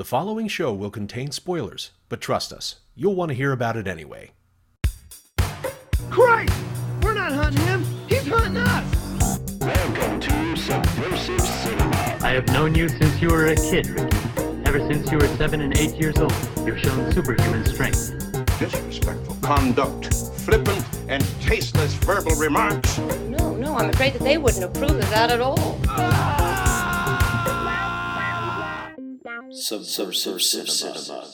The 0.00 0.06
following 0.06 0.48
show 0.48 0.72
will 0.72 0.88
contain 0.88 1.30
spoilers, 1.30 1.90
but 2.08 2.22
trust 2.22 2.54
us, 2.54 2.76
you'll 2.94 3.14
want 3.14 3.28
to 3.28 3.34
hear 3.34 3.52
about 3.52 3.76
it 3.76 3.86
anyway. 3.86 4.30
Christ! 6.08 6.54
We're 7.02 7.12
not 7.12 7.32
hunting 7.32 7.66
him! 7.66 7.84
He's 8.08 8.26
hunting 8.26 8.56
us! 8.56 9.38
Welcome 9.60 10.18
to 10.20 10.56
Subversive 10.56 11.42
Cinema. 11.42 12.16
I 12.22 12.30
have 12.30 12.46
known 12.46 12.74
you 12.74 12.88
since 12.88 13.20
you 13.20 13.28
were 13.28 13.48
a 13.48 13.56
kid, 13.56 13.88
Ricky. 13.88 14.16
Ever 14.64 14.78
since 14.90 15.12
you 15.12 15.18
were 15.18 15.28
seven 15.36 15.60
and 15.60 15.76
eight 15.76 15.96
years 15.96 16.16
old, 16.16 16.32
you've 16.64 16.78
shown 16.78 17.12
superhuman 17.12 17.66
strength. 17.66 18.58
disrespectful 18.58 19.36
conduct, 19.42 20.14
flippant 20.14 20.82
and 21.08 21.22
tasteless 21.42 21.92
verbal 21.92 22.34
remarks. 22.36 22.96
No, 23.28 23.54
no, 23.54 23.76
I'm 23.76 23.90
afraid 23.90 24.14
that 24.14 24.22
they 24.22 24.38
wouldn't 24.38 24.64
approve 24.64 24.92
of 24.92 25.10
that 25.10 25.30
at 25.30 25.42
all. 25.42 25.78
Ah! 25.88 26.39
Subversive 29.52 30.70
Cinema. 30.70 31.24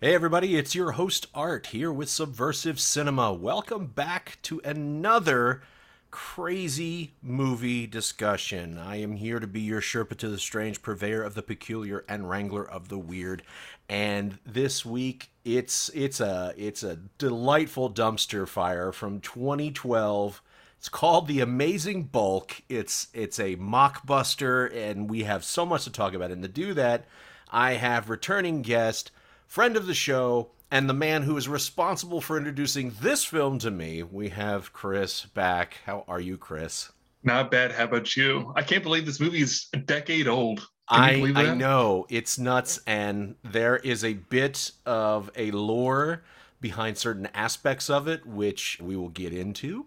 Hey 0.00 0.14
everybody, 0.14 0.56
it's 0.56 0.76
your 0.76 0.92
host 0.92 1.26
Art 1.34 1.68
here 1.68 1.92
with 1.92 2.08
Subversive 2.08 2.78
Cinema. 2.78 3.32
Welcome 3.32 3.86
back 3.86 4.38
to 4.42 4.60
another 4.64 5.62
crazy 6.12 7.14
movie 7.20 7.88
discussion. 7.88 8.78
I 8.78 8.96
am 9.00 9.16
here 9.16 9.40
to 9.40 9.46
be 9.48 9.60
your 9.60 9.80
Sherpa 9.80 10.16
to 10.18 10.28
the 10.28 10.38
strange, 10.38 10.80
purveyor 10.80 11.22
of 11.22 11.34
the 11.34 11.42
peculiar, 11.42 12.04
and 12.08 12.30
wrangler 12.30 12.68
of 12.68 12.88
the 12.88 12.98
weird. 12.98 13.42
And 13.88 14.38
this 14.46 14.86
week, 14.86 15.30
it's 15.44 15.88
it's 15.94 16.20
a 16.20 16.54
it's 16.56 16.84
a 16.84 17.00
delightful 17.18 17.90
dumpster 17.90 18.46
fire 18.46 18.92
from 18.92 19.20
2012. 19.20 20.40
It's 20.78 20.88
called 20.88 21.26
The 21.26 21.40
Amazing 21.40 22.04
Bulk. 22.04 22.62
It's 22.68 23.08
it's 23.12 23.40
a 23.40 23.56
mockbuster, 23.56 24.72
and 24.74 25.10
we 25.10 25.24
have 25.24 25.44
so 25.44 25.66
much 25.66 25.84
to 25.84 25.90
talk 25.90 26.14
about. 26.14 26.30
And 26.30 26.40
to 26.42 26.48
do 26.48 26.72
that, 26.74 27.04
I 27.50 27.72
have 27.72 28.08
returning 28.08 28.62
guest, 28.62 29.10
friend 29.48 29.76
of 29.76 29.86
the 29.86 29.94
show, 29.94 30.50
and 30.70 30.88
the 30.88 30.94
man 30.94 31.22
who 31.22 31.36
is 31.36 31.48
responsible 31.48 32.20
for 32.20 32.36
introducing 32.38 32.92
this 33.00 33.24
film 33.24 33.58
to 33.58 33.72
me. 33.72 34.04
We 34.04 34.28
have 34.28 34.72
Chris 34.72 35.24
back. 35.26 35.78
How 35.84 36.04
are 36.06 36.20
you, 36.20 36.38
Chris? 36.38 36.92
Not 37.24 37.50
bad. 37.50 37.72
How 37.72 37.84
about 37.84 38.16
you? 38.16 38.52
I 38.54 38.62
can't 38.62 38.84
believe 38.84 39.04
this 39.04 39.18
movie 39.18 39.42
is 39.42 39.66
a 39.72 39.78
decade 39.78 40.28
old. 40.28 40.68
I 40.88 41.32
I 41.34 41.54
know 41.54 42.06
it's 42.08 42.38
nuts, 42.38 42.80
and 42.86 43.34
there 43.42 43.76
is 43.76 44.04
a 44.04 44.14
bit 44.14 44.70
of 44.86 45.28
a 45.34 45.50
lore 45.50 46.22
behind 46.60 46.98
certain 46.98 47.28
aspects 47.34 47.90
of 47.90 48.08
it, 48.08 48.24
which 48.24 48.78
we 48.80 48.96
will 48.96 49.10
get 49.10 49.32
into. 49.32 49.86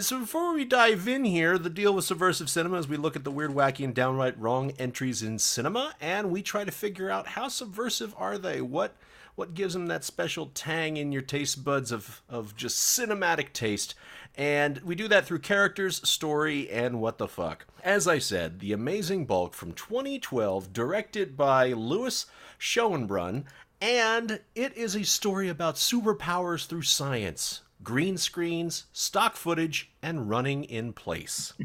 So 0.00 0.18
before 0.18 0.52
we 0.52 0.64
dive 0.64 1.06
in 1.06 1.24
here, 1.24 1.56
the 1.56 1.70
deal 1.70 1.94
with 1.94 2.04
subversive 2.04 2.50
cinema 2.50 2.78
is 2.78 2.88
we 2.88 2.96
look 2.96 3.14
at 3.14 3.22
the 3.22 3.30
weird, 3.30 3.52
wacky, 3.52 3.84
and 3.84 3.94
downright 3.94 4.38
wrong 4.38 4.72
entries 4.78 5.22
in 5.22 5.38
cinema, 5.38 5.94
and 6.00 6.30
we 6.30 6.42
try 6.42 6.64
to 6.64 6.72
figure 6.72 7.10
out 7.10 7.28
how 7.28 7.46
subversive 7.46 8.12
are 8.16 8.36
they. 8.36 8.60
What 8.60 8.96
what 9.36 9.54
gives 9.54 9.74
them 9.74 9.86
that 9.86 10.04
special 10.04 10.46
tang 10.54 10.96
in 10.96 11.12
your 11.12 11.22
taste 11.22 11.64
buds 11.64 11.92
of 11.92 12.22
of 12.28 12.56
just 12.56 12.98
cinematic 12.98 13.52
taste. 13.52 13.94
And 14.36 14.78
we 14.78 14.96
do 14.96 15.06
that 15.08 15.26
through 15.26 15.40
characters, 15.40 16.06
story, 16.08 16.68
and 16.70 17.00
what 17.00 17.18
the 17.18 17.28
fuck. 17.28 17.66
As 17.84 18.08
I 18.08 18.18
said, 18.18 18.58
The 18.58 18.72
Amazing 18.72 19.26
Bulk 19.26 19.54
from 19.54 19.74
2012, 19.74 20.72
directed 20.72 21.36
by 21.36 21.72
Lewis 21.72 22.26
Schoenbrun, 22.58 23.44
and 23.80 24.40
it 24.56 24.76
is 24.76 24.96
a 24.96 25.04
story 25.04 25.48
about 25.48 25.76
superpowers 25.76 26.66
through 26.66 26.82
science, 26.82 27.60
green 27.84 28.16
screens, 28.16 28.86
stock 28.92 29.36
footage, 29.36 29.92
and 30.02 30.28
running 30.28 30.64
in 30.64 30.92
place. 30.92 31.52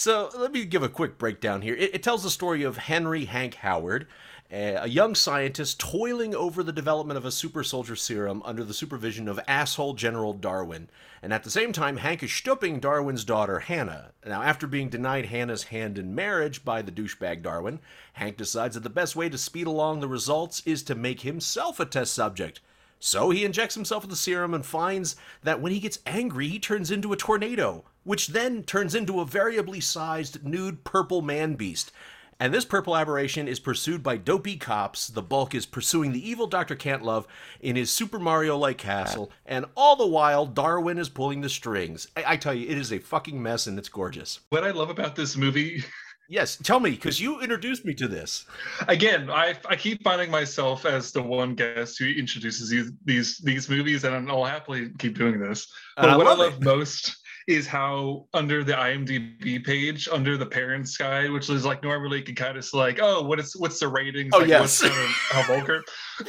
So 0.00 0.30
let 0.34 0.52
me 0.52 0.64
give 0.64 0.82
a 0.82 0.88
quick 0.88 1.18
breakdown 1.18 1.60
here. 1.60 1.74
It, 1.74 1.96
it 1.96 2.02
tells 2.02 2.22
the 2.22 2.30
story 2.30 2.62
of 2.62 2.78
Henry 2.78 3.26
Hank 3.26 3.56
Howard, 3.56 4.06
a 4.50 4.88
young 4.88 5.14
scientist 5.14 5.78
toiling 5.78 6.34
over 6.34 6.62
the 6.62 6.72
development 6.72 7.18
of 7.18 7.26
a 7.26 7.30
super 7.30 7.62
soldier 7.62 7.94
serum 7.94 8.40
under 8.46 8.64
the 8.64 8.72
supervision 8.72 9.28
of 9.28 9.38
asshole 9.46 9.92
General 9.92 10.32
Darwin. 10.32 10.88
And 11.20 11.34
at 11.34 11.44
the 11.44 11.50
same 11.50 11.74
time, 11.74 11.98
Hank 11.98 12.22
is 12.22 12.32
stooping 12.32 12.80
Darwin's 12.80 13.26
daughter, 13.26 13.58
Hannah. 13.58 14.12
Now, 14.24 14.40
after 14.40 14.66
being 14.66 14.88
denied 14.88 15.26
Hannah's 15.26 15.64
hand 15.64 15.98
in 15.98 16.14
marriage 16.14 16.64
by 16.64 16.80
the 16.80 16.90
douchebag 16.90 17.42
Darwin, 17.42 17.78
Hank 18.14 18.38
decides 18.38 18.76
that 18.76 18.84
the 18.84 18.88
best 18.88 19.16
way 19.16 19.28
to 19.28 19.36
speed 19.36 19.66
along 19.66 20.00
the 20.00 20.08
results 20.08 20.62
is 20.64 20.82
to 20.84 20.94
make 20.94 21.20
himself 21.20 21.78
a 21.78 21.84
test 21.84 22.14
subject. 22.14 22.62
So 23.00 23.30
he 23.30 23.44
injects 23.46 23.74
himself 23.74 24.02
with 24.02 24.10
the 24.10 24.16
serum 24.16 24.52
and 24.52 24.64
finds 24.64 25.16
that 25.42 25.60
when 25.60 25.72
he 25.72 25.80
gets 25.80 26.00
angry, 26.04 26.48
he 26.48 26.58
turns 26.58 26.90
into 26.90 27.12
a 27.12 27.16
tornado, 27.16 27.84
which 28.04 28.28
then 28.28 28.62
turns 28.62 28.94
into 28.94 29.20
a 29.20 29.24
variably 29.24 29.80
sized 29.80 30.44
nude 30.44 30.84
purple 30.84 31.22
man 31.22 31.54
beast. 31.54 31.92
And 32.38 32.54
this 32.54 32.64
purple 32.64 32.96
aberration 32.96 33.48
is 33.48 33.60
pursued 33.60 34.02
by 34.02 34.16
dopey 34.16 34.56
cops. 34.56 35.08
The 35.08 35.20
bulk 35.20 35.54
is 35.54 35.66
pursuing 35.66 36.12
the 36.12 36.26
evil 36.26 36.46
Dr. 36.46 36.74
Cantlove 36.74 37.26
in 37.60 37.76
his 37.76 37.90
Super 37.90 38.18
Mario 38.18 38.56
like 38.56 38.78
castle, 38.78 39.30
and 39.44 39.66
all 39.76 39.94
the 39.94 40.06
while, 40.06 40.46
Darwin 40.46 40.98
is 40.98 41.10
pulling 41.10 41.42
the 41.42 41.50
strings. 41.50 42.08
I, 42.16 42.24
I 42.28 42.36
tell 42.38 42.54
you, 42.54 42.66
it 42.66 42.78
is 42.78 42.92
a 42.92 42.98
fucking 42.98 43.42
mess 43.42 43.66
and 43.66 43.78
it's 43.78 43.90
gorgeous. 43.90 44.40
What 44.48 44.64
I 44.64 44.70
love 44.70 44.88
about 44.88 45.16
this 45.16 45.36
movie, 45.36 45.84
Yes, 46.30 46.56
tell 46.62 46.78
me, 46.78 46.90
because 46.90 47.20
you 47.20 47.40
introduced 47.40 47.84
me 47.84 47.92
to 47.94 48.06
this. 48.06 48.44
again, 48.86 49.28
I 49.28 49.56
I 49.68 49.74
keep 49.74 50.04
finding 50.04 50.30
myself 50.30 50.86
as 50.86 51.10
the 51.10 51.20
one 51.20 51.56
guest 51.56 51.98
who 51.98 52.06
introduces 52.06 52.70
these 52.70 52.92
these 53.04 53.38
these 53.38 53.68
movies, 53.68 54.04
and 54.04 54.30
I'll 54.30 54.44
happily 54.44 54.90
keep 55.00 55.18
doing 55.18 55.40
this. 55.40 55.66
But 55.96 56.10
I 56.10 56.16
what 56.16 56.28
I 56.28 56.34
love 56.34 56.54
it. 56.54 56.62
most 56.62 57.16
is 57.48 57.66
how 57.66 58.28
under 58.32 58.62
the 58.62 58.74
IMDb 58.74 59.64
page, 59.64 60.08
under 60.12 60.36
the 60.36 60.46
parents 60.46 60.96
guide, 60.96 61.32
which 61.32 61.50
is 61.50 61.64
like 61.64 61.82
normally 61.82 62.18
you 62.18 62.24
can 62.24 62.36
kind 62.36 62.56
of 62.56 62.64
like, 62.72 63.00
oh, 63.02 63.22
what 63.22 63.40
is 63.40 63.56
what's 63.56 63.80
the 63.80 63.88
ratings? 63.88 64.30
Oh, 64.32 64.38
like, 64.38 64.48
yes. 64.48 64.60
what's 64.60 64.82
kind 64.82 65.04
of 65.04 65.10
how 65.10 65.42
vulgar? 65.42 65.82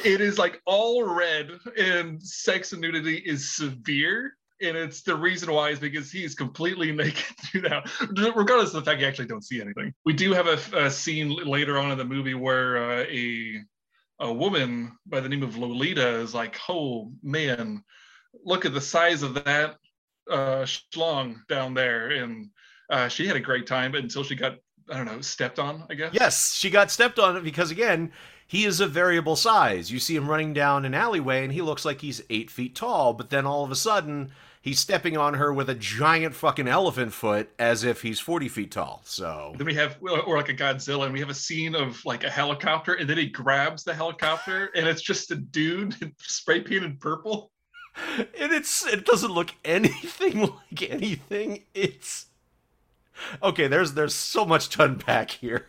it 0.04 0.20
is 0.20 0.36
like 0.36 0.60
all 0.66 1.04
red, 1.04 1.48
and 1.78 2.20
sex 2.20 2.72
and 2.72 2.80
nudity 2.80 3.18
is 3.18 3.54
severe. 3.54 4.32
And 4.62 4.76
it's 4.76 5.02
the 5.02 5.16
reason 5.16 5.52
why 5.52 5.70
is 5.70 5.80
because 5.80 6.10
he's 6.10 6.34
completely 6.34 6.92
naked 7.02 7.36
through 7.38 7.62
that, 7.62 7.90
regardless 8.36 8.74
of 8.74 8.84
the 8.84 8.90
fact 8.90 9.00
you 9.00 9.06
actually 9.06 9.26
don't 9.26 9.44
see 9.44 9.60
anything. 9.60 9.92
We 10.04 10.12
do 10.12 10.32
have 10.32 10.46
a, 10.46 10.84
a 10.86 10.90
scene 10.90 11.34
later 11.34 11.78
on 11.78 11.90
in 11.90 11.98
the 11.98 12.04
movie 12.04 12.34
where 12.34 12.76
uh, 12.76 13.04
a 13.04 13.62
a 14.20 14.32
woman 14.32 14.92
by 15.06 15.18
the 15.18 15.28
name 15.28 15.42
of 15.42 15.56
Lolita 15.56 16.20
is 16.20 16.32
like, 16.32 16.56
oh 16.68 17.12
man, 17.24 17.82
look 18.44 18.64
at 18.64 18.72
the 18.72 18.80
size 18.80 19.24
of 19.24 19.34
that 19.34 19.76
uh, 20.30 20.64
schlong 20.64 21.36
down 21.48 21.74
there, 21.74 22.10
and 22.10 22.48
uh, 22.88 23.08
she 23.08 23.26
had 23.26 23.36
a 23.36 23.40
great 23.40 23.66
time 23.66 23.94
until 23.94 24.22
she 24.22 24.36
got 24.36 24.56
I 24.90 24.96
don't 24.96 25.06
know 25.06 25.20
stepped 25.20 25.58
on. 25.58 25.84
I 25.90 25.94
guess. 25.94 26.14
Yes, 26.14 26.54
she 26.54 26.70
got 26.70 26.90
stepped 26.90 27.18
on 27.18 27.42
because 27.42 27.70
again, 27.70 28.12
he 28.46 28.64
is 28.64 28.80
a 28.80 28.86
variable 28.86 29.36
size. 29.36 29.90
You 29.90 29.98
see 29.98 30.16
him 30.16 30.28
running 30.28 30.52
down 30.52 30.84
an 30.84 30.94
alleyway 30.94 31.44
and 31.44 31.52
he 31.52 31.62
looks 31.62 31.84
like 31.84 32.00
he's 32.00 32.22
eight 32.30 32.50
feet 32.50 32.74
tall, 32.74 33.14
but 33.14 33.30
then 33.30 33.46
all 33.46 33.64
of 33.64 33.70
a 33.70 33.76
sudden 33.76 34.30
he's 34.62 34.80
stepping 34.80 35.16
on 35.18 35.34
her 35.34 35.52
with 35.52 35.68
a 35.68 35.74
giant 35.74 36.34
fucking 36.34 36.68
elephant 36.68 37.12
foot 37.12 37.50
as 37.58 37.84
if 37.84 38.00
he's 38.00 38.18
40 38.20 38.48
feet 38.48 38.70
tall. 38.70 39.02
So 39.04 39.52
Then 39.58 39.66
we 39.66 39.74
have, 39.74 39.98
or 40.00 40.36
like 40.38 40.48
a 40.48 40.54
Godzilla, 40.54 41.04
and 41.04 41.12
we 41.12 41.20
have 41.20 41.28
a 41.28 41.34
scene 41.34 41.74
of 41.74 42.02
like 42.06 42.24
a 42.24 42.30
helicopter, 42.30 42.94
and 42.94 43.10
then 43.10 43.18
he 43.18 43.26
grabs 43.26 43.84
the 43.84 43.92
helicopter, 43.92 44.70
and 44.74 44.86
it's 44.86 45.02
just 45.02 45.30
a 45.30 45.36
dude 45.36 46.14
spray 46.18 46.60
painted 46.60 46.98
purple. 47.00 47.50
and 48.16 48.52
it's 48.52 48.86
it 48.86 49.04
doesn't 49.04 49.32
look 49.32 49.50
anything 49.66 50.40
like 50.70 50.90
anything. 50.90 51.64
It's 51.74 52.26
okay. 53.42 53.66
There's 53.66 53.92
there's 53.92 54.14
so 54.14 54.46
much 54.46 54.70
to 54.70 54.84
unpack 54.84 55.32
here. 55.32 55.66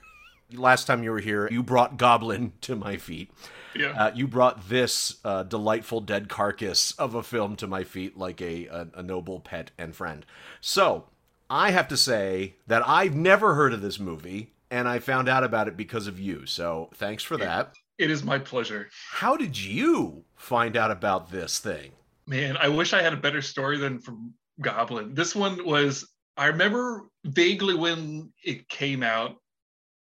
Last 0.54 0.86
time 0.86 1.04
you 1.04 1.12
were 1.12 1.20
here, 1.20 1.50
you 1.52 1.64
brought 1.64 1.98
Goblin 1.98 2.54
to 2.62 2.76
my 2.76 2.96
feet. 2.96 3.32
Yeah. 3.76 3.90
Uh, 3.92 4.12
you 4.14 4.28
brought 4.28 4.70
this 4.70 5.18
uh, 5.26 5.44
delightful 5.44 6.02
dead 6.02 6.30
carcass 6.30 6.92
of 6.94 7.16
a 7.16 7.24
film 7.24 7.56
to 7.58 7.68
my 7.68 7.84
feet 7.84 8.18
like 8.18 8.42
a, 8.42 8.68
a, 8.68 8.88
a 8.96 9.04
noble 9.04 9.40
pet 9.40 9.72
and 9.78 9.96
friend. 9.96 10.26
So, 10.62 11.06
I 11.50 11.72
have 11.72 11.88
to 11.90 11.98
say 11.98 12.56
that 12.68 12.88
I've 12.88 13.16
never 13.16 13.54
heard 13.56 13.74
of 13.74 13.82
this 13.82 14.00
movie, 14.00 14.54
and 14.72 14.88
I 14.88 15.00
found 15.00 15.30
out 15.30 15.44
about 15.44 15.68
it 15.68 15.78
because 15.78 16.08
of 16.08 16.20
you. 16.20 16.46
So, 16.46 16.90
thanks 16.96 17.24
for 17.24 17.38
that. 17.38 17.74
it 17.98 18.10
is 18.10 18.24
my 18.24 18.40
pleasure. 18.40 18.90
How 19.12 19.38
did 19.38 19.58
you 19.60 20.24
find 20.36 20.76
out 20.78 20.90
about 20.92 21.32
this 21.32 21.60
thing? 21.60 21.92
Man, 22.26 22.58
I 22.58 22.70
wish 22.70 22.94
I 22.94 23.02
had 23.02 23.14
a 23.14 23.18
better 23.18 23.42
story 23.42 23.78
than 23.78 24.00
from 24.00 24.34
Goblin. 24.62 25.14
This 25.14 25.36
one 25.36 25.66
was, 25.66 26.08
I 26.38 26.46
remember 26.48 27.04
vaguely 27.26 27.76
when 27.76 28.32
it 28.44 28.68
came 28.70 29.04
out 29.04 29.36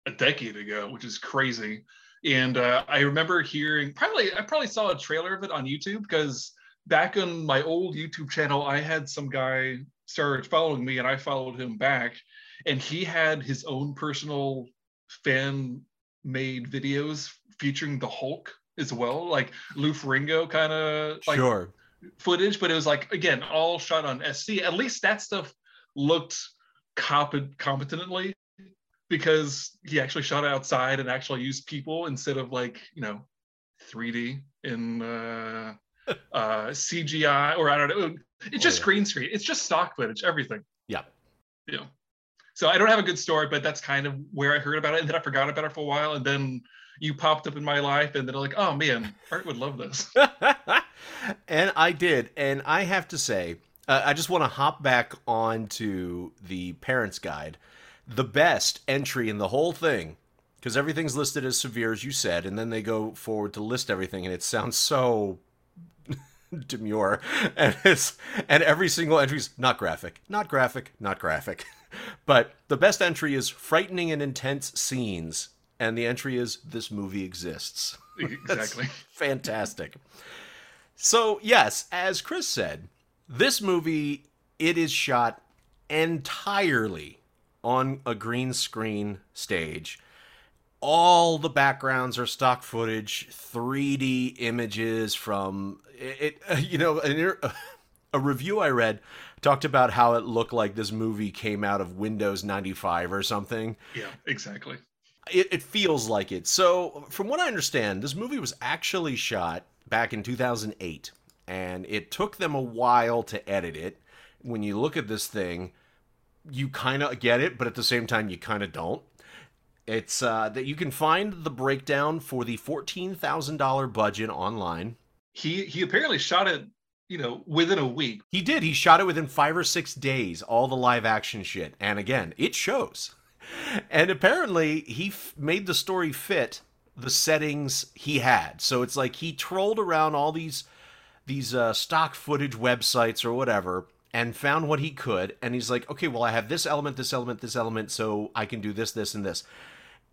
a 0.06 0.10
decade 0.10 0.56
ago, 0.56 0.90
which 0.90 1.04
is 1.04 1.18
crazy. 1.18 1.84
And 2.24 2.56
uh, 2.56 2.84
I 2.88 3.00
remember 3.00 3.42
hearing, 3.42 3.92
probably, 3.92 4.32
I 4.34 4.42
probably 4.42 4.66
saw 4.66 4.90
a 4.90 4.98
trailer 4.98 5.34
of 5.34 5.44
it 5.44 5.50
on 5.50 5.66
YouTube 5.66 6.02
because 6.02 6.52
back 6.86 7.16
on 7.16 7.44
my 7.44 7.62
old 7.62 7.94
YouTube 7.94 8.30
channel, 8.30 8.62
I 8.62 8.80
had 8.80 9.08
some 9.08 9.28
guy 9.28 9.78
started 10.06 10.46
following 10.46 10.84
me 10.84 10.98
and 10.98 11.06
I 11.06 11.16
followed 11.16 11.60
him 11.60 11.76
back. 11.76 12.16
And 12.66 12.80
he 12.80 13.04
had 13.04 13.42
his 13.42 13.64
own 13.64 13.94
personal 13.94 14.66
fan 15.08 15.82
made 16.24 16.70
videos 16.70 17.32
featuring 17.58 17.98
the 17.98 18.08
Hulk 18.08 18.52
as 18.78 18.92
well, 18.92 19.26
like 19.26 19.52
Lou 19.76 19.92
Ferrigno 19.92 20.48
kind 20.48 20.72
of 20.72 21.18
like 21.26 21.36
sure. 21.36 21.72
footage, 22.18 22.60
but 22.60 22.70
it 22.70 22.74
was 22.74 22.86
like 22.86 23.12
again 23.12 23.42
all 23.42 23.78
shot 23.78 24.04
on 24.04 24.22
SC. 24.32 24.58
At 24.58 24.74
least 24.74 25.02
that 25.02 25.20
stuff 25.20 25.52
looked 25.96 26.38
comp- 26.96 27.58
competently. 27.58 28.34
Because 29.08 29.78
he 29.84 30.00
actually 30.00 30.22
shot 30.22 30.44
outside 30.44 31.00
and 31.00 31.08
actually 31.08 31.42
used 31.42 31.66
people 31.66 32.06
instead 32.06 32.36
of 32.36 32.52
like 32.52 32.80
you 32.94 33.02
know 33.02 33.20
3D 33.92 34.40
in 34.64 35.02
uh, 35.02 35.74
uh, 36.32 36.66
CGI 36.68 37.56
or 37.56 37.70
I 37.70 37.76
don't 37.76 37.88
know. 37.98 38.14
It's 38.52 38.62
just 38.62 38.78
Oh, 38.78 38.80
yeah. 38.80 38.84
green 38.84 39.04
screen. 39.04 39.28
It's 39.32 39.44
just 39.44 39.62
stock 39.62 39.96
footage. 39.96 40.22
Everything. 40.24 40.62
Yeah. 40.88 41.02
Yeah. 41.66 41.84
So 42.54 42.68
I 42.68 42.76
don't 42.78 42.88
have 42.88 42.98
a 42.98 43.04
good 43.04 43.18
story, 43.18 43.46
but 43.48 43.62
that's 43.62 43.80
kind 43.80 44.06
of 44.06 44.14
where 44.32 44.54
I 44.54 44.58
heard 44.58 44.78
about 44.78 44.94
it, 44.94 45.00
and 45.00 45.08
then 45.08 45.14
I 45.14 45.20
forgot 45.20 45.48
about 45.48 45.64
it 45.64 45.72
for 45.72 45.80
a 45.80 45.84
while, 45.84 46.14
and 46.14 46.24
then 46.24 46.60
you 46.98 47.14
popped 47.14 47.46
up 47.46 47.56
in 47.56 47.62
my 47.62 47.78
life, 47.78 48.16
and 48.16 48.26
then 48.26 48.34
I'm 48.34 48.40
like, 48.40 48.54
oh 48.56 48.74
man, 48.74 49.14
Art 49.30 49.46
would 49.46 49.56
love 49.56 49.78
this. 49.78 50.12
and 51.48 51.72
I 51.76 51.92
did. 51.92 52.30
And 52.36 52.62
I 52.64 52.82
have 52.82 53.06
to 53.08 53.18
say, 53.18 53.56
uh, 53.86 54.02
I 54.04 54.12
just 54.12 54.28
want 54.28 54.42
to 54.42 54.48
hop 54.48 54.82
back 54.82 55.12
onto 55.26 56.32
the 56.46 56.72
parents' 56.74 57.20
guide. 57.20 57.58
The 58.08 58.24
best 58.24 58.80
entry 58.88 59.28
in 59.28 59.38
the 59.38 59.48
whole 59.48 59.72
thing, 59.72 60.16
because 60.56 60.76
everything's 60.76 61.16
listed 61.16 61.44
as 61.44 61.60
severe, 61.60 61.92
as 61.92 62.04
you 62.04 62.10
said, 62.10 62.46
and 62.46 62.58
then 62.58 62.70
they 62.70 62.82
go 62.82 63.12
forward 63.12 63.52
to 63.54 63.62
list 63.62 63.90
everything, 63.90 64.24
and 64.24 64.34
it 64.34 64.42
sounds 64.42 64.76
so 64.76 65.38
demure. 66.66 67.20
And 67.56 67.76
it's 67.84 68.16
and 68.48 68.62
every 68.62 68.88
single 68.88 69.18
entry's 69.18 69.50
not 69.58 69.78
graphic, 69.78 70.22
not 70.28 70.48
graphic, 70.48 70.92
not 70.98 71.18
graphic. 71.18 71.64
But 72.26 72.54
the 72.68 72.76
best 72.76 73.00
entry 73.00 73.34
is 73.34 73.48
frightening 73.48 74.12
and 74.12 74.20
intense 74.20 74.78
scenes, 74.78 75.48
and 75.80 75.96
the 75.96 76.06
entry 76.06 76.36
is 76.36 76.58
this 76.58 76.90
movie 76.90 77.24
exists. 77.24 77.96
exactly. 78.18 78.86
Fantastic. 79.10 79.94
So, 80.96 81.38
yes, 81.42 81.86
as 81.90 82.20
Chris 82.20 82.46
said, 82.46 82.88
this 83.28 83.62
movie 83.62 84.24
it 84.58 84.76
is 84.76 84.90
shot 84.90 85.40
entirely 85.88 87.17
on 87.62 88.00
a 88.06 88.14
green 88.14 88.52
screen 88.52 89.20
stage. 89.32 89.98
All 90.80 91.38
the 91.38 91.48
backgrounds 91.48 92.18
are 92.18 92.26
stock 92.26 92.62
footage, 92.62 93.28
3D 93.30 94.36
images 94.38 95.14
from 95.14 95.80
it. 95.98 96.40
you 96.60 96.78
know, 96.78 97.00
an, 97.00 97.34
a 98.12 98.18
review 98.18 98.60
I 98.60 98.70
read 98.70 99.00
talked 99.40 99.64
about 99.64 99.92
how 99.92 100.14
it 100.14 100.24
looked 100.24 100.52
like 100.52 100.74
this 100.74 100.92
movie 100.92 101.30
came 101.30 101.62
out 101.64 101.80
of 101.80 101.96
Windows 101.98 102.42
95 102.44 103.12
or 103.12 103.22
something 103.22 103.76
Yeah, 103.94 104.10
exactly. 104.26 104.78
it, 105.30 105.48
it 105.52 105.62
feels 105.62 106.08
like 106.08 106.32
it. 106.32 106.46
So, 106.46 107.06
from 107.10 107.28
what 107.28 107.40
I 107.40 107.46
understand, 107.46 108.02
this 108.02 108.14
movie 108.14 108.38
was 108.38 108.54
actually 108.60 109.16
shot 109.16 109.64
back 109.88 110.12
in 110.12 110.22
2008, 110.22 111.10
and 111.46 111.86
it 111.88 112.10
took 112.10 112.36
them 112.36 112.54
a 112.54 112.60
while 112.60 113.22
to 113.24 113.48
edit 113.48 113.76
it. 113.76 114.00
When 114.42 114.62
you 114.62 114.78
look 114.78 114.96
at 114.96 115.08
this 115.08 115.26
thing, 115.26 115.72
you 116.50 116.68
kind 116.68 117.02
of 117.02 117.18
get 117.20 117.40
it, 117.40 117.58
but 117.58 117.66
at 117.66 117.74
the 117.74 117.82
same 117.82 118.06
time, 118.06 118.28
you 118.28 118.36
kind 118.36 118.62
of 118.62 118.72
don't. 118.72 119.02
It's 119.86 120.22
uh, 120.22 120.50
that 120.50 120.66
you 120.66 120.74
can 120.74 120.90
find 120.90 121.44
the 121.44 121.50
breakdown 121.50 122.20
for 122.20 122.44
the 122.44 122.58
$14,000 122.58 123.92
budget 123.92 124.28
online. 124.28 124.96
He 125.32 125.64
he 125.64 125.82
apparently 125.82 126.18
shot 126.18 126.48
it, 126.48 126.66
you 127.08 127.16
know, 127.16 127.42
within 127.46 127.78
a 127.78 127.86
week. 127.86 128.22
He 128.30 128.42
did. 128.42 128.62
He 128.62 128.72
shot 128.72 129.00
it 129.00 129.06
within 129.06 129.28
five 129.28 129.56
or 129.56 129.64
six 129.64 129.94
days, 129.94 130.42
all 130.42 130.68
the 130.68 130.76
live 130.76 131.06
action 131.06 131.42
shit. 131.42 131.74
And 131.80 131.98
again, 131.98 132.34
it 132.36 132.54
shows. 132.54 133.14
And 133.88 134.10
apparently, 134.10 134.80
he 134.80 135.08
f- 135.08 135.34
made 135.38 135.66
the 135.66 135.74
story 135.74 136.12
fit 136.12 136.60
the 136.96 137.08
settings 137.08 137.86
he 137.94 138.18
had. 138.18 138.60
So 138.60 138.82
it's 138.82 138.96
like 138.96 139.16
he 139.16 139.32
trolled 139.32 139.78
around 139.78 140.14
all 140.14 140.32
these 140.32 140.64
these 141.26 141.54
uh, 141.54 141.72
stock 141.72 142.14
footage 142.14 142.56
websites 142.56 143.24
or 143.24 143.32
whatever 143.32 143.86
and 144.12 144.34
found 144.34 144.68
what 144.68 144.80
he 144.80 144.90
could. 144.90 145.36
And 145.42 145.54
he's 145.54 145.70
like, 145.70 145.88
okay, 145.90 146.08
well, 146.08 146.22
I 146.22 146.30
have 146.30 146.48
this 146.48 146.66
element, 146.66 146.96
this 146.96 147.12
element, 147.12 147.40
this 147.40 147.56
element, 147.56 147.90
so 147.90 148.30
I 148.34 148.46
can 148.46 148.60
do 148.60 148.72
this, 148.72 148.92
this, 148.92 149.14
and 149.14 149.24
this. 149.24 149.44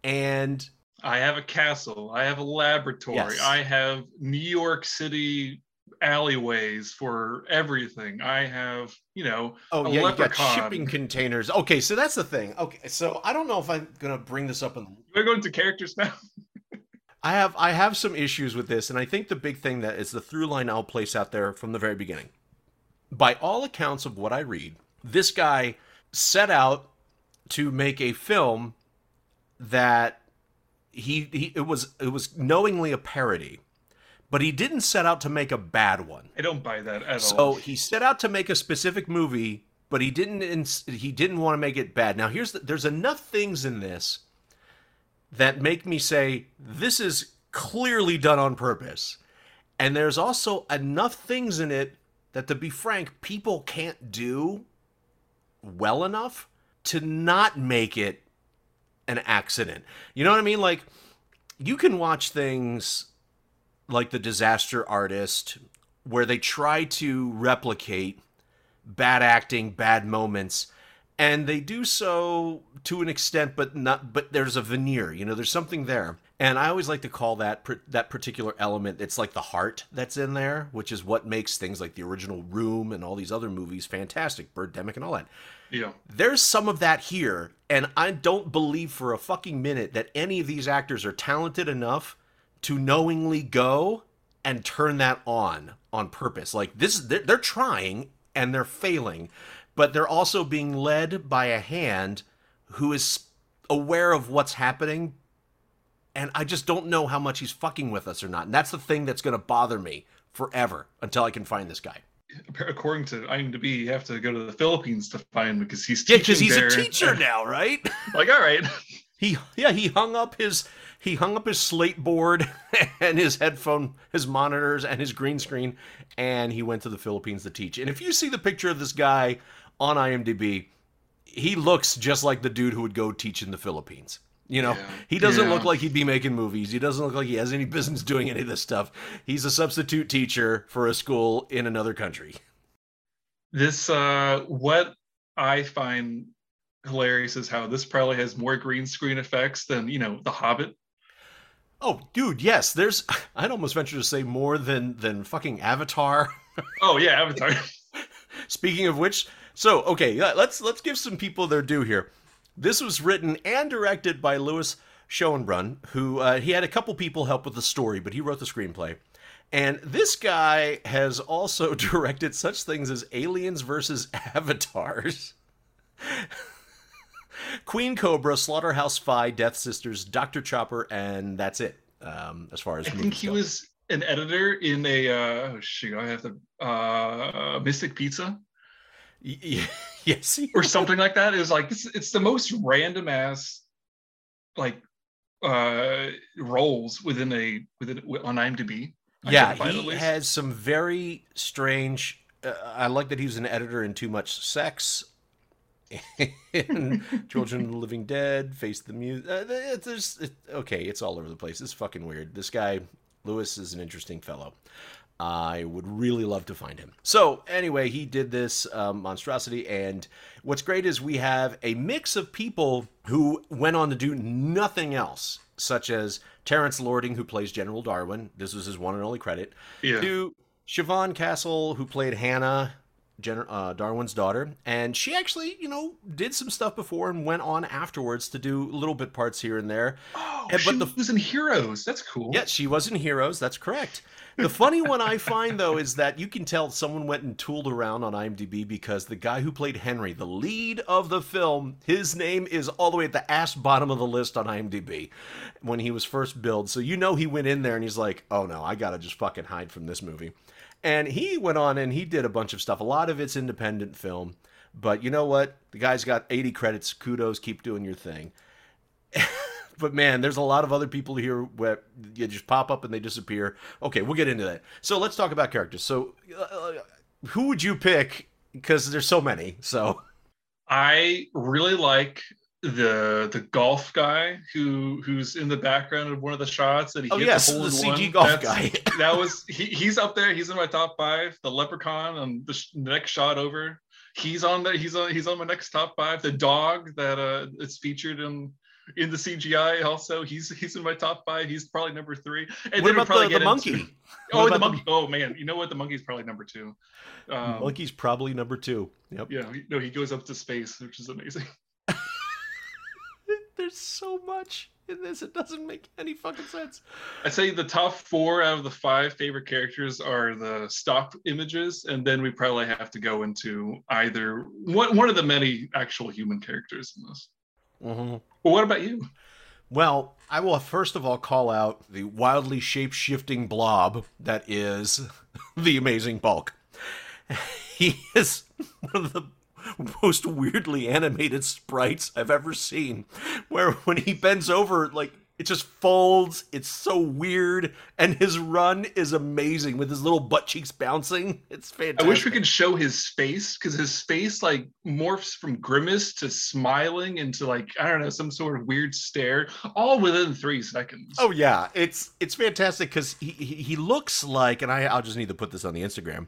And 0.04 0.68
I 1.04 1.18
have 1.18 1.38
a 1.38 1.42
castle. 1.42 2.12
I 2.14 2.26
have 2.26 2.38
a 2.38 2.44
laboratory. 2.44 3.18
Yes. 3.18 3.42
I 3.42 3.58
have 3.58 4.04
New 4.20 4.38
York 4.38 4.86
City 4.86 5.62
alleyways 6.02 6.92
for 6.92 7.46
everything. 7.50 8.22
I 8.22 8.46
have, 8.46 8.94
you 9.14 9.24
know, 9.24 9.56
Oh 9.72 9.86
a 9.86 9.92
yeah, 9.92 10.10
you 10.10 10.16
got 10.16 10.36
shipping 10.36 10.86
containers. 10.86 11.50
Okay, 11.50 11.80
so 11.80 11.96
that's 11.96 12.16
the 12.16 12.24
thing. 12.24 12.54
Okay, 12.58 12.88
so 12.88 13.22
I 13.24 13.34
don't 13.34 13.48
know 13.48 13.60
if 13.60 13.70
I'm 13.70 13.88
gonna 14.00 14.18
bring 14.18 14.48
this 14.48 14.62
up 14.64 14.78
in 14.78 14.88
We're 15.16 15.24
going 15.24 15.42
to 15.42 15.52
characters 15.52 15.96
now. 15.98 16.14
I 17.24 17.32
have 17.32 17.56
I 17.58 17.72
have 17.72 17.98
some 17.98 18.16
issues 18.16 18.56
with 18.56 18.68
this, 18.68 18.90
and 18.90 19.00
I 19.00 19.06
think 19.06 19.28
the 19.28 19.36
big 19.36 19.58
thing 19.58 19.82
that 19.82 19.98
is 19.98 20.12
the 20.12 20.22
through 20.22 20.48
line 20.48 20.70
I'll 20.70 20.84
place 20.84 21.16
out 21.16 21.32
there 21.32 21.54
from 21.54 21.72
the 21.72 21.80
very 21.80 21.96
beginning. 21.96 22.30
By 23.12 23.36
all 23.36 23.64
accounts 23.64 24.06
of 24.06 24.18
what 24.18 24.34
I 24.34 24.40
read, 24.40 24.76
this 25.04 25.32
guy 25.32 25.76
set 26.12 26.50
out 26.50 26.90
to 27.50 27.72
make 27.72 28.02
a 28.02 28.14
film 28.14 28.74
that 29.60 30.22
he, 30.92 31.30
he 31.32 31.52
it 31.56 31.62
was 31.68 31.94
it 32.00 32.08
was 32.12 32.38
knowingly 32.38 32.92
a 32.92 32.98
parody, 32.98 33.60
but 34.32 34.42
he 34.42 34.52
didn't 34.52 34.82
set 34.82 35.06
out 35.06 35.22
to 35.22 35.30
make 35.30 35.52
a 35.52 35.58
bad 35.58 36.08
one. 36.08 36.30
I 36.38 36.42
don't 36.42 36.64
buy 36.64 36.82
that 36.82 37.04
at 37.04 37.22
So 37.22 37.36
all. 37.38 37.54
So 37.56 37.60
he 37.62 37.76
set 37.76 38.02
out 38.02 38.20
to 38.20 38.30
make 38.30 38.50
a 38.50 38.56
specific 38.56 39.08
movie, 39.08 39.66
but 39.90 40.02
he 40.02 40.10
didn't. 40.12 40.42
ins- 40.42 40.86
He 40.88 41.12
didn't 41.12 41.38
want 41.40 41.54
to 41.54 41.58
make 41.60 41.78
it 41.78 41.94
bad. 41.94 42.18
Now 42.18 42.30
here's 42.30 42.52
the, 42.54 42.60
there's 42.60 42.86
enough 42.86 43.20
things 43.20 43.66
in 43.66 43.80
this 43.82 44.20
that 45.32 45.62
make 45.62 45.86
me 45.86 46.00
say 46.00 46.48
this 46.58 47.00
is 47.00 47.34
clearly 47.52 48.18
done 48.18 48.40
on 48.40 48.56
purpose, 48.56 49.18
and 49.78 49.96
there's 49.96 50.18
also 50.18 50.66
enough 50.70 51.14
things 51.14 51.60
in 51.60 51.72
it 51.72 51.98
that, 52.36 52.48
to 52.48 52.56
be 52.56 52.70
frank, 52.70 53.22
people 53.22 53.62
can't 53.62 54.12
do 54.12 54.66
well 55.64 56.04
enough 56.04 56.50
to 56.84 57.00
not 57.00 57.58
make 57.58 57.98
it 57.98 58.24
an 59.08 59.20
accident. 59.20 59.86
You 60.14 60.26
know 60.26 60.32
what 60.32 60.40
I 60.40 60.44
mean? 60.44 60.60
Like 60.60 60.82
you 61.58 61.78
can 61.78 61.98
watch 61.98 62.32
things 62.32 63.06
like 63.88 64.10
the 64.10 64.20
disaster 64.20 64.88
artist 64.90 65.60
where 66.04 66.26
they 66.26 66.38
try 66.38 66.84
to 66.84 67.32
replicate 67.32 68.20
bad 68.86 69.24
acting 69.24 69.72
bad 69.72 70.06
moments 70.06 70.68
and 71.18 71.48
they 71.48 71.62
do 71.62 71.86
so 71.86 72.64
to 72.84 73.02
an 73.02 73.08
extent 73.08 73.56
but 73.56 73.76
not 73.76 74.14
but 74.14 74.32
there's 74.32 74.56
a 74.56 74.62
veneer 74.62 75.12
you 75.12 75.26
know 75.26 75.34
there's 75.34 75.50
something 75.50 75.86
there 75.86 76.20
and 76.40 76.60
i 76.60 76.70
always 76.70 76.90
like 76.90 77.02
to 77.02 77.10
call 77.10 77.36
that 77.38 77.66
that 77.88 78.10
particular 78.10 78.54
element 78.60 79.02
it's 79.02 79.18
like 79.18 79.34
the 79.34 79.42
heart 79.42 79.86
that's 79.92 80.18
in 80.18 80.34
there 80.34 80.70
which 80.72 80.92
is 80.92 81.04
what 81.04 81.26
makes 81.26 81.58
things 81.58 81.80
like 81.80 81.96
the 81.96 82.04
original 82.04 82.44
room 82.44 82.92
and 82.92 83.04
all 83.04 83.16
these 83.16 83.32
other 83.32 83.50
movies 83.50 83.86
fantastic 83.86 84.54
birdemic 84.54 84.96
and 84.96 85.04
all 85.04 85.14
that 85.14 85.28
yeah. 85.72 85.92
there's 86.08 86.42
some 86.42 86.68
of 86.68 86.80
that 86.80 87.02
here, 87.02 87.52
and 87.70 87.90
I 87.98 88.12
don't 88.12 88.52
believe 88.52 88.92
for 88.92 89.14
a 89.14 89.18
fucking 89.18 89.62
minute 89.62 89.94
that 89.94 90.10
any 90.16 90.40
of 90.40 90.48
these 90.48 90.68
actors 90.68 91.06
are 91.06 91.12
talented 91.12 91.68
enough 91.68 92.16
to 92.64 92.80
knowingly 92.80 93.44
go 93.44 94.04
and 94.44 94.64
turn 94.64 94.98
that 94.98 95.22
on 95.26 95.72
on 95.92 96.10
purpose. 96.10 96.54
Like 96.54 96.78
this, 96.78 97.00
they're, 97.00 97.20
they're 97.20 97.38
trying 97.38 98.10
and 98.36 98.54
they're 98.54 98.64
failing, 98.64 99.30
but 99.76 99.94
they're 99.94 100.08
also 100.08 100.44
being 100.44 100.74
led 100.74 101.28
by 101.28 101.48
a 101.48 101.60
hand 101.60 102.24
who 102.74 102.94
is 102.94 103.26
aware 103.70 104.12
of 104.12 104.30
what's 104.30 104.54
happening. 104.54 105.16
And 106.16 106.32
I 106.34 106.46
just 106.46 106.66
don't 106.66 106.88
know 106.88 107.08
how 107.08 107.20
much 107.20 107.40
he's 107.40 107.52
fucking 107.52 107.92
with 107.92 108.08
us 108.08 108.24
or 108.24 108.30
not. 108.30 108.46
And 108.46 108.54
that's 108.54 108.72
the 108.72 108.78
thing 108.78 109.06
that's 109.06 109.22
going 109.22 109.34
to 109.34 109.38
bother 109.38 109.78
me 109.80 110.06
forever 110.32 110.88
until 111.02 111.24
I 111.26 111.32
can 111.32 111.44
find 111.46 111.70
this 111.70 111.80
guy. 111.82 111.98
According 112.60 113.06
to 113.06 113.22
IMDb, 113.28 113.78
you 113.78 113.92
have 113.92 114.04
to 114.06 114.20
go 114.20 114.32
to 114.32 114.40
the 114.46 114.54
Philippines 114.54 115.10
to 115.10 115.20
find 115.20 115.50
him 115.52 115.60
because 115.60 115.86
he's 115.86 116.08
Yeah, 116.10 116.18
because 116.18 116.40
he's 116.40 116.56
there. 116.56 116.68
a 116.68 116.72
teacher 116.72 117.16
now, 117.20 117.46
right? 117.46 117.86
like, 118.14 118.30
all 118.30 118.40
right. 118.42 118.64
He 119.18 119.38
yeah, 119.56 119.72
he 119.72 119.88
hung 119.88 120.16
up 120.16 120.36
his 120.40 120.68
he 121.00 121.16
hung 121.16 121.38
up 121.38 121.48
his 121.48 121.60
slate 121.60 121.98
board 122.04 122.50
and 123.00 123.18
his 123.18 123.38
headphone, 123.38 123.94
his 124.12 124.28
monitors 124.28 124.84
and 124.84 125.00
his 125.00 125.14
green 125.14 125.40
screen 125.40 125.78
and 126.18 126.52
he 126.52 126.62
went 126.62 126.82
to 126.84 126.90
the 126.90 126.98
Philippines 126.98 127.44
to 127.44 127.50
teach. 127.50 127.78
And 127.78 127.90
if 127.90 128.02
you 128.02 128.12
see 128.12 128.28
the 128.28 128.38
picture 128.38 128.70
of 128.70 128.80
this 128.80 128.92
guy 128.92 129.38
on 129.80 129.96
IMDb, 129.96 130.66
he 131.24 131.56
looks 131.56 131.96
just 131.96 132.24
like 132.24 132.42
the 132.42 132.50
dude 132.50 132.74
who 132.74 132.82
would 132.82 132.94
go 132.94 133.12
teach 133.14 133.42
in 133.42 133.52
the 133.52 133.58
Philippines. 133.58 134.20
You 134.48 134.62
know, 134.62 134.74
Yeah. 134.74 134.88
he 135.08 135.20
doesn't 135.20 135.48
Yeah. 135.48 135.54
look 135.54 135.64
like 135.64 135.80
he'd 135.80 135.94
be 135.94 136.04
making 136.04 136.34
movies. 136.36 136.72
He 136.72 136.78
doesn't 136.80 137.04
look 137.04 137.16
like 137.16 137.28
he 137.28 137.36
has 137.36 137.52
any 137.52 137.66
business 137.66 138.04
doing 138.04 138.30
any 138.30 138.42
of 138.42 138.48
this 138.48 138.62
stuff. 138.62 138.92
He's 139.26 139.44
a 139.46 139.50
substitute 139.52 140.08
teacher 140.08 140.66
for 140.70 140.88
a 140.88 140.94
school 140.94 141.48
in 141.50 141.66
another 141.66 141.94
country. 141.94 142.36
This 143.52 143.90
uh 143.90 144.44
what 144.48 144.94
I 145.38 145.64
find 145.64 146.28
hilarious 146.86 147.36
is 147.36 147.50
how 147.50 147.66
this 147.68 147.86
probably 147.86 148.18
has 148.18 148.38
more 148.38 148.58
green 148.58 148.86
screen 148.86 149.18
effects 149.18 149.66
than, 149.66 149.88
you 149.88 149.98
know, 149.98 150.20
The 150.24 150.32
Hobbit. 150.32 150.76
Oh, 151.82 152.02
dude, 152.14 152.42
yes, 152.42 152.74
there's 152.74 153.04
I'd 153.36 153.52
almost 153.52 153.74
venture 153.74 153.98
to 153.98 154.04
say 154.04 154.24
more 154.24 154.58
than 154.58 154.96
than 154.98 155.24
fucking 155.24 155.62
Avatar. 155.62 156.30
Oh 156.82 156.96
yeah, 156.98 157.22
Avatar. 157.22 157.52
Speaking 158.48 158.88
of 158.88 158.98
which, 158.98 159.28
so 159.56 159.82
okay, 159.84 160.14
let's 160.36 160.62
let's 160.62 160.80
give 160.80 160.98
some 160.98 161.18
people 161.18 161.48
their 161.48 161.62
due 161.62 161.82
here. 161.82 162.12
This 162.58 162.82
was 162.82 163.02
written 163.02 163.38
and 163.44 163.70
directed 163.70 164.22
by 164.22 164.38
Lewis 164.38 164.78
Schoenbrun, 165.10 165.78
who 165.90 166.20
uh, 166.20 166.40
he 166.40 166.52
had 166.52 166.64
a 166.64 166.68
couple 166.68 166.96
people 166.96 167.26
help 167.26 167.46
with 167.46 167.56
the 167.56 167.62
story, 167.62 168.00
but 168.00 168.14
he 168.14 168.22
wrote 168.22 168.40
the 168.40 168.46
screenplay. 168.46 168.98
And 169.52 169.80
this 169.84 170.16
guy 170.16 170.80
has 170.86 171.20
also 171.20 171.76
directed 171.76 172.36
such 172.36 172.64
things 172.64 172.90
as 172.90 173.06
Aliens 173.12 173.62
versus 173.62 174.08
Avatars. 174.36 175.34
Queen 177.66 177.96
Cobra, 177.96 178.38
Slaughterhouse 178.38 178.98
Five, 178.98 179.36
Death 179.36 179.56
Sisters, 179.56 180.06
Doctor 180.06 180.42
Chopper, 180.42 180.88
and 180.90 181.38
that's 181.38 181.62
it. 181.62 181.80
Um, 182.02 182.50
as 182.52 182.60
far 182.60 182.80
as 182.80 182.88
I 182.88 182.92
think 182.92 183.14
he 183.14 183.28
go. 183.28 183.34
was 183.34 183.68
an 183.90 184.04
editor 184.04 184.54
in 184.54 184.86
a 184.86 185.10
uh, 185.10 185.52
oh 185.52 185.58
shoot, 185.60 185.98
I 185.98 186.08
have 186.08 186.22
to 186.24 186.66
uh, 186.66 187.60
Mystic 187.64 187.96
Pizza 187.96 188.40
yes, 190.06 190.40
or 190.54 190.62
something 190.62 190.98
like 190.98 191.16
that. 191.16 191.34
It 191.34 191.40
was 191.40 191.50
like 191.50 191.70
this, 191.70 191.88
it's 191.96 192.12
the 192.12 192.20
most 192.20 192.54
random 192.64 193.08
ass 193.08 193.62
like 194.56 194.78
uh 195.44 196.08
roles 196.38 197.02
within 197.02 197.34
a 197.34 197.66
within 197.80 198.00
on 198.24 198.36
IMDb. 198.36 198.94
I 199.26 199.32
yeah, 199.32 199.54
he 199.56 199.90
has 199.92 200.28
some 200.28 200.52
very 200.52 201.26
strange. 201.34 202.24
Uh, 202.44 202.54
I 202.64 202.88
like 202.88 203.10
that 203.10 203.18
he 203.18 203.26
was 203.26 203.38
an 203.38 203.48
editor 203.48 203.84
in 203.84 203.96
Too 203.96 204.10
Much 204.10 204.46
Sex, 204.46 205.04
and 206.54 207.04
Children 207.30 207.66
of 207.66 207.72
the 207.72 207.78
Living 207.78 208.06
Dead, 208.06 208.54
Face 208.54 208.82
the 208.82 208.94
Music. 208.94 209.28
Uh, 209.28 209.44
there's 209.78 210.20
it, 210.20 210.34
okay, 210.52 210.84
it's 210.84 211.02
all 211.02 211.18
over 211.18 211.28
the 211.28 211.36
place. 211.36 211.60
It's 211.62 211.74
fucking 211.74 212.06
weird. 212.06 212.36
This 212.36 212.52
guy 212.52 212.82
Lewis 213.24 213.58
is 213.58 213.74
an 213.74 213.80
interesting 213.80 214.22
fellow. 214.22 214.54
I 215.20 215.64
would 215.64 215.88
really 215.88 216.26
love 216.26 216.46
to 216.48 216.56
find 216.56 216.80
him. 216.80 216.94
So 217.04 217.44
anyway, 217.48 217.90
he 217.90 218.06
did 218.06 218.32
this 218.32 218.68
um, 218.74 219.02
monstrosity, 219.02 219.68
and 219.68 220.08
what's 220.44 220.62
great 220.62 220.86
is 220.86 221.02
we 221.02 221.18
have 221.18 221.58
a 221.64 221.74
mix 221.76 222.16
of 222.16 222.34
people 222.34 222.88
who 223.08 223.44
went 223.50 223.76
on 223.76 223.90
to 223.90 223.96
do 223.96 224.14
nothing 224.14 224.94
else, 224.94 225.40
such 225.58 225.90
as 225.90 226.20
Terrence 226.44 226.80
Lording, 226.80 227.16
who 227.16 227.24
plays 227.24 227.52
General 227.52 227.82
Darwin. 227.82 228.30
This 228.38 228.54
was 228.54 228.66
his 228.66 228.78
one 228.78 228.96
and 228.96 229.04
only 229.04 229.20
credit. 229.20 229.54
Yeah. 229.82 230.02
To 230.02 230.36
Shevaun 230.68 231.14
Kastl, 231.14 231.78
who 231.78 231.86
played 231.86 232.16
Hannah, 232.16 232.74
Gen- 233.22 233.46
uh, 233.48 233.74
Darwin's 233.74 234.14
daughter, 234.14 234.52
and 234.66 234.96
she 234.96 235.16
actually, 235.16 235.56
you 235.60 235.70
know, 235.70 235.94
did 236.16 236.34
some 236.36 236.50
stuff 236.50 236.76
before 236.76 237.10
and 237.10 237.26
went 237.26 237.42
on 237.42 237.64
afterwards 237.66 238.28
to 238.30 238.40
do 238.40 238.70
little 238.72 238.96
bit 238.96 239.14
parts 239.14 239.40
here 239.40 239.58
and 239.58 239.70
there. 239.70 239.96
Oh, 240.16 240.48
And- 240.52 240.60
she 240.62 240.70
but 240.72 240.80
the 240.80 240.94
was 240.98 241.10
in 241.10 241.16
Heroes. 241.18 241.86
That's 241.86 242.02
cool. 242.02 242.32
Yeah, 242.34 242.46
she 242.46 242.68
was 242.68 242.88
in 242.90 242.96
Heroes. 242.96 243.40
That's 243.40 243.58
correct. 243.58 244.02
The 244.38 244.50
funny 244.50 244.82
one 244.82 245.00
I 245.00 245.18
find 245.18 245.58
though 245.58 245.78
is 245.78 245.96
that 245.96 246.20
you 246.20 246.28
can 246.28 246.44
tell 246.44 246.70
someone 246.70 247.08
went 247.08 247.24
and 247.24 247.38
tooled 247.38 247.68
around 247.70 248.04
on 248.04 248.12
IMDb 248.12 248.68
because 248.68 249.06
the 249.06 249.16
guy 249.16 249.40
who 249.40 249.50
played 249.50 249.78
Henry, 249.78 250.12
the 250.12 250.28
lead 250.28 250.82
of 250.90 251.08
the 251.08 251.22
film, 251.22 251.78
his 251.86 252.18
name 252.18 252.46
is 252.52 252.68
all 252.68 252.92
the 252.92 252.98
way 252.98 253.06
at 253.06 253.14
the 253.14 253.32
ass 253.32 253.56
bottom 253.56 253.90
of 253.90 253.98
the 253.98 254.06
list 254.06 254.36
on 254.36 254.46
IMDb 254.48 255.10
when 255.62 255.80
he 255.80 255.90
was 255.90 256.04
first 256.04 256.42
billed. 256.42 256.70
So 256.70 256.82
you 256.82 256.98
know 256.98 257.16
he 257.16 257.26
went 257.28 257.48
in 257.48 257.62
there 257.62 257.76
and 257.76 257.84
he's 257.84 257.98
like, 257.98 258.26
"Oh 258.30 258.46
no, 258.46 258.62
I 258.62 258.76
gotta 258.76 258.98
just 259.00 259.16
fucking 259.18 259.46
hide 259.46 259.72
from 259.72 259.86
this 259.86 260.02
movie." 260.02 260.34
And 260.86 261.10
he 261.10 261.38
went 261.38 261.58
on 261.58 261.78
and 261.78 261.92
he 261.92 262.06
did 262.06 262.24
a 262.24 262.30
bunch 262.30 262.54
of 262.54 262.62
stuff. 262.62 262.80
A 262.80 262.84
lot 262.84 263.10
of 263.10 263.20
it's 263.20 263.36
independent 263.36 263.98
film, 263.98 264.36
but 264.74 265.04
you 265.04 265.10
know 265.10 265.26
what? 265.26 265.58
The 265.72 265.80
guy's 265.80 266.06
got 266.06 266.26
80 266.30 266.54
credits. 266.54 266.94
Kudos, 266.94 267.40
keep 267.40 267.62
doing 267.62 267.84
your 267.84 267.96
thing 267.96 268.32
but 269.78 269.94
man, 269.94 270.22
there's 270.22 270.38
a 270.38 270.42
lot 270.42 270.64
of 270.64 270.74
other 270.74 270.88
people 270.88 271.16
here 271.16 271.44
where 271.44 271.82
you 272.16 272.28
just 272.28 272.48
pop 272.48 272.72
up 272.72 272.84
and 272.84 272.94
they 272.94 273.00
disappear. 273.00 273.58
Okay, 273.82 274.02
we'll 274.02 274.16
get 274.16 274.28
into 274.28 274.46
that. 274.46 274.64
So 274.82 274.98
let's 274.98 275.16
talk 275.16 275.32
about 275.32 275.52
characters. 275.52 275.84
So, 275.84 276.16
uh, 276.38 276.74
who 277.28 277.48
would 277.48 277.64
you 277.64 277.76
pick? 277.76 278.30
Because 278.52 278.90
there's 278.92 279.08
so 279.08 279.20
many. 279.20 279.58
So, 279.60 280.02
I 280.70 281.28
really 281.34 281.76
like 281.76 282.24
the 282.70 283.30
the 283.32 283.42
golf 283.52 283.94
guy 283.94 284.40
who 284.54 285.02
who's 285.06 285.36
in 285.36 285.48
the 285.48 285.58
background 285.58 286.12
of 286.12 286.22
one 286.22 286.34
of 286.34 286.40
the 286.40 286.46
shots 286.46 286.94
that 286.94 287.04
he 287.04 287.12
Oh, 287.12 287.18
hits 287.18 287.28
yes, 287.28 287.52
hole 287.52 287.64
the 287.64 287.70
CG 287.70 287.86
one. 287.88 288.12
golf 288.12 288.28
That's- 288.42 288.44
guy. 288.72 288.92
that 288.98 289.18
was 289.18 289.44
he, 289.48 289.66
he's 289.66 289.98
up 289.98 290.16
there. 290.16 290.34
He's 290.34 290.50
in 290.50 290.56
my 290.56 290.68
top 290.68 290.96
five. 290.98 291.38
The 291.44 291.52
leprechaun 291.52 292.18
on 292.18 292.44
the, 292.46 292.54
sh- 292.54 292.72
the 292.74 292.90
next 292.90 293.12
shot 293.12 293.38
over. 293.38 293.80
He's 294.16 294.44
on 294.44 294.64
the 294.64 294.72
he's 294.78 294.96
on 294.96 295.12
he's 295.12 295.28
on 295.28 295.38
my 295.38 295.46
next 295.46 295.70
top 295.72 295.94
five. 295.96 296.22
The 296.22 296.32
dog 296.32 296.96
that 296.96 297.20
uh 297.20 297.48
is 297.60 297.78
featured 297.78 298.20
in 298.20 298.52
in 298.98 299.10
the 299.10 299.18
CGI 299.18 299.84
also. 299.84 300.24
He's 300.24 300.50
he's 300.58 300.76
in 300.76 300.84
my 300.84 300.94
top 300.94 301.24
five. 301.26 301.50
He's 301.50 301.68
probably 301.68 301.94
number 301.94 302.16
three. 302.16 302.48
And 302.72 302.82
what 302.82 302.90
then 302.90 302.96
about 302.96 303.08
probably 303.08 303.28
the, 303.34 303.40
the 303.40 303.46
monkey? 303.46 303.74
into- 303.74 303.88
oh, 304.34 304.50
the 304.50 304.60
monkey. 304.60 304.84
Oh 304.88 305.08
man, 305.08 305.36
you 305.38 305.44
know 305.46 305.56
what? 305.56 305.70
The 305.70 305.76
monkey's 305.76 306.04
probably 306.04 306.24
number 306.24 306.44
two. 306.46 306.76
Um, 307.30 307.60
Monkey's 307.62 307.92
probably 307.92 308.34
number 308.36 308.56
two. 308.56 308.90
Yep. 309.12 309.32
Yeah, 309.32 309.52
no, 309.70 309.80
he 309.80 309.90
goes 309.90 310.12
up 310.12 310.24
to 310.26 310.36
space, 310.36 310.80
which 310.80 311.00
is 311.00 311.10
amazing. 311.10 311.44
There's 313.66 313.80
so 313.80 314.20
much 314.28 314.70
in 314.88 315.02
this. 315.02 315.24
It 315.24 315.34
doesn't 315.34 315.66
make 315.66 315.90
any 315.98 316.14
fucking 316.14 316.46
sense. 316.46 316.82
I'd 317.24 317.34
say 317.34 317.50
the 317.50 317.64
top 317.64 317.94
four 317.94 318.44
out 318.44 318.60
of 318.60 318.64
the 318.64 318.70
five 318.70 319.14
favorite 319.14 319.48
characters 319.48 320.00
are 320.00 320.36
the 320.36 320.68
stock 320.70 321.16
images, 321.26 321.86
and 321.86 322.06
then 322.06 322.22
we 322.22 322.30
probably 322.30 322.68
have 322.68 322.92
to 322.92 323.00
go 323.00 323.24
into 323.24 323.84
either 323.90 324.46
one, 324.66 324.96
one 324.96 325.10
of 325.10 325.16
the 325.16 325.24
many 325.24 325.68
actual 325.74 326.10
human 326.10 326.40
characters 326.40 326.94
in 326.96 327.08
this. 327.08 327.30
Mm-hmm. 327.84 328.10
Well, 328.44 328.54
what 328.54 328.64
about 328.64 328.84
you? 328.84 329.10
Well, 329.72 330.16
I 330.30 330.42
will 330.42 330.60
first 330.60 330.96
of 330.96 331.04
all 331.04 331.18
call 331.18 331.50
out 331.50 331.92
the 331.92 332.04
wildly 332.04 332.60
shape 332.60 332.94
shifting 332.94 333.48
blob 333.48 334.06
that 334.20 334.48
is 334.48 335.10
the 335.58 335.78
amazing 335.78 336.20
bulk. 336.20 336.54
He 337.78 338.00
is 338.16 338.44
one 338.92 339.06
of 339.06 339.12
the 339.12 339.24
most 340.04 340.26
weirdly 340.26 340.88
animated 340.88 341.44
sprites 341.44 342.12
I've 342.16 342.32
ever 342.32 342.54
seen. 342.54 343.06
Where 343.50 343.72
when 343.72 343.98
he 343.98 344.14
bends 344.14 344.50
over, 344.50 344.90
like 344.90 345.14
it 345.38 345.46
just 345.46 345.66
folds. 345.66 346.46
It's 346.54 346.70
so 346.70 346.98
weird, 346.98 347.74
and 347.98 348.16
his 348.16 348.40
run 348.40 348.86
is 348.96 349.12
amazing 349.12 349.78
with 349.78 349.90
his 349.90 350.02
little 350.02 350.22
butt 350.22 350.48
cheeks 350.48 350.72
bouncing. 350.72 351.42
It's 351.50 351.72
fantastic. 351.72 352.06
I 352.06 352.08
wish 352.08 352.24
we 352.24 352.32
could 352.32 352.48
show 352.48 352.76
his 352.76 353.08
face 353.10 353.58
because 353.58 353.74
his 353.74 354.02
face 354.02 354.42
like 354.42 354.68
morphs 354.88 355.34
from 355.34 355.58
grimace 355.58 356.14
to 356.16 356.30
smiling 356.30 357.18
into 357.18 357.46
like 357.46 357.68
I 357.80 357.90
don't 357.90 358.02
know 358.02 358.10
some 358.10 358.32
sort 358.32 358.60
of 358.60 358.66
weird 358.66 358.96
stare, 358.96 359.50
all 359.76 360.00
within 360.00 360.34
three 360.34 360.62
seconds. 360.62 361.16
Oh 361.20 361.32
yeah, 361.32 361.68
it's 361.74 362.12
it's 362.22 362.36
fantastic 362.36 362.90
because 362.90 363.18
he, 363.20 363.32
he 363.32 363.56
he 363.56 363.76
looks 363.76 364.24
like, 364.24 364.62
and 364.62 364.72
I 364.72 364.86
I'll 364.86 365.02
just 365.02 365.18
need 365.18 365.28
to 365.28 365.36
put 365.36 365.52
this 365.52 365.66
on 365.66 365.74
the 365.74 365.82
Instagram. 365.82 366.28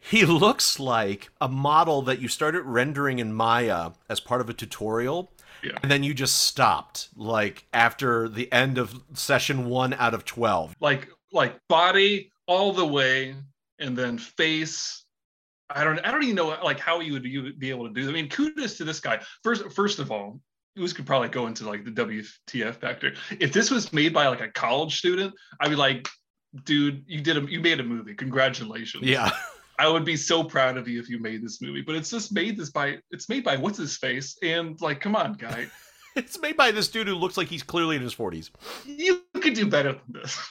He 0.00 0.24
looks 0.24 0.80
like 0.80 1.30
a 1.40 1.48
model 1.48 2.02
that 2.02 2.20
you 2.20 2.28
started 2.28 2.62
rendering 2.62 3.18
in 3.18 3.32
Maya 3.32 3.90
as 4.08 4.18
part 4.18 4.40
of 4.40 4.48
a 4.48 4.54
tutorial, 4.54 5.30
Yeah. 5.62 5.78
and 5.82 5.90
then 5.90 6.02
you 6.02 6.14
just 6.14 6.38
stopped 6.38 7.08
like 7.14 7.66
after 7.72 8.28
the 8.28 8.50
end 8.52 8.78
of 8.78 9.02
session 9.14 9.66
one 9.66 9.92
out 9.94 10.14
of 10.14 10.24
twelve. 10.24 10.74
like 10.80 11.08
like 11.32 11.56
body 11.68 12.32
all 12.46 12.72
the 12.72 12.86
way 12.86 13.36
and 13.78 13.96
then 13.96 14.18
face 14.18 15.04
i 15.70 15.84
don't 15.84 16.00
i 16.00 16.10
don't 16.10 16.24
even 16.24 16.34
know 16.34 16.48
like 16.64 16.80
how 16.80 16.98
you 16.98 17.12
would 17.12 17.24
you 17.24 17.52
be 17.52 17.70
able 17.70 17.86
to 17.86 17.94
do 17.94 18.02
that. 18.04 18.10
i 18.10 18.12
mean 18.14 18.28
kudos 18.28 18.76
to 18.76 18.82
this 18.84 18.98
guy 18.98 19.20
first 19.44 19.70
first 19.70 20.00
of 20.00 20.10
all 20.10 20.40
this 20.74 20.92
could 20.92 21.06
probably 21.06 21.28
go 21.28 21.46
into 21.46 21.64
like 21.68 21.84
the 21.84 21.90
wtf 21.92 22.74
factor 22.74 23.12
if 23.38 23.52
this 23.52 23.70
was 23.70 23.92
made 23.92 24.12
by 24.12 24.26
like 24.26 24.40
a 24.40 24.48
college 24.48 24.98
student 24.98 25.32
i'd 25.60 25.68
be 25.70 25.76
like 25.76 26.08
dude 26.64 27.04
you 27.06 27.20
did 27.20 27.36
a 27.36 27.48
you 27.48 27.60
made 27.60 27.78
a 27.78 27.84
movie 27.84 28.14
congratulations 28.14 29.06
Yeah, 29.06 29.30
i 29.80 29.88
would 29.88 30.04
be 30.04 30.16
so 30.16 30.44
proud 30.44 30.76
of 30.76 30.86
you 30.86 31.00
if 31.00 31.08
you 31.08 31.18
made 31.18 31.42
this 31.42 31.60
movie 31.60 31.82
but 31.82 31.94
it's 31.94 32.10
just 32.10 32.32
made 32.32 32.56
this 32.56 32.70
by 32.70 32.96
it's 33.10 33.28
made 33.28 33.44
by 33.44 33.56
what's 33.56 33.78
his 33.78 33.96
face 33.96 34.36
and 34.42 34.80
like 34.80 35.00
come 35.00 35.16
on 35.16 35.32
guy 35.34 35.66
it's 36.16 36.40
made 36.40 36.56
by 36.56 36.70
this 36.70 36.88
dude 36.88 37.06
who 37.06 37.14
looks 37.14 37.36
like 37.36 37.48
he's 37.48 37.62
clearly 37.62 37.96
in 37.96 38.02
his 38.02 38.12
forties. 38.12 38.50
you 38.84 39.22
could 39.40 39.54
do 39.54 39.66
better 39.66 39.92
than 39.92 40.22
this 40.22 40.38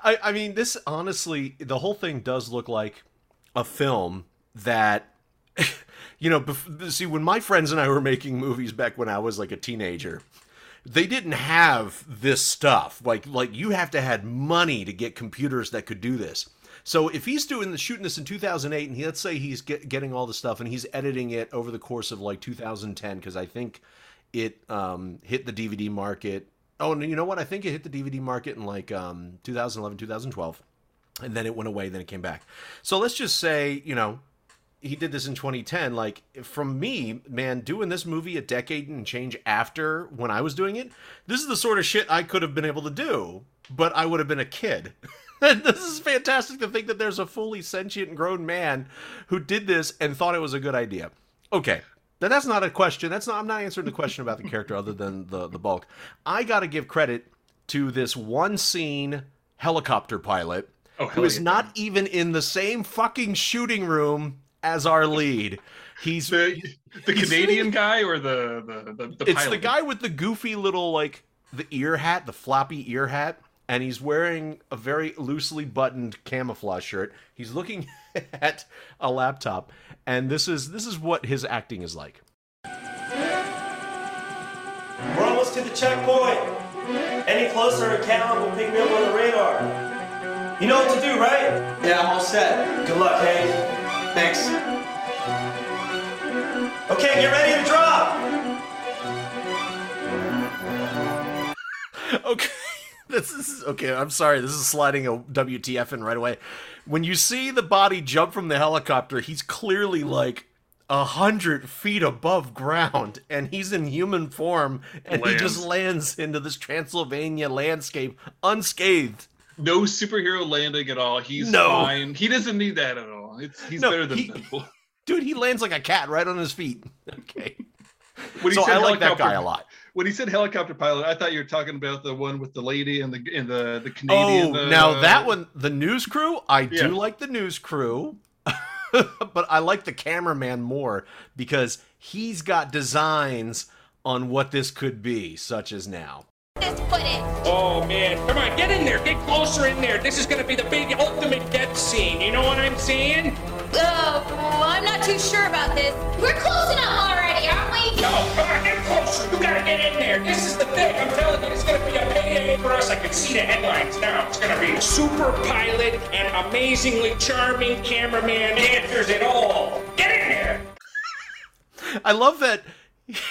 I, 0.00 0.18
I 0.22 0.32
mean, 0.32 0.54
this 0.54 0.76
honestly, 0.86 1.56
the 1.58 1.78
whole 1.78 1.94
thing 1.94 2.20
does 2.20 2.50
look 2.50 2.68
like 2.68 3.02
a 3.56 3.64
film 3.64 4.26
that, 4.54 5.12
you 6.18 6.30
know, 6.30 6.40
bef- 6.40 6.90
see, 6.92 7.06
when 7.06 7.22
my 7.22 7.40
friends 7.40 7.72
and 7.72 7.80
I 7.80 7.88
were 7.88 8.00
making 8.00 8.38
movies 8.38 8.72
back 8.72 8.96
when 8.96 9.08
I 9.08 9.18
was 9.18 9.38
like 9.38 9.52
a 9.52 9.56
teenager, 9.56 10.22
they 10.86 11.06
didn't 11.06 11.32
have 11.32 12.04
this 12.08 12.44
stuff. 12.44 13.02
Like, 13.04 13.26
like 13.26 13.54
you 13.54 13.70
have 13.70 13.90
to 13.92 14.00
had 14.00 14.24
money 14.24 14.84
to 14.84 14.92
get 14.92 15.16
computers 15.16 15.70
that 15.72 15.86
could 15.86 16.00
do 16.00 16.16
this. 16.16 16.48
So 16.88 17.08
if 17.08 17.26
he's 17.26 17.44
doing 17.44 17.70
the 17.70 17.76
shooting 17.76 18.02
this 18.02 18.16
in 18.16 18.24
2008, 18.24 18.88
and 18.88 18.96
he, 18.96 19.04
let's 19.04 19.20
say 19.20 19.36
he's 19.36 19.60
get, 19.60 19.90
getting 19.90 20.14
all 20.14 20.26
the 20.26 20.32
stuff 20.32 20.58
and 20.58 20.66
he's 20.66 20.86
editing 20.94 21.32
it 21.32 21.52
over 21.52 21.70
the 21.70 21.78
course 21.78 22.12
of 22.12 22.22
like 22.22 22.40
2010, 22.40 23.18
because 23.18 23.36
I 23.36 23.44
think 23.44 23.82
it 24.32 24.62
um, 24.70 25.18
hit 25.22 25.44
the 25.44 25.52
DVD 25.52 25.90
market. 25.90 26.48
Oh, 26.80 26.92
and 26.92 27.02
you 27.02 27.14
know 27.14 27.26
what? 27.26 27.38
I 27.38 27.44
think 27.44 27.66
it 27.66 27.72
hit 27.72 27.82
the 27.82 27.90
DVD 27.90 28.22
market 28.22 28.56
in 28.56 28.64
like 28.64 28.90
um, 28.90 29.34
2011, 29.42 29.98
2012, 29.98 30.62
and 31.20 31.34
then 31.34 31.44
it 31.44 31.54
went 31.54 31.68
away. 31.68 31.90
Then 31.90 32.00
it 32.00 32.06
came 32.06 32.22
back. 32.22 32.44
So 32.80 32.98
let's 32.98 33.14
just 33.14 33.36
say, 33.36 33.82
you 33.84 33.94
know, 33.94 34.20
he 34.80 34.96
did 34.96 35.12
this 35.12 35.26
in 35.26 35.34
2010. 35.34 35.94
Like 35.94 36.22
from 36.42 36.80
me, 36.80 37.20
man, 37.28 37.60
doing 37.60 37.90
this 37.90 38.06
movie 38.06 38.38
a 38.38 38.40
decade 38.40 38.88
and 38.88 39.04
change 39.04 39.36
after 39.44 40.04
when 40.06 40.30
I 40.30 40.40
was 40.40 40.54
doing 40.54 40.76
it, 40.76 40.90
this 41.26 41.42
is 41.42 41.48
the 41.48 41.56
sort 41.56 41.78
of 41.78 41.84
shit 41.84 42.10
I 42.10 42.22
could 42.22 42.40
have 42.40 42.54
been 42.54 42.64
able 42.64 42.80
to 42.80 42.90
do, 42.90 43.44
but 43.68 43.94
I 43.94 44.06
would 44.06 44.20
have 44.20 44.28
been 44.28 44.40
a 44.40 44.46
kid. 44.46 44.94
This 45.64 45.82
is 45.84 46.00
fantastic 46.00 46.58
to 46.60 46.68
think 46.68 46.86
that 46.88 46.98
there's 46.98 47.18
a 47.18 47.26
fully 47.26 47.62
sentient 47.62 48.14
grown 48.14 48.44
man 48.44 48.88
who 49.28 49.38
did 49.38 49.66
this 49.66 49.94
and 50.00 50.16
thought 50.16 50.34
it 50.34 50.40
was 50.40 50.54
a 50.54 50.60
good 50.60 50.74
idea. 50.74 51.10
Okay. 51.52 51.82
Now 52.20 52.28
that's 52.28 52.46
not 52.46 52.64
a 52.64 52.70
question. 52.70 53.10
That's 53.10 53.26
not 53.26 53.36
I'm 53.36 53.46
not 53.46 53.62
answering 53.62 53.84
the 53.86 53.92
question 53.92 54.22
about 54.22 54.38
the 54.38 54.48
character 54.48 54.74
other 54.74 54.92
than 54.92 55.26
the 55.28 55.46
the 55.48 55.58
bulk. 55.58 55.86
I 56.26 56.42
got 56.42 56.60
to 56.60 56.66
give 56.66 56.88
credit 56.88 57.26
to 57.68 57.90
this 57.90 58.16
one 58.16 58.58
scene 58.58 59.22
helicopter 59.56 60.18
pilot 60.18 60.68
Oh, 61.00 61.06
who 61.06 61.22
is 61.22 61.36
yeah. 61.36 61.44
not 61.44 61.70
even 61.76 62.06
in 62.08 62.32
the 62.32 62.42
same 62.42 62.82
fucking 62.82 63.34
shooting 63.34 63.84
room 63.84 64.40
as 64.64 64.84
our 64.84 65.06
lead. 65.06 65.60
He's 66.02 66.28
The 66.28 66.60
the 67.06 67.12
he's 67.12 67.30
Canadian 67.30 67.70
guy 67.70 68.02
or 68.02 68.18
the 68.18 68.62
the 68.66 68.92
the, 68.92 69.24
the 69.24 69.30
it's 69.30 69.46
the 69.46 69.58
guy 69.58 69.82
with 69.82 70.00
the 70.00 70.08
goofy 70.08 70.56
little 70.56 70.90
like 70.90 71.22
the 71.52 71.66
ear 71.70 71.96
hat, 71.96 72.26
the 72.26 72.32
floppy 72.32 72.90
ear 72.90 73.06
hat, 73.06 73.40
and 73.68 73.82
he's 73.82 74.00
wearing 74.00 74.58
a 74.70 74.76
very 74.76 75.12
loosely 75.18 75.64
buttoned 75.64 76.24
camouflage 76.24 76.84
shirt. 76.84 77.12
He's 77.34 77.52
looking 77.52 77.86
at 78.32 78.64
a 78.98 79.10
laptop, 79.12 79.70
and 80.06 80.30
this 80.30 80.48
is 80.48 80.70
this 80.72 80.86
is 80.86 80.98
what 80.98 81.26
his 81.26 81.44
acting 81.44 81.82
is 81.82 81.94
like. 81.94 82.22
We're 85.16 85.24
almost 85.24 85.54
to 85.54 85.60
the 85.60 85.70
checkpoint. 85.70 86.38
Any 87.28 87.52
closer, 87.52 87.90
a 87.90 88.02
cannon 88.04 88.42
will 88.42 88.56
pick 88.56 88.72
me 88.72 88.80
up 88.80 88.90
on 88.90 89.02
the 89.02 89.14
radar. 89.14 89.60
You 90.60 90.66
know 90.66 90.78
what 90.78 90.94
to 90.94 91.00
do, 91.00 91.20
right? 91.20 91.78
Yeah, 91.84 92.00
I'm 92.00 92.06
all 92.06 92.20
set. 92.20 92.86
Good 92.86 92.96
luck, 92.96 93.20
Hank. 93.20 93.50
Thanks. 94.14 94.48
Okay, 96.90 97.20
get 97.20 97.30
ready 97.30 97.62
to 97.62 97.68
drop. 97.68 98.16
Okay. 102.24 102.48
This 103.10 103.30
is 103.32 103.64
okay. 103.64 103.92
I'm 103.94 104.10
sorry. 104.10 104.40
This 104.40 104.50
is 104.52 104.66
sliding 104.66 105.06
a 105.06 105.16
WTF 105.18 105.92
in 105.92 106.04
right 106.04 106.16
away. 106.16 106.36
When 106.84 107.04
you 107.04 107.14
see 107.14 107.50
the 107.50 107.62
body 107.62 108.00
jump 108.00 108.32
from 108.32 108.48
the 108.48 108.58
helicopter, 108.58 109.20
he's 109.20 109.40
clearly 109.42 110.04
like 110.04 110.46
a 110.90 111.04
hundred 111.04 111.68
feet 111.68 112.02
above 112.02 112.54
ground, 112.54 113.20
and 113.28 113.48
he's 113.48 113.72
in 113.72 113.86
human 113.86 114.28
form, 114.30 114.80
and 115.04 115.24
he 115.24 115.36
just 115.36 115.62
lands 115.64 116.18
into 116.18 116.40
this 116.40 116.56
Transylvania 116.56 117.48
landscape 117.48 118.18
unscathed. 118.42 119.26
no 119.58 119.80
superhero 119.80 120.48
landing 120.48 120.88
at 120.88 120.98
all. 120.98 121.18
He's 121.18 121.50
No. 121.50 121.68
fine. 121.68 122.14
He 122.14 122.28
doesn't 122.28 122.56
need 122.56 122.76
that 122.76 122.96
at 122.98 123.08
all. 123.08 123.38
It's 123.38 123.66
he's 123.68 123.80
No, 123.80 123.90
better 123.90 124.06
than 124.06 124.18
he- 124.18 124.28
Deadpool. 124.30 124.68
Dude, 125.06 125.22
he 125.22 125.34
lands 125.34 125.62
like 125.62 125.72
a 125.72 125.80
cat 125.80 126.08
right 126.10 126.26
on 126.28 126.36
his 126.38 126.52
feet. 126.52 126.84
Okay. 127.20 127.56
When 128.42 128.52
he 128.52 128.56
So 128.56 128.70
I 128.70 128.78
like 128.78 129.00
that 129.00 129.16
guy 129.16 129.34
a 129.34 129.40
lot. 129.42 129.64
When 129.98 130.06
he 130.06 130.12
said 130.12 130.28
helicopter 130.28 130.74
pilot, 130.74 131.06
I 131.06 131.16
thought 131.16 131.32
you 131.32 131.40
were 131.40 131.44
talking 131.44 131.74
about 131.74 132.04
the 132.04 132.14
one 132.14 132.38
with 132.38 132.54
the 132.54 132.60
lady 132.62 133.00
and 133.00 133.12
the 133.12 133.20
and 133.34 133.48
the 133.48 133.80
the 133.82 133.90
Canadian. 133.90 134.54
Oh, 134.54 134.66
uh, 134.66 134.68
now 134.68 135.00
that 135.00 135.26
one, 135.26 135.48
the 135.56 135.70
news 135.70 136.06
crew, 136.06 136.38
I 136.48 136.60
Yeah. 136.70 136.86
do 136.86 136.94
like 136.94 137.18
the 137.18 137.26
news 137.26 137.58
crew, 137.58 138.18
but 138.92 139.46
I 139.50 139.58
like 139.58 139.82
the 139.82 139.92
cameraman 139.92 140.62
more 140.62 141.04
because 141.34 141.78
he's 141.98 142.42
got 142.42 142.70
designs 142.70 143.66
on 144.04 144.28
what 144.28 144.52
this 144.52 144.70
could 144.70 145.02
be, 145.02 145.34
such 145.34 145.72
as 145.72 145.88
now. 145.88 146.26
This 146.60 146.78
footage. 146.78 147.20
Oh 147.44 147.84
man, 147.88 148.24
come 148.28 148.38
on, 148.38 148.56
get 148.56 148.70
in 148.70 148.84
there, 148.84 149.00
get 149.04 149.18
closer 149.26 149.66
in 149.66 149.80
there. 149.80 149.98
This 150.00 150.16
is 150.20 150.26
gonna 150.26 150.44
be 150.44 150.54
the 150.54 150.62
big 150.70 150.92
ultimate 150.92 151.50
death 151.50 151.76
scene. 151.76 152.20
You 152.20 152.30
know 152.30 152.42
what 152.44 152.58
I'm 152.58 152.78
saying? 152.78 153.36
Oh, 153.74 154.24
well, 154.30 154.62
I'm 154.62 154.84
not 154.84 155.02
too 155.02 155.18
sure 155.18 155.46
about 155.46 155.74
this. 155.74 155.92
We're 156.22 156.38
close 156.38 156.70
enough 156.72 156.86
already, 156.86 157.08
aren't 157.08 157.14
we? 157.14 157.17
No, 158.08 158.32
come 158.34 158.48
on, 158.48 158.64
get 158.64 158.76
closer. 158.86 159.30
You 159.30 159.42
gotta 159.42 159.62
get 159.64 159.92
in 159.92 159.98
there. 159.98 160.18
This 160.24 160.46
is 160.46 160.56
the 160.56 160.64
thing. 160.64 160.96
I'm 160.96 161.14
telling 161.18 161.42
you, 161.42 161.48
it's 161.48 161.62
gonna 161.62 161.84
be 161.84 161.96
a 161.96 162.06
payday 162.10 162.56
for 162.56 162.72
us. 162.72 162.88
I 162.88 162.96
can 162.96 163.12
see 163.12 163.34
the 163.34 163.40
headlines 163.40 164.00
now. 164.00 164.26
It's 164.28 164.38
gonna 164.38 164.58
be 164.58 164.80
super 164.80 165.32
pilot 165.46 165.94
and 166.14 166.46
amazingly 166.46 167.14
charming 167.18 167.82
cameraman 167.82 168.56
answers 168.56 169.10
it 169.10 169.22
all. 169.22 169.82
Get 169.96 170.10
in 170.10 170.28
there. 170.30 170.62
I 172.02 172.12
love 172.12 172.40
that 172.40 172.62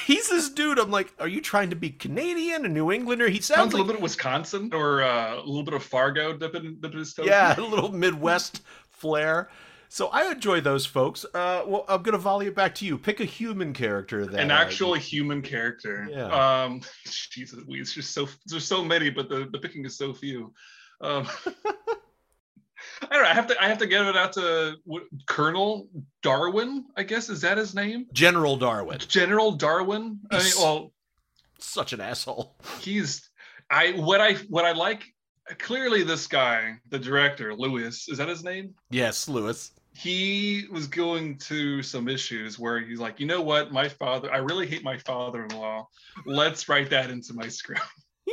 he's 0.05 0.29
this 0.29 0.49
dude. 0.49 0.77
I'm 0.79 0.91
like, 0.91 1.11
are 1.19 1.27
you 1.27 1.41
trying 1.41 1.69
to 1.71 1.75
be 1.75 1.89
Canadian, 1.89 2.65
a 2.65 2.67
New 2.67 2.91
Englander? 2.91 3.29
He 3.29 3.41
sounds 3.41 3.57
sounds 3.57 3.73
a 3.73 3.77
little 3.77 3.87
bit 3.87 3.95
of 3.95 4.01
Wisconsin 4.01 4.69
or 4.73 5.01
uh, 5.01 5.35
a 5.35 5.37
little 5.37 5.63
bit 5.63 5.73
of 5.73 5.83
Fargo 5.83 6.33
dipping 6.37 6.77
dipping 6.79 6.99
his 6.99 7.13
toe. 7.13 7.23
yeah, 7.23 7.55
a 7.59 7.61
little 7.61 7.91
Midwest 7.91 8.61
flair. 8.91 9.49
So 9.89 10.07
I 10.07 10.29
enjoy 10.31 10.61
those 10.61 10.85
folks. 10.85 11.25
Uh, 11.33 11.63
well, 11.65 11.85
I'm 11.87 12.01
gonna 12.01 12.17
volley 12.17 12.47
it 12.47 12.55
back 12.55 12.75
to 12.75 12.85
you. 12.85 12.97
Pick 12.97 13.19
a 13.19 13.25
human 13.25 13.73
character 13.73 14.25
that 14.25 14.39
an 14.39 14.51
actual 14.51 14.93
human 14.93 15.41
character. 15.41 16.07
Yeah. 16.09 16.25
Um, 16.25 16.81
Jesus, 17.31 17.59
it's 17.67 17.93
just 17.93 18.13
so 18.13 18.27
there's 18.47 18.65
so 18.65 18.83
many, 18.83 19.09
but 19.09 19.29
the, 19.29 19.47
the 19.51 19.59
picking 19.59 19.85
is 19.85 19.97
so 19.97 20.13
few. 20.13 20.53
Um, 21.01 21.27
I 23.01 23.13
don't 23.13 23.23
know. 23.23 23.29
I 23.29 23.33
have 23.33 23.47
to 23.47 23.63
I 23.63 23.67
have 23.67 23.77
to 23.79 23.87
give 23.87 24.05
it 24.07 24.17
out 24.17 24.33
to 24.33 24.75
what, 24.85 25.03
Colonel 25.27 25.87
Darwin. 26.23 26.85
I 26.95 27.03
guess 27.03 27.29
is 27.29 27.41
that 27.41 27.57
his 27.57 27.75
name? 27.75 28.07
General 28.13 28.57
Darwin. 28.57 28.99
General 28.99 29.51
Darwin. 29.51 30.19
I 30.31 30.39
mean, 30.39 30.53
well, 30.57 30.91
Such 31.59 31.93
an 31.93 32.01
asshole. 32.01 32.55
he's 32.81 33.29
I 33.69 33.91
what 33.91 34.21
I 34.21 34.33
what 34.49 34.65
I 34.65 34.71
like. 34.73 35.03
Clearly, 35.59 36.03
this 36.03 36.27
guy, 36.27 36.73
the 36.89 36.99
director, 36.99 37.53
Lewis, 37.55 38.07
is 38.09 38.17
that 38.17 38.27
his 38.27 38.43
name? 38.43 38.75
Yes, 38.89 39.27
Lewis. 39.29 39.71
he 39.93 40.65
was 40.71 40.87
going 40.87 41.37
to 41.39 41.81
some 41.81 42.07
issues 42.07 42.59
where 42.59 42.79
he's 42.79 42.99
like, 42.99 43.19
you 43.19 43.25
know 43.25 43.41
what, 43.41 43.71
my 43.71 43.87
father, 43.89 44.31
I 44.31 44.37
really 44.37 44.67
hate 44.67 44.83
my 44.83 44.97
father-in-law. 44.97 45.87
Let's 46.25 46.69
write 46.69 46.89
that 46.91 47.09
into 47.09 47.33
my 47.33 47.47
script. 47.47 47.81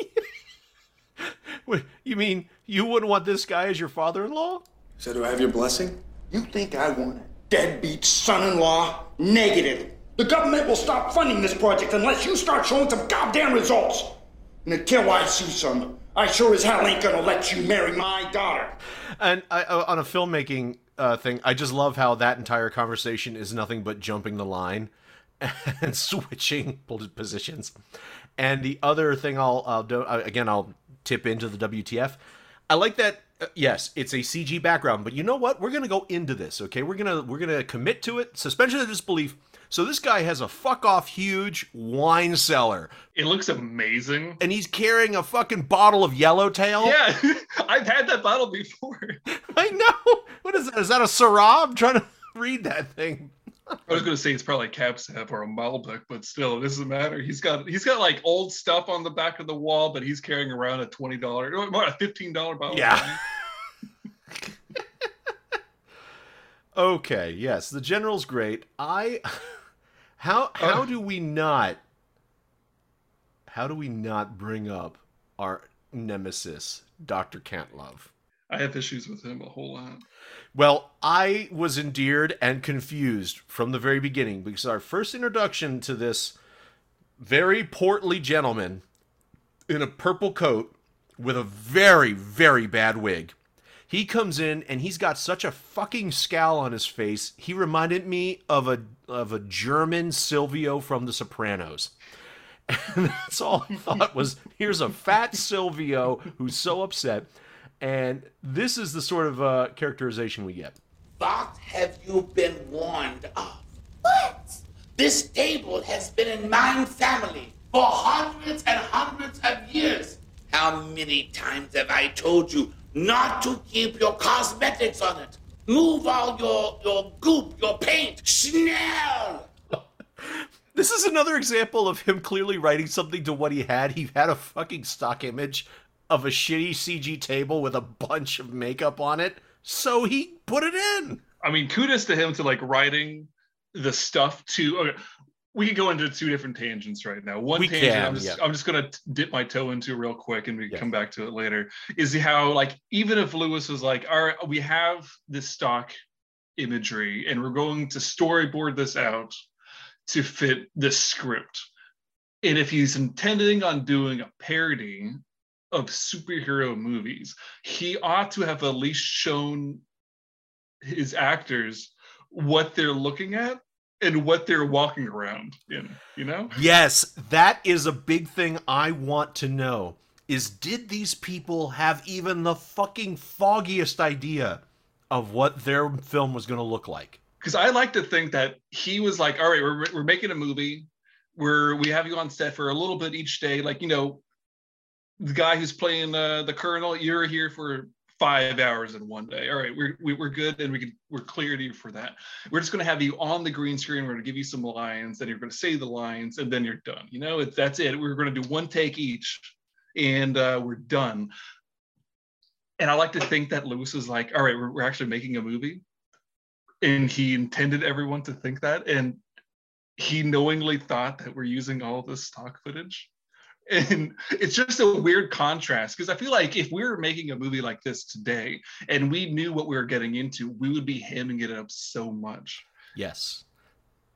Wait, 1.67 1.85
you 2.05 2.17
mean 2.17 2.49
you 2.67 2.85
wouldn't 2.85 3.09
want 3.09 3.25
this 3.25 3.45
guy 3.47 3.67
as 3.69 3.79
your 3.79 3.89
father-in-law? 3.89 4.63
So 4.99 5.13
do 5.13 5.25
I 5.25 5.31
have 5.31 5.41
your 5.41 5.51
blessing? 5.51 6.03
You 6.31 6.41
think 6.41 6.75
I 6.75 6.91
want 6.91 7.19
a 7.19 7.23
deadbeat 7.49 8.05
son-in-law? 8.05 9.05
Negative. 9.19 9.93
The 10.17 10.25
government 10.25 10.67
will 10.67 10.77
stop 10.77 11.13
funding 11.13 11.43
this 11.43 11.55
project 11.55 11.93
unless 11.93 12.25
you 12.25 12.37
start 12.37 12.67
showing 12.67 12.89
some 12.89 13.07
goddamn 13.09 13.53
results. 13.53 14.05
And 14.65 14.75
until 14.75 15.11
I 15.11 15.27
see 15.27 15.47
some, 15.47 15.99
I 16.17 16.27
sure 16.27 16.55
as 16.55 16.63
hell 16.63 16.87
ain't 16.87 17.03
gonna 17.03 17.21
let 17.21 17.53
you 17.53 17.63
marry 17.65 17.93
my 17.93 18.31
daughter. 18.31 18.71
And 19.19 19.43
I, 19.51 19.65
uh, 19.65 19.85
on 19.89 19.99
a 19.99 20.05
filmmaking 20.05 20.79
uh, 20.97 21.17
thing, 21.17 21.41
I 21.43 21.55
just 21.55 21.73
love 21.73 21.97
how 21.97 22.15
that 22.17 22.39
entire 22.39 22.71
conversation 22.71 23.37
is 23.37 23.53
nothing 23.53 23.83
but 23.83 23.99
jumping 23.99 24.37
the 24.37 24.45
line 24.45 24.91
and 25.81 25.97
switching 25.97 26.79
positions. 27.17 27.73
And 28.39 28.63
the 28.63 28.79
other 28.81 29.17
thing 29.17 29.39
I'll, 29.39 29.65
I'll 29.67 29.83
do 29.83 30.03
uh, 30.03 30.23
again, 30.25 30.49
I'll 30.49 30.73
tip 31.03 31.27
into 31.27 31.49
the 31.49 31.69
WTF. 31.69 32.17
I 32.71 32.75
like 32.75 32.97
that. 32.97 33.23
Uh, 33.41 33.47
yes, 33.57 33.91
it's 33.97 34.13
a 34.13 34.19
CG 34.19 34.63
background, 34.63 35.03
but 35.03 35.15
you 35.15 35.25
know 35.25 35.37
what? 35.37 35.61
We're 35.61 35.71
gonna 35.71 35.89
go 35.89 36.07
into 36.09 36.35
this. 36.35 36.61
Okay, 36.61 36.85
we're 36.85 36.95
gonna 36.95 37.23
we're 37.23 37.39
gonna 37.39 37.65
commit 37.65 38.03
to 38.03 38.21
it. 38.21 38.37
Suspension 38.37 38.79
of 38.79 38.87
disbelief. 38.87 39.37
So 39.69 39.85
this 39.85 39.99
guy 39.99 40.23
has 40.23 40.41
a 40.41 40.49
fuck 40.49 40.85
off 40.85 41.09
huge 41.09 41.69
wine 41.73 42.37
cellar, 42.37 42.91
It 43.17 43.27
looks 43.27 43.49
amazing. 43.49 44.37
and 44.41 44.53
he's 44.53 44.67
carrying 44.67 45.17
a 45.17 45.23
fucking 45.23 45.63
bottle 45.63 46.05
of 46.05 46.15
Yellowtail. 46.15 46.87
Yeah, 46.87 47.17
I've 47.69 47.87
had 47.87 48.07
that 48.09 48.23
bottle 48.23 48.51
before. 48.51 49.01
I 49.57 49.71
know. 49.71 50.21
What 50.43 50.55
is 50.55 50.71
that? 50.71 50.79
Is 50.79 50.89
that 50.89 51.01
a 51.01 51.05
Syrah? 51.05 51.65
I'm 51.69 51.75
trying 51.75 51.95
to 51.95 52.05
read 52.35 52.65
that 52.65 52.93
thing. 52.93 53.31
I 53.67 53.79
was 53.89 54.03
gonna 54.03 54.17
say 54.17 54.31
it's 54.33 54.43
probably 54.43 54.69
Cab 54.69 54.99
Sav 54.99 55.33
or 55.33 55.43
a 55.43 55.47
Malbec, 55.47 56.03
but 56.09 56.25
still, 56.27 56.59
it 56.59 56.61
doesn't 56.61 56.87
matter. 56.87 57.19
He's 57.19 57.41
got 57.41 57.67
he's 57.67 57.83
got 57.85 57.99
like 57.99 58.21
old 58.23 58.53
stuff 58.53 58.91
on 58.91 59.03
the 59.03 59.09
back 59.11 59.41
of 59.41 59.47
the 59.47 59.55
wall, 59.55 59.91
but 59.91 60.03
he's 60.03 60.21
carrying 60.21 60.51
around 60.53 60.81
a 60.81 60.87
twenty 60.87 61.17
dollar, 61.17 61.51
a 61.55 61.93
fifteen 61.93 62.33
dollar 62.35 62.57
bottle. 62.57 62.77
Yeah. 62.77 63.17
Okay, 66.77 67.31
yes, 67.31 67.71
the 67.71 67.81
general's 67.81 68.25
great. 68.25 68.65
I 68.79 69.21
how 70.17 70.51
how 70.55 70.83
oh. 70.83 70.87
do 70.87 71.01
we 71.01 71.21
not 71.21 71.79
how 73.47 73.69
do 73.69 73.75
we 73.75 73.89
not 73.89 74.37
bring 74.37 74.69
up 74.69 74.99
our 75.39 75.63
nemesis, 75.93 76.83
Dr. 77.05 77.39
Cantlove? 77.39 78.09
I 78.51 78.59
have 78.59 78.77
issues 78.77 79.09
with 79.09 79.25
him 79.25 79.41
a 79.43 79.49
whole 79.49 79.75
lot. 79.75 79.99
Well, 80.55 80.91
I 81.03 81.49
was 81.51 81.79
endeared 81.79 82.37
and 82.41 82.63
confused 82.63 83.39
from 83.47 83.71
the 83.71 83.79
very 83.79 84.01
beginning 84.01 84.43
because 84.43 84.67
our 84.67 84.81
first 84.81 85.15
introduction 85.15 85.81
to 85.81 85.95
this 85.95 86.37
very 87.19 87.65
portly 87.65 88.21
gentleman 88.21 88.83
in 89.69 89.83
a 89.83 89.87
purple 89.87 90.33
coat 90.33 90.75
with 91.19 91.37
a 91.37 91.43
very, 91.43 92.13
very 92.13 92.67
bad 92.67 92.97
wig. 92.97 93.33
He 93.95 94.07
comes 94.07 94.41
in 94.41 94.65
and 94.65 94.81
he's 94.81 94.99
got 94.99 95.17
such 95.17 95.45
a 95.45 95.53
fucking 95.53 96.11
scowl 96.11 96.59
on 96.59 96.73
his 96.73 96.85
face. 96.85 97.33
He 97.37 97.55
reminded 97.55 98.09
me 98.09 98.43
of 98.49 98.67
a 98.67 98.83
of 99.07 99.33
a 99.33 99.39
German 99.39 100.11
Silvio 100.11 100.81
from 100.81 101.07
The 101.07 101.13
Sopranos. 101.13 101.91
And 102.97 103.07
that's 103.07 103.41
all 103.41 103.65
I 103.71 103.77
thought 103.77 104.17
was 104.17 104.35
here's 104.59 104.81
a 104.81 104.89
fat 104.89 105.37
Silvio 105.37 106.17
who's 106.39 106.57
so 106.57 106.83
upset. 106.83 107.27
And 107.81 108.25
this 108.43 108.79
is 108.79 108.93
the 108.95 109.01
sort 109.01 109.29
of 109.29 109.41
uh, 109.41 109.69
characterization 109.77 110.45
we 110.45 110.55
get. 110.55 110.75
What 111.19 111.57
have 111.59 111.97
you 112.05 112.29
been 112.35 112.69
warned 112.73 113.27
of? 113.37 113.61
What? 114.01 114.57
This 114.97 115.29
table 115.29 115.83
has 115.83 116.11
been 116.11 116.43
in 116.43 116.51
my 116.51 116.85
family 116.85 117.53
for 117.71 117.85
hundreds 117.85 118.65
and 118.67 118.81
hundreds 118.81 119.39
of 119.45 119.73
years. 119.73 120.19
How 120.53 120.83
many 120.83 121.29
times 121.33 121.77
have 121.77 121.91
I 121.91 122.09
told 122.09 122.53
you 122.53 122.73
not 122.95 123.43
to 123.43 123.61
keep 123.69 124.01
your 124.01 124.15
cosmetics 124.15 125.01
on 125.01 125.21
it? 125.21 125.39
Move 125.67 126.07
all 126.07 126.39
your, 126.39 126.81
your 126.85 127.13
goop, 127.21 127.61
your 127.61 127.79
paint. 127.79 128.27
Schnell! 128.27 129.49
This 130.77 130.91
is 130.91 131.05
another 131.05 131.37
example 131.37 131.89
of 131.89 132.01
him 132.01 132.21
clearly 132.21 132.59
writing 132.59 132.89
something 132.89 133.23
to 133.25 133.33
what 133.33 133.53
he 133.53 133.63
had. 133.63 133.93
He 133.93 134.11
had 134.15 134.29
a 134.29 134.35
fucking 134.35 134.83
stock 134.83 135.23
image 135.23 135.69
of 136.11 136.25
a 136.25 136.31
shitty 136.31 136.71
CG 136.71 137.21
table 137.21 137.63
with 137.63 137.77
a 137.77 137.81
bunch 137.81 138.41
of 138.41 138.53
makeup 138.53 139.01
on 139.01 139.21
it, 139.21 139.39
so 139.63 140.05
he 140.05 140.35
put 140.47 140.65
it 140.65 140.75
in. 140.75 141.23
I 141.45 141.51
mean, 141.51 141.69
kudos 141.69 142.07
to 142.07 142.17
him 142.17 142.33
to 142.35 142.43
like 142.43 142.61
writing 142.61 143.29
the 143.73 143.93
stuff 143.93 144.45
to. 144.47 144.79
Okay, 144.79 144.99
we 145.55 145.69
could 145.69 145.77
go 145.77 145.91
into 145.91 146.09
two 146.11 146.29
different 146.29 146.57
tangents 146.57 147.07
right 147.07 147.25
now. 147.25 147.39
One 147.39 147.61
We 147.61 147.69
tangent 147.69 147.93
can, 147.93 148.05
I'm 148.07 148.15
just 148.15 148.27
yeah. 148.39 148.45
I'm 148.45 148.53
just 148.53 148.67
gonna 148.67 148.91
dip 149.13 149.31
my 149.31 149.45
toe 149.45 149.71
into 149.71 149.97
real 149.97 150.15
quick, 150.15 150.49
and 150.49 150.59
we 150.59 150.71
Yeah. 150.71 150.79
come 150.79 150.91
back 150.91 151.13
to 151.13 151.27
it 151.27 151.33
later. 151.33 151.71
Is 151.97 152.15
how 152.15 152.53
like 152.53 152.73
even 152.91 153.19
if 153.19 153.35
Lewis 153.35 153.69
was 153.69 153.83
like, 153.83 154.05
all 154.11 154.25
right, 154.25 154.49
we 154.49 154.61
have 154.61 155.09
this 155.29 155.49
stock 155.49 155.93
imagery, 156.57 157.29
and 157.29 157.41
we're 157.41 157.51
going 157.51 157.89
to 157.91 157.99
storyboard 157.99 158.77
this 158.77 158.97
out 158.97 159.33
to 160.09 160.23
fit 160.23 160.71
this 160.75 160.99
script. 160.99 161.61
And 162.43 162.59
if 162.59 162.69
he's 162.69 162.97
intending 162.97 163.63
on 163.63 163.85
doing 163.85 164.21
a 164.21 164.31
parody 164.39 165.13
of 165.73 165.87
superhero 165.87 166.77
movies, 166.77 167.35
he 167.63 167.97
ought 167.99 168.33
to 168.33 168.43
have 168.43 168.63
at 168.63 168.75
least 168.75 169.03
shown 169.03 169.81
his 170.83 171.15
actors 171.15 171.95
what 172.29 172.75
they're 172.75 172.93
looking 172.93 173.35
at 173.35 173.61
and 174.05 174.25
what 174.25 174.47
they're 174.47 174.65
walking 174.65 175.09
around 175.09 175.57
in, 175.71 175.89
you 176.17 176.25
know? 176.25 176.49
Yes, 176.59 177.13
that 177.31 177.61
is 177.65 177.87
a 177.87 177.93
big 177.93 178.29
thing 178.29 178.59
I 178.69 178.91
want 178.91 179.35
to 179.37 179.49
know. 179.49 179.97
Is 180.29 180.49
did 180.49 180.89
these 180.89 181.15
people 181.15 181.71
have 181.71 182.03
even 182.07 182.43
the 182.43 182.55
fucking 182.55 183.17
foggiest 183.17 184.01
idea 184.01 184.63
of 185.11 185.33
what 185.33 185.65
their 185.65 185.91
film 185.91 186.33
was 186.33 186.47
going 186.47 186.59
to 186.59 186.65
look 186.65 186.89
like? 186.89 187.21
Because 187.39 187.55
I 187.55 187.69
like 187.71 187.93
to 187.93 188.03
think 188.03 188.33
that 188.33 188.57
he 188.71 189.01
was 189.01 189.19
like, 189.19 189.39
all 189.39 189.51
right, 189.51 189.63
we're, 189.63 189.85
we're 189.93 190.03
making 190.03 190.31
a 190.31 190.35
movie 190.35 190.87
where 191.35 191.77
we 191.77 191.89
have 191.89 192.07
you 192.07 192.17
on 192.17 192.31
set 192.31 192.55
for 192.55 192.71
a 192.71 192.75
little 192.75 192.97
bit 192.97 193.15
each 193.15 193.41
day. 193.41 193.61
Like, 193.61 193.83
you 193.83 193.89
know, 193.89 194.23
the 195.21 195.35
guy 195.35 195.57
who's 195.57 195.73
playing 195.73 196.15
uh, 196.15 196.43
the 196.45 196.53
colonel, 196.53 196.97
you're 196.97 197.27
here 197.27 197.51
for 197.51 197.89
five 198.19 198.61
hours 198.61 198.95
in 198.95 199.09
one 199.09 199.27
day. 199.27 199.51
All 199.51 199.57
right, 199.57 199.77
we're, 199.77 199.99
we, 200.03 200.13
we're 200.13 200.29
good 200.29 200.61
and 200.61 200.73
we 200.73 200.79
can, 200.79 200.97
we're 201.11 201.21
clear 201.21 201.57
to 201.57 201.63
you 201.63 201.73
for 201.73 201.91
that. 201.93 202.13
We're 202.51 202.61
just 202.61 202.73
going 202.73 202.85
to 202.85 202.91
have 202.91 203.03
you 203.03 203.19
on 203.19 203.45
the 203.45 203.51
green 203.51 203.77
screen. 203.77 204.05
We're 204.05 204.13
going 204.13 204.25
to 204.25 204.27
give 204.27 204.37
you 204.37 204.45
some 204.45 204.63
lines 204.63 205.21
and 205.21 205.29
you're 205.29 205.39
going 205.39 205.51
to 205.51 205.57
say 205.57 205.77
the 205.77 205.87
lines 205.87 206.39
and 206.39 206.53
then 206.53 206.65
you're 206.65 206.81
done. 206.85 207.07
You 207.11 207.21
know, 207.21 207.41
it's, 207.41 207.57
that's 207.57 207.81
it. 207.81 207.99
We're 207.99 208.15
going 208.15 208.33
to 208.33 208.41
do 208.41 208.49
one 208.49 208.69
take 208.69 208.99
each 208.99 209.41
and 209.97 210.37
uh, 210.37 210.61
we're 210.63 210.77
done. 210.77 211.31
And 212.79 212.91
I 212.91 212.95
like 212.95 213.13
to 213.13 213.21
think 213.21 213.51
that 213.51 213.67
Lewis 213.67 213.95
is 213.95 214.09
like, 214.09 214.33
all 214.37 214.43
right, 214.43 214.57
we're, 214.57 214.71
we're 214.71 214.83
actually 214.83 215.07
making 215.07 215.37
a 215.37 215.43
movie. 215.43 215.81
And 216.83 217.11
he 217.11 217.35
intended 217.35 217.83
everyone 217.83 218.23
to 218.23 218.33
think 218.33 218.61
that. 218.61 218.89
And 218.89 219.17
he 219.97 220.23
knowingly 220.23 220.79
thought 220.79 221.19
that 221.19 221.35
we're 221.35 221.45
using 221.45 221.83
all 221.83 222.03
this 222.03 222.25
stock 222.25 222.61
footage. 222.65 223.11
And 223.71 224.15
it's 224.31 224.55
just 224.55 224.81
a 224.81 224.95
weird 224.95 225.31
contrast 225.31 225.97
because 225.97 226.11
I 226.11 226.17
feel 226.17 226.31
like 226.31 226.57
if 226.57 226.71
we 226.71 226.85
were 226.85 226.99
making 226.99 227.31
a 227.31 227.37
movie 227.37 227.63
like 227.63 227.83
this 227.83 228.05
today 228.05 228.61
and 228.89 229.11
we 229.11 229.31
knew 229.31 229.53
what 229.53 229.67
we 229.69 229.77
were 229.77 229.85
getting 229.87 230.17
into, 230.17 230.51
we 230.59 230.71
would 230.71 230.85
be 230.85 231.01
hamming 231.01 231.43
it 231.43 231.51
up 231.51 231.71
so 231.71 232.13
much. 232.13 232.65
Yes. 232.95 233.45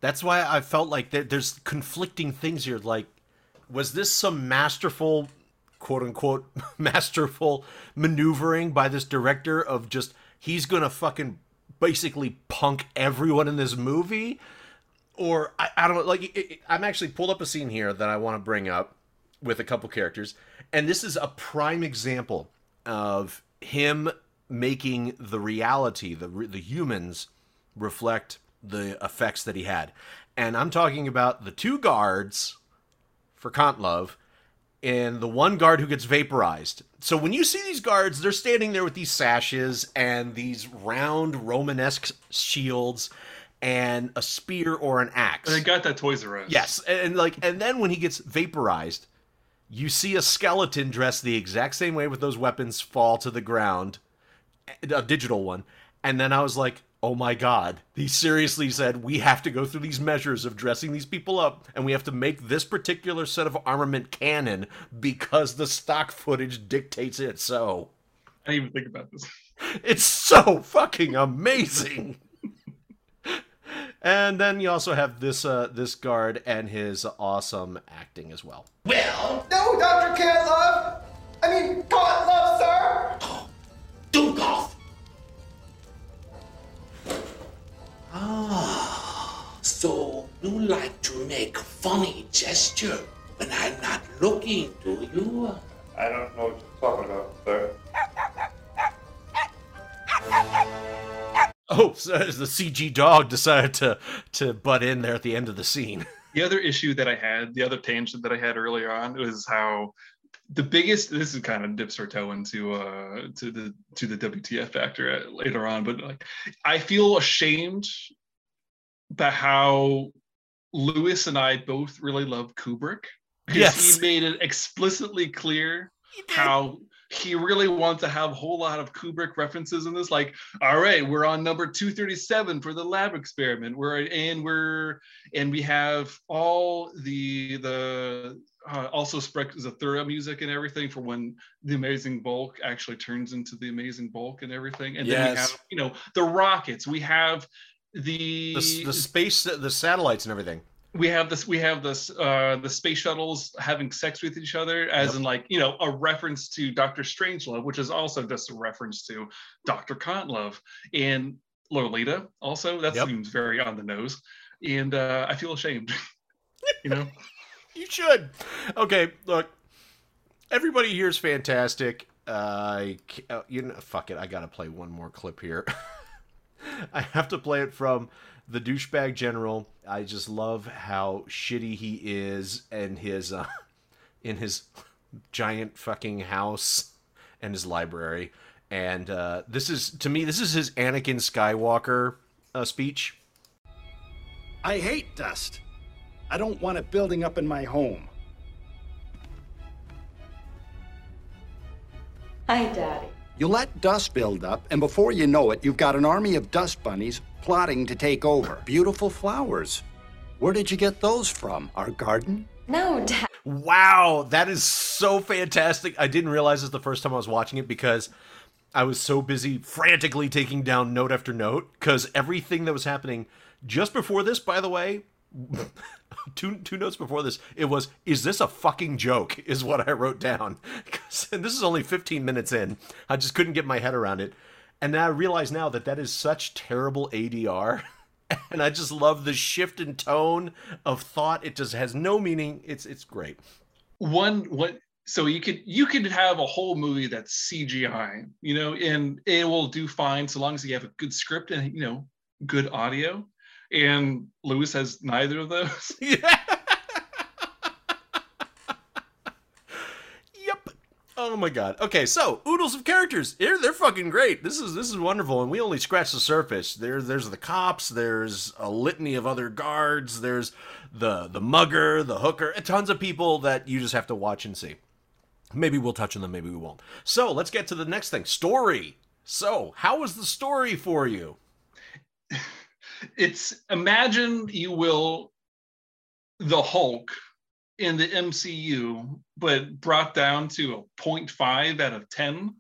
That's 0.01 0.23
why 0.23 0.45
I 0.47 0.61
felt 0.61 0.89
like 0.91 1.11
there, 1.11 1.25
there's 1.25 1.59
conflicting 1.65 2.31
things 2.31 2.67
here. 2.67 2.79
Like, 2.79 3.07
was 3.71 3.93
this 3.95 4.15
some 4.15 4.49
masterful, 4.49 5.29
quote 5.79 6.03
unquote, 6.03 6.45
masterful 6.79 7.65
maneuvering 7.97 8.73
by 8.73 8.89
this 8.89 9.05
director 9.05 9.63
of 9.63 9.89
just, 9.89 10.13
he's 10.39 10.67
to 10.67 10.91
fucking 10.91 11.39
basically 11.81 12.37
punk 12.49 12.87
everyone 12.95 13.49
in 13.49 13.57
this 13.57 13.77
movie? 13.77 14.41
Or, 15.17 15.55
I, 15.59 15.71
I 15.77 15.89
don't 15.89 15.97
know, 15.97 16.03
like, 16.05 16.23
it, 16.23 16.39
it- 16.39 16.61
I'm 16.69 16.85
actually 16.85 17.09
pulled 17.09 17.31
up 17.31 17.41
a 17.41 17.47
scene 17.47 17.71
here 17.71 17.93
that 17.95 18.09
I 18.11 18.19
want 18.19 18.37
to 18.37 18.39
bring 18.39 18.69
up 18.69 18.95
with 19.43 19.61
a 19.61 19.65
couple 19.65 19.89
characters. 19.89 20.35
And 20.73 20.89
this 20.89 21.05
is 21.05 21.17
a 21.17 21.29
prime 21.29 21.83
example 21.83 22.51
of 22.85 23.43
him 23.61 24.11
making 24.49 25.15
the 25.19 25.41
reality, 25.41 26.15
the, 26.15 26.29
the 26.29 26.61
humans, 26.61 27.29
reflect 27.77 28.39
the 28.63 29.03
effects 29.05 29.45
that 29.45 29.57
he 29.57 29.65
had. 29.65 29.93
And 30.37 30.57
I'm 30.57 30.71
talking 30.71 31.07
about 31.07 31.45
the 31.45 31.51
two 31.51 31.79
guards 31.79 32.57
for 33.37 33.51
Kontlove 33.51 34.17
and 34.83 35.21
the 35.21 35.29
one 35.29 35.59
guard 35.59 35.81
who 35.81 35.87
gets 35.87 36.05
vaporized. 36.05 36.83
So 37.01 37.17
when 37.17 37.33
you 37.33 37.45
see 37.45 37.63
these 37.63 37.81
guards, 37.81 38.21
they're 38.21 38.33
standing 38.33 38.73
there 38.73 38.85
with 38.85 38.95
these 38.95 39.11
sashes 39.11 39.89
and 39.97 40.35
these 40.35 40.69
round 40.69 41.49
Romanesque 41.49 42.15
shields 42.31 43.11
and 43.61 44.11
a 44.15 44.23
spear 44.23 44.75
or 44.75 45.01
an 45.01 45.11
axe. 45.15 45.49
And 45.49 45.59
they 45.59 45.65
got 45.65 45.83
that 45.83 45.97
Toys 45.97 46.25
R 46.25 46.39
Us. 46.39 46.51
Yes, 46.51 46.81
and 46.87 47.17
like, 47.17 47.45
and 47.45 47.61
then 47.61 47.81
when 47.81 47.91
he 47.91 47.97
gets 47.97 48.19
vaporized, 48.19 49.07
you 49.71 49.89
see 49.89 50.17
a 50.17 50.23
skeleton 50.23 50.91
dressed 50.91 51.23
the 51.23 51.37
exact 51.37 51.75
same 51.75 51.95
way 51.95 52.09
with 52.09 52.21
those 52.21 52.39
weapons 52.39 52.81
fall 52.81 53.19
to 53.19 53.31
the 53.31 53.41
ground, 53.41 53.99
a 54.83 55.03
digital 55.03 55.45
one. 55.45 55.65
And 56.03 56.19
then 56.19 56.33
I 56.33 56.43
was 56.43 56.57
like, 56.57 56.83
oh 57.03 57.15
my 57.15 57.35
god, 57.35 57.81
he 57.95 58.09
seriously 58.09 58.71
said 58.71 59.03
we 59.03 59.19
have 59.19 59.43
to 59.43 59.51
go 59.51 59.65
through 59.65 59.81
these 59.81 60.01
measures 60.01 60.45
of 60.45 60.57
dressing 60.57 60.93
these 60.93 61.07
people 61.07 61.39
up, 61.39 61.69
and 61.75 61.85
we 61.85 61.93
have 61.93 62.05
to 62.05 62.13
make 62.13 62.49
this 62.49 62.65
particular 62.65 63.27
set 63.27 63.47
of 63.47 63.59
armament 63.67 64.11
canon 64.11 64.67
because 64.99 65.55
the 65.55 65.67
stock 65.67 66.13
footage 66.13 66.69
dictates 66.69 67.21
it 67.21 67.39
so. 67.39 67.91
I 68.47 68.53
didn't 68.53 68.63
even 68.63 68.73
think 68.73 68.87
about 68.87 69.11
this. 69.13 69.27
It's 69.83 70.05
so 70.05 70.63
fucking 70.63 71.17
amazing. 71.17 72.17
And 74.03 74.39
then 74.41 74.61
you 74.61 74.71
also 74.71 74.95
have 74.95 75.21
this 75.21 75.45
uh, 75.45 75.69
this 75.73 75.95
guard 75.95 76.43
and 76.47 76.69
his 76.71 77.05
awesome 77.19 77.79
acting 77.89 78.33
as 78.33 78.45
well. 78.45 78.67
Well, 78.85 79.47
No, 79.51 79.79
Dr. 79.79 80.23
Cantlove! 80.23 81.01
I 81.43 81.49
mean, 81.51 81.83
Cantlove, 81.85 82.59
sir! 82.59 83.19
Dunkoff. 84.13 84.75
Ah, 88.13 89.59
so 89.63 90.29
you 90.43 90.51
like 90.51 91.01
to 91.03 91.25
make 91.27 91.57
funny 91.59 92.27
gesture 92.33 92.99
when 93.37 93.49
I'm 93.53 93.81
not 93.81 94.01
looking, 94.21 94.71
do 94.83 95.09
you? 95.15 95.55
I 95.97 96.09
don't 96.09 96.37
know 96.37 96.49
what 96.49 96.59
you're 96.61 96.81
talking 96.81 97.11
about, 97.11 97.35
sir. 97.45 97.71
Oh, 101.69 101.93
so 101.97 102.19
the 102.19 102.45
CG 102.45 102.93
dog 102.93 103.29
decided 103.29 103.75
to 103.75 103.99
to 104.33 104.55
butt 104.55 104.83
in 104.83 105.03
there 105.03 105.15
at 105.15 105.23
the 105.23 105.37
end 105.37 105.49
of 105.49 105.57
the 105.57 105.65
scene. 105.65 106.07
The 106.35 106.43
other 106.43 106.59
issue 106.59 106.93
that 106.95 107.09
I 107.09 107.15
had, 107.17 107.55
the 107.55 107.63
other 107.65 107.79
tangent 107.79 108.23
that 108.23 108.33
I 108.33 108.37
had 108.37 108.59
earlier 108.59 108.93
on 108.93 109.15
was 109.15 109.47
how 109.49 109.95
the 110.51 110.63
biggest 110.63 111.11
this 111.11 111.35
is 111.35 111.41
kind 111.41 111.65
of 111.65 111.75
dips 111.75 111.99
our 111.99 112.07
toe 112.07 112.33
into 112.33 112.75
uh 112.75 113.29
to 113.37 113.51
the 113.51 113.75
to 113.97 114.07
the 114.07 114.17
WTF 114.17 114.69
factor 114.69 115.11
uh, 115.11 115.31
later 115.31 115.67
on, 115.67 115.85
but 115.85 116.01
like 116.01 116.25
I 116.67 116.79
feel 116.79 117.17
ashamed 117.17 117.87
about 119.11 119.33
how 119.33 120.13
Lewis 120.75 121.27
and 121.27 121.39
I 121.39 121.57
both 121.57 121.99
really 122.01 122.27
love 122.27 122.55
Kubrick 122.55 123.05
because 123.47 123.61
Yes. 123.61 123.95
he 123.97 124.01
made 124.03 124.23
it 124.23 124.41
explicitly 124.43 125.29
clear 125.31 125.91
how 126.29 126.79
he 127.11 127.35
really 127.35 127.69
wants 127.69 128.03
to 128.03 128.09
have 128.09 128.33
a 128.33 128.35
whole 128.35 128.59
lot 128.59 128.79
of 128.79 128.93
Kubrick 128.93 129.37
references 129.37 129.87
in 129.87 129.95
this. 129.95 130.11
Like, 130.11 130.35
all 130.61 130.79
right, 130.79 131.07
we're 131.07 131.25
on 131.25 131.43
number 131.43 131.67
237 131.67 132.61
for 132.61 132.75
the 132.75 132.85
lab 132.85 133.15
experiment. 133.15 133.77
We're 133.77 134.07
and 134.07 134.45
we're 134.45 135.01
and 135.35 135.51
we 135.51 135.63
have 135.63 136.17
all 136.29 136.93
the 137.03 137.57
the 137.59 138.41
uh, 138.71 138.89
Also 138.93 139.19
sprach 139.19 139.59
Zarathustra 139.59 140.05
music 140.05 140.43
and 140.43 140.51
everything 140.51 140.91
for 140.91 141.01
when 141.01 141.35
the 141.65 141.75
Amazing 141.75 142.21
Bulk 142.21 142.59
actually 142.63 142.99
turns 142.99 143.33
into 143.33 143.57
the 143.57 143.71
Amazing 143.71 144.09
Bulk 144.09 144.43
and 144.43 144.53
everything. 144.53 144.99
And 144.99 145.09
then 145.09 145.31
we 145.31 145.37
have 145.37 145.59
you 145.71 145.79
know 145.79 145.93
the 146.15 146.23
rockets. 146.23 146.87
We 146.87 147.01
have 147.01 147.49
the 147.95 148.55
The, 148.55 148.85
the 148.85 148.93
space, 148.93 149.45
the 149.45 149.71
satellites, 149.71 150.27
and 150.27 150.31
everything. 150.31 150.61
We 150.95 151.07
have 151.09 151.29
this 151.29 151.47
we 151.47 151.59
have 151.59 151.83
this 151.83 152.11
uh 152.11 152.59
the 152.63 152.69
space 152.69 152.99
shuttles 152.99 153.55
having 153.59 153.93
sex 153.93 154.23
with 154.23 154.37
each 154.39 154.55
other 154.55 154.89
as 154.91 155.09
Yep. 155.09 155.17
in 155.17 155.23
like 155.23 155.45
you 155.49 155.59
know 155.59 155.77
a 155.81 155.91
reference 155.91 156.49
to 156.51 156.71
dr 156.71 157.03
strangelove 157.03 157.63
which 157.63 157.79
is 157.79 157.91
also 157.91 158.23
just 158.23 158.51
a 158.51 158.55
reference 158.55 159.07
to 159.07 159.29
dr 159.67 159.95
kontlove 159.97 160.59
and 160.95 161.37
lolita 161.71 162.27
also 162.41 162.81
that 162.81 162.95
Yep. 162.95 163.07
seems 163.07 163.29
very 163.29 163.61
on 163.61 163.77
the 163.77 163.83
nose 163.83 164.21
and 164.67 164.95
uh 164.95 165.27
i 165.29 165.35
feel 165.35 165.53
ashamed 165.53 165.93
you 166.85 166.91
know 166.91 167.07
You 167.75 167.87
should. 167.89 168.31
Okay, 168.77 169.13
look. 169.27 169.47
Everybody 170.51 170.93
here 170.93 171.07
is 171.07 171.17
fantastic. 171.17 172.09
Uh, 172.27 172.31
I 172.33 172.99
uh, 173.31 173.43
you 173.47 173.63
know, 173.63 173.75
fuck 173.75 174.11
it. 174.11 174.19
I 174.19 174.27
gotta 174.27 174.49
play 174.49 174.69
one 174.69 174.91
more 174.91 175.11
clip 175.11 175.39
here. 175.39 175.65
I 176.93 177.03
have 177.03 177.29
to 177.29 177.39
play 177.39 177.61
it 177.61 177.73
from 177.73 178.09
the 178.49 178.61
douchebag 178.61 179.15
general. 179.15 179.69
I 179.87 180.03
just 180.03 180.29
love 180.29 180.67
how 180.67 181.25
shitty 181.29 181.75
he 181.75 182.01
is 182.03 182.63
and 182.71 182.99
his 182.99 183.33
uh, 183.33 183.47
in 184.23 184.37
his 184.37 184.63
giant 185.33 185.77
fucking 185.77 186.21
house 186.21 186.93
and 187.41 187.55
his 187.55 187.67
library. 187.67 188.33
And 188.71 189.09
uh, 189.09 189.43
this 189.49 189.71
is 189.71 189.91
to 189.91 190.09
me, 190.09 190.25
this 190.25 190.41
is 190.41 190.53
his 190.53 190.71
Anakin 190.73 191.17
Skywalker 191.17 192.17
uh, 192.55 192.65
speech. 192.65 193.19
I 194.65 194.79
hate 194.79 195.15
dust. 195.17 195.61
I 196.31 196.37
don't 196.37 196.61
want 196.61 196.77
it 196.77 196.91
building 196.91 197.25
up 197.25 197.39
in 197.39 197.47
my 197.47 197.65
home. 197.65 198.09
Hi, 202.49 202.65
Daddy. 202.73 203.07
You 203.39 203.47
let 203.47 203.81
dust 203.81 204.15
build 204.15 204.45
up, 204.45 204.67
and 204.71 204.81
before 204.81 205.13
you 205.13 205.27
know 205.27 205.53
it, 205.53 205.65
you've 205.65 205.77
got 205.77 205.95
an 205.95 206.05
army 206.05 206.35
of 206.35 206.51
dust 206.51 206.83
bunnies 206.83 207.21
plotting 207.43 207.87
to 207.87 207.95
take 207.95 208.25
over. 208.25 208.61
Beautiful 208.65 209.11
flowers. 209.11 209.83
Where 210.39 210.53
did 210.53 210.71
you 210.71 210.77
get 210.77 211.01
those 211.01 211.29
from? 211.29 211.71
Our 211.75 211.91
garden? 211.91 212.49
No, 212.69 213.05
Dad. 213.05 213.27
Wow, 213.45 214.27
that 214.31 214.49
is 214.49 214.63
so 214.63 215.21
fantastic. 215.21 215.95
I 215.99 216.07
didn't 216.07 216.31
realize 216.31 216.61
this 216.61 216.71
the 216.71 216.79
first 216.79 217.03
time 217.03 217.15
I 217.15 217.17
was 217.17 217.27
watching 217.27 217.59
it 217.59 217.67
because 217.67 218.11
I 218.75 218.85
was 218.85 219.01
so 219.01 219.23
busy 219.23 219.59
frantically 219.59 220.29
taking 220.29 220.63
down 220.63 220.93
note 220.93 221.11
after 221.11 221.33
note 221.33 221.73
because 221.81 222.11
everything 222.15 222.67
that 222.67 222.73
was 222.73 222.85
happening 222.85 223.27
just 223.67 223.93
before 223.93 224.23
this, 224.23 224.39
by 224.39 224.61
the 224.61 224.69
way, 224.69 225.03
two 226.35 226.57
two 226.57 226.77
notes 226.77 226.97
before 226.97 227.23
this, 227.23 227.39
it 227.57 227.67
was 227.67 227.89
is 228.05 228.23
this 228.23 228.41
a 228.41 228.49
fucking 228.49 228.99
joke? 228.99 229.39
Is 229.47 229.65
what 229.65 229.89
I 229.89 229.93
wrote 229.93 230.21
down. 230.21 230.59
And 231.33 231.43
this 231.43 231.55
is 231.55 231.63
only 231.63 231.83
15 231.83 232.23
minutes 232.23 232.53
in. 232.53 232.77
I 233.09 233.17
just 233.17 233.35
couldn't 233.35 233.55
get 233.55 233.65
my 233.65 233.79
head 233.79 233.95
around 233.95 234.21
it. 234.21 234.35
And 234.81 234.93
now 234.93 235.07
I 235.07 235.09
realize 235.09 235.51
now 235.51 235.69
that 235.71 235.85
that 235.87 235.99
is 235.99 236.13
such 236.13 236.55
terrible 236.55 237.09
ADR. 237.13 237.83
And 238.51 238.63
I 238.63 238.69
just 238.69 238.93
love 238.93 239.25
the 239.25 239.33
shift 239.33 239.81
in 239.81 239.95
tone 239.95 240.53
of 240.85 241.01
thought. 241.01 241.47
It 241.47 241.57
just 241.57 241.73
has 241.73 241.95
no 241.95 242.19
meaning. 242.19 242.61
It's 242.63 242.85
it's 242.85 243.03
great. 243.03 243.41
one 243.97 244.45
what 244.51 244.79
so 245.07 245.25
you 245.25 245.41
could 245.41 245.61
you 245.65 245.87
could 245.87 246.05
have 246.07 246.39
a 246.39 246.45
whole 246.45 246.77
movie 246.77 247.07
that's 247.07 247.51
CGI, 247.51 248.29
you 248.43 248.53
know, 248.53 248.75
and 248.75 249.19
it 249.25 249.49
will 249.49 249.69
do 249.69 249.89
fine 249.89 250.29
so 250.29 250.41
long 250.41 250.55
as 250.55 250.63
you 250.63 250.75
have 250.75 250.85
a 250.85 250.93
good 250.99 251.15
script 251.15 251.51
and 251.53 251.73
you 251.73 251.81
know 251.81 252.07
good 252.45 252.69
audio. 252.71 253.27
And 253.73 254.27
Lewis 254.45 254.75
has 254.75 255.03
neither 255.03 255.39
of 255.39 255.49
those. 255.49 255.93
Oh 261.31 261.37
my 261.37 261.51
god. 261.51 261.77
Okay, 261.79 262.07
so 262.07 262.41
oodles 262.49 262.75
of 262.75 262.85
characters. 262.85 263.35
They're 263.35 263.61
they're 263.61 263.75
fucking 263.75 264.09
great. 264.09 264.43
This 264.43 264.59
is 264.59 264.75
this 264.75 264.89
is 264.89 264.97
wonderful, 264.97 265.43
and 265.43 265.51
we 265.51 265.61
only 265.61 265.77
scratch 265.79 266.11
the 266.11 266.21
surface. 266.21 266.75
There 266.75 267.03
there's 267.03 267.29
the 267.29 267.37
cops. 267.37 267.91
There's 267.91 268.55
a 268.59 268.71
litany 268.71 269.15
of 269.15 269.27
other 269.27 269.51
guards. 269.51 270.23
There's 270.23 270.53
the 270.91 271.29
the 271.29 271.43
mugger, 271.43 272.03
the 272.03 272.21
hooker. 272.21 272.55
Tons 272.65 272.89
of 272.89 272.99
people 272.99 273.41
that 273.41 273.69
you 273.69 273.79
just 273.79 273.93
have 273.93 274.07
to 274.07 274.15
watch 274.15 274.47
and 274.47 274.57
see. 274.57 274.77
Maybe 275.53 275.77
we'll 275.77 275.93
touch 275.93 276.17
on 276.17 276.23
them. 276.23 276.33
Maybe 276.33 276.49
we 276.49 276.57
won't. 276.57 276.81
So 277.05 277.31
let's 277.31 277.51
get 277.51 277.67
to 277.67 277.75
the 277.75 277.85
next 277.85 278.09
thing. 278.09 278.25
Story. 278.25 278.97
So 279.23 279.75
how 279.77 280.01
was 280.01 280.17
the 280.17 280.25
story 280.25 280.77
for 280.77 281.07
you? 281.07 281.37
It's 283.19 283.55
imagine 283.69 284.49
you 284.51 284.73
will 284.73 285.33
the 286.39 286.63
Hulk 286.63 287.11
in 287.79 287.97
the 287.97 288.09
MCU, 288.09 289.19
but 289.37 289.81
brought 289.81 290.15
down 290.15 290.49
to 290.49 290.75
a 290.75 291.03
0.5 291.03 291.81
out 291.81 291.93
of 291.93 292.09
10. 292.11 292.55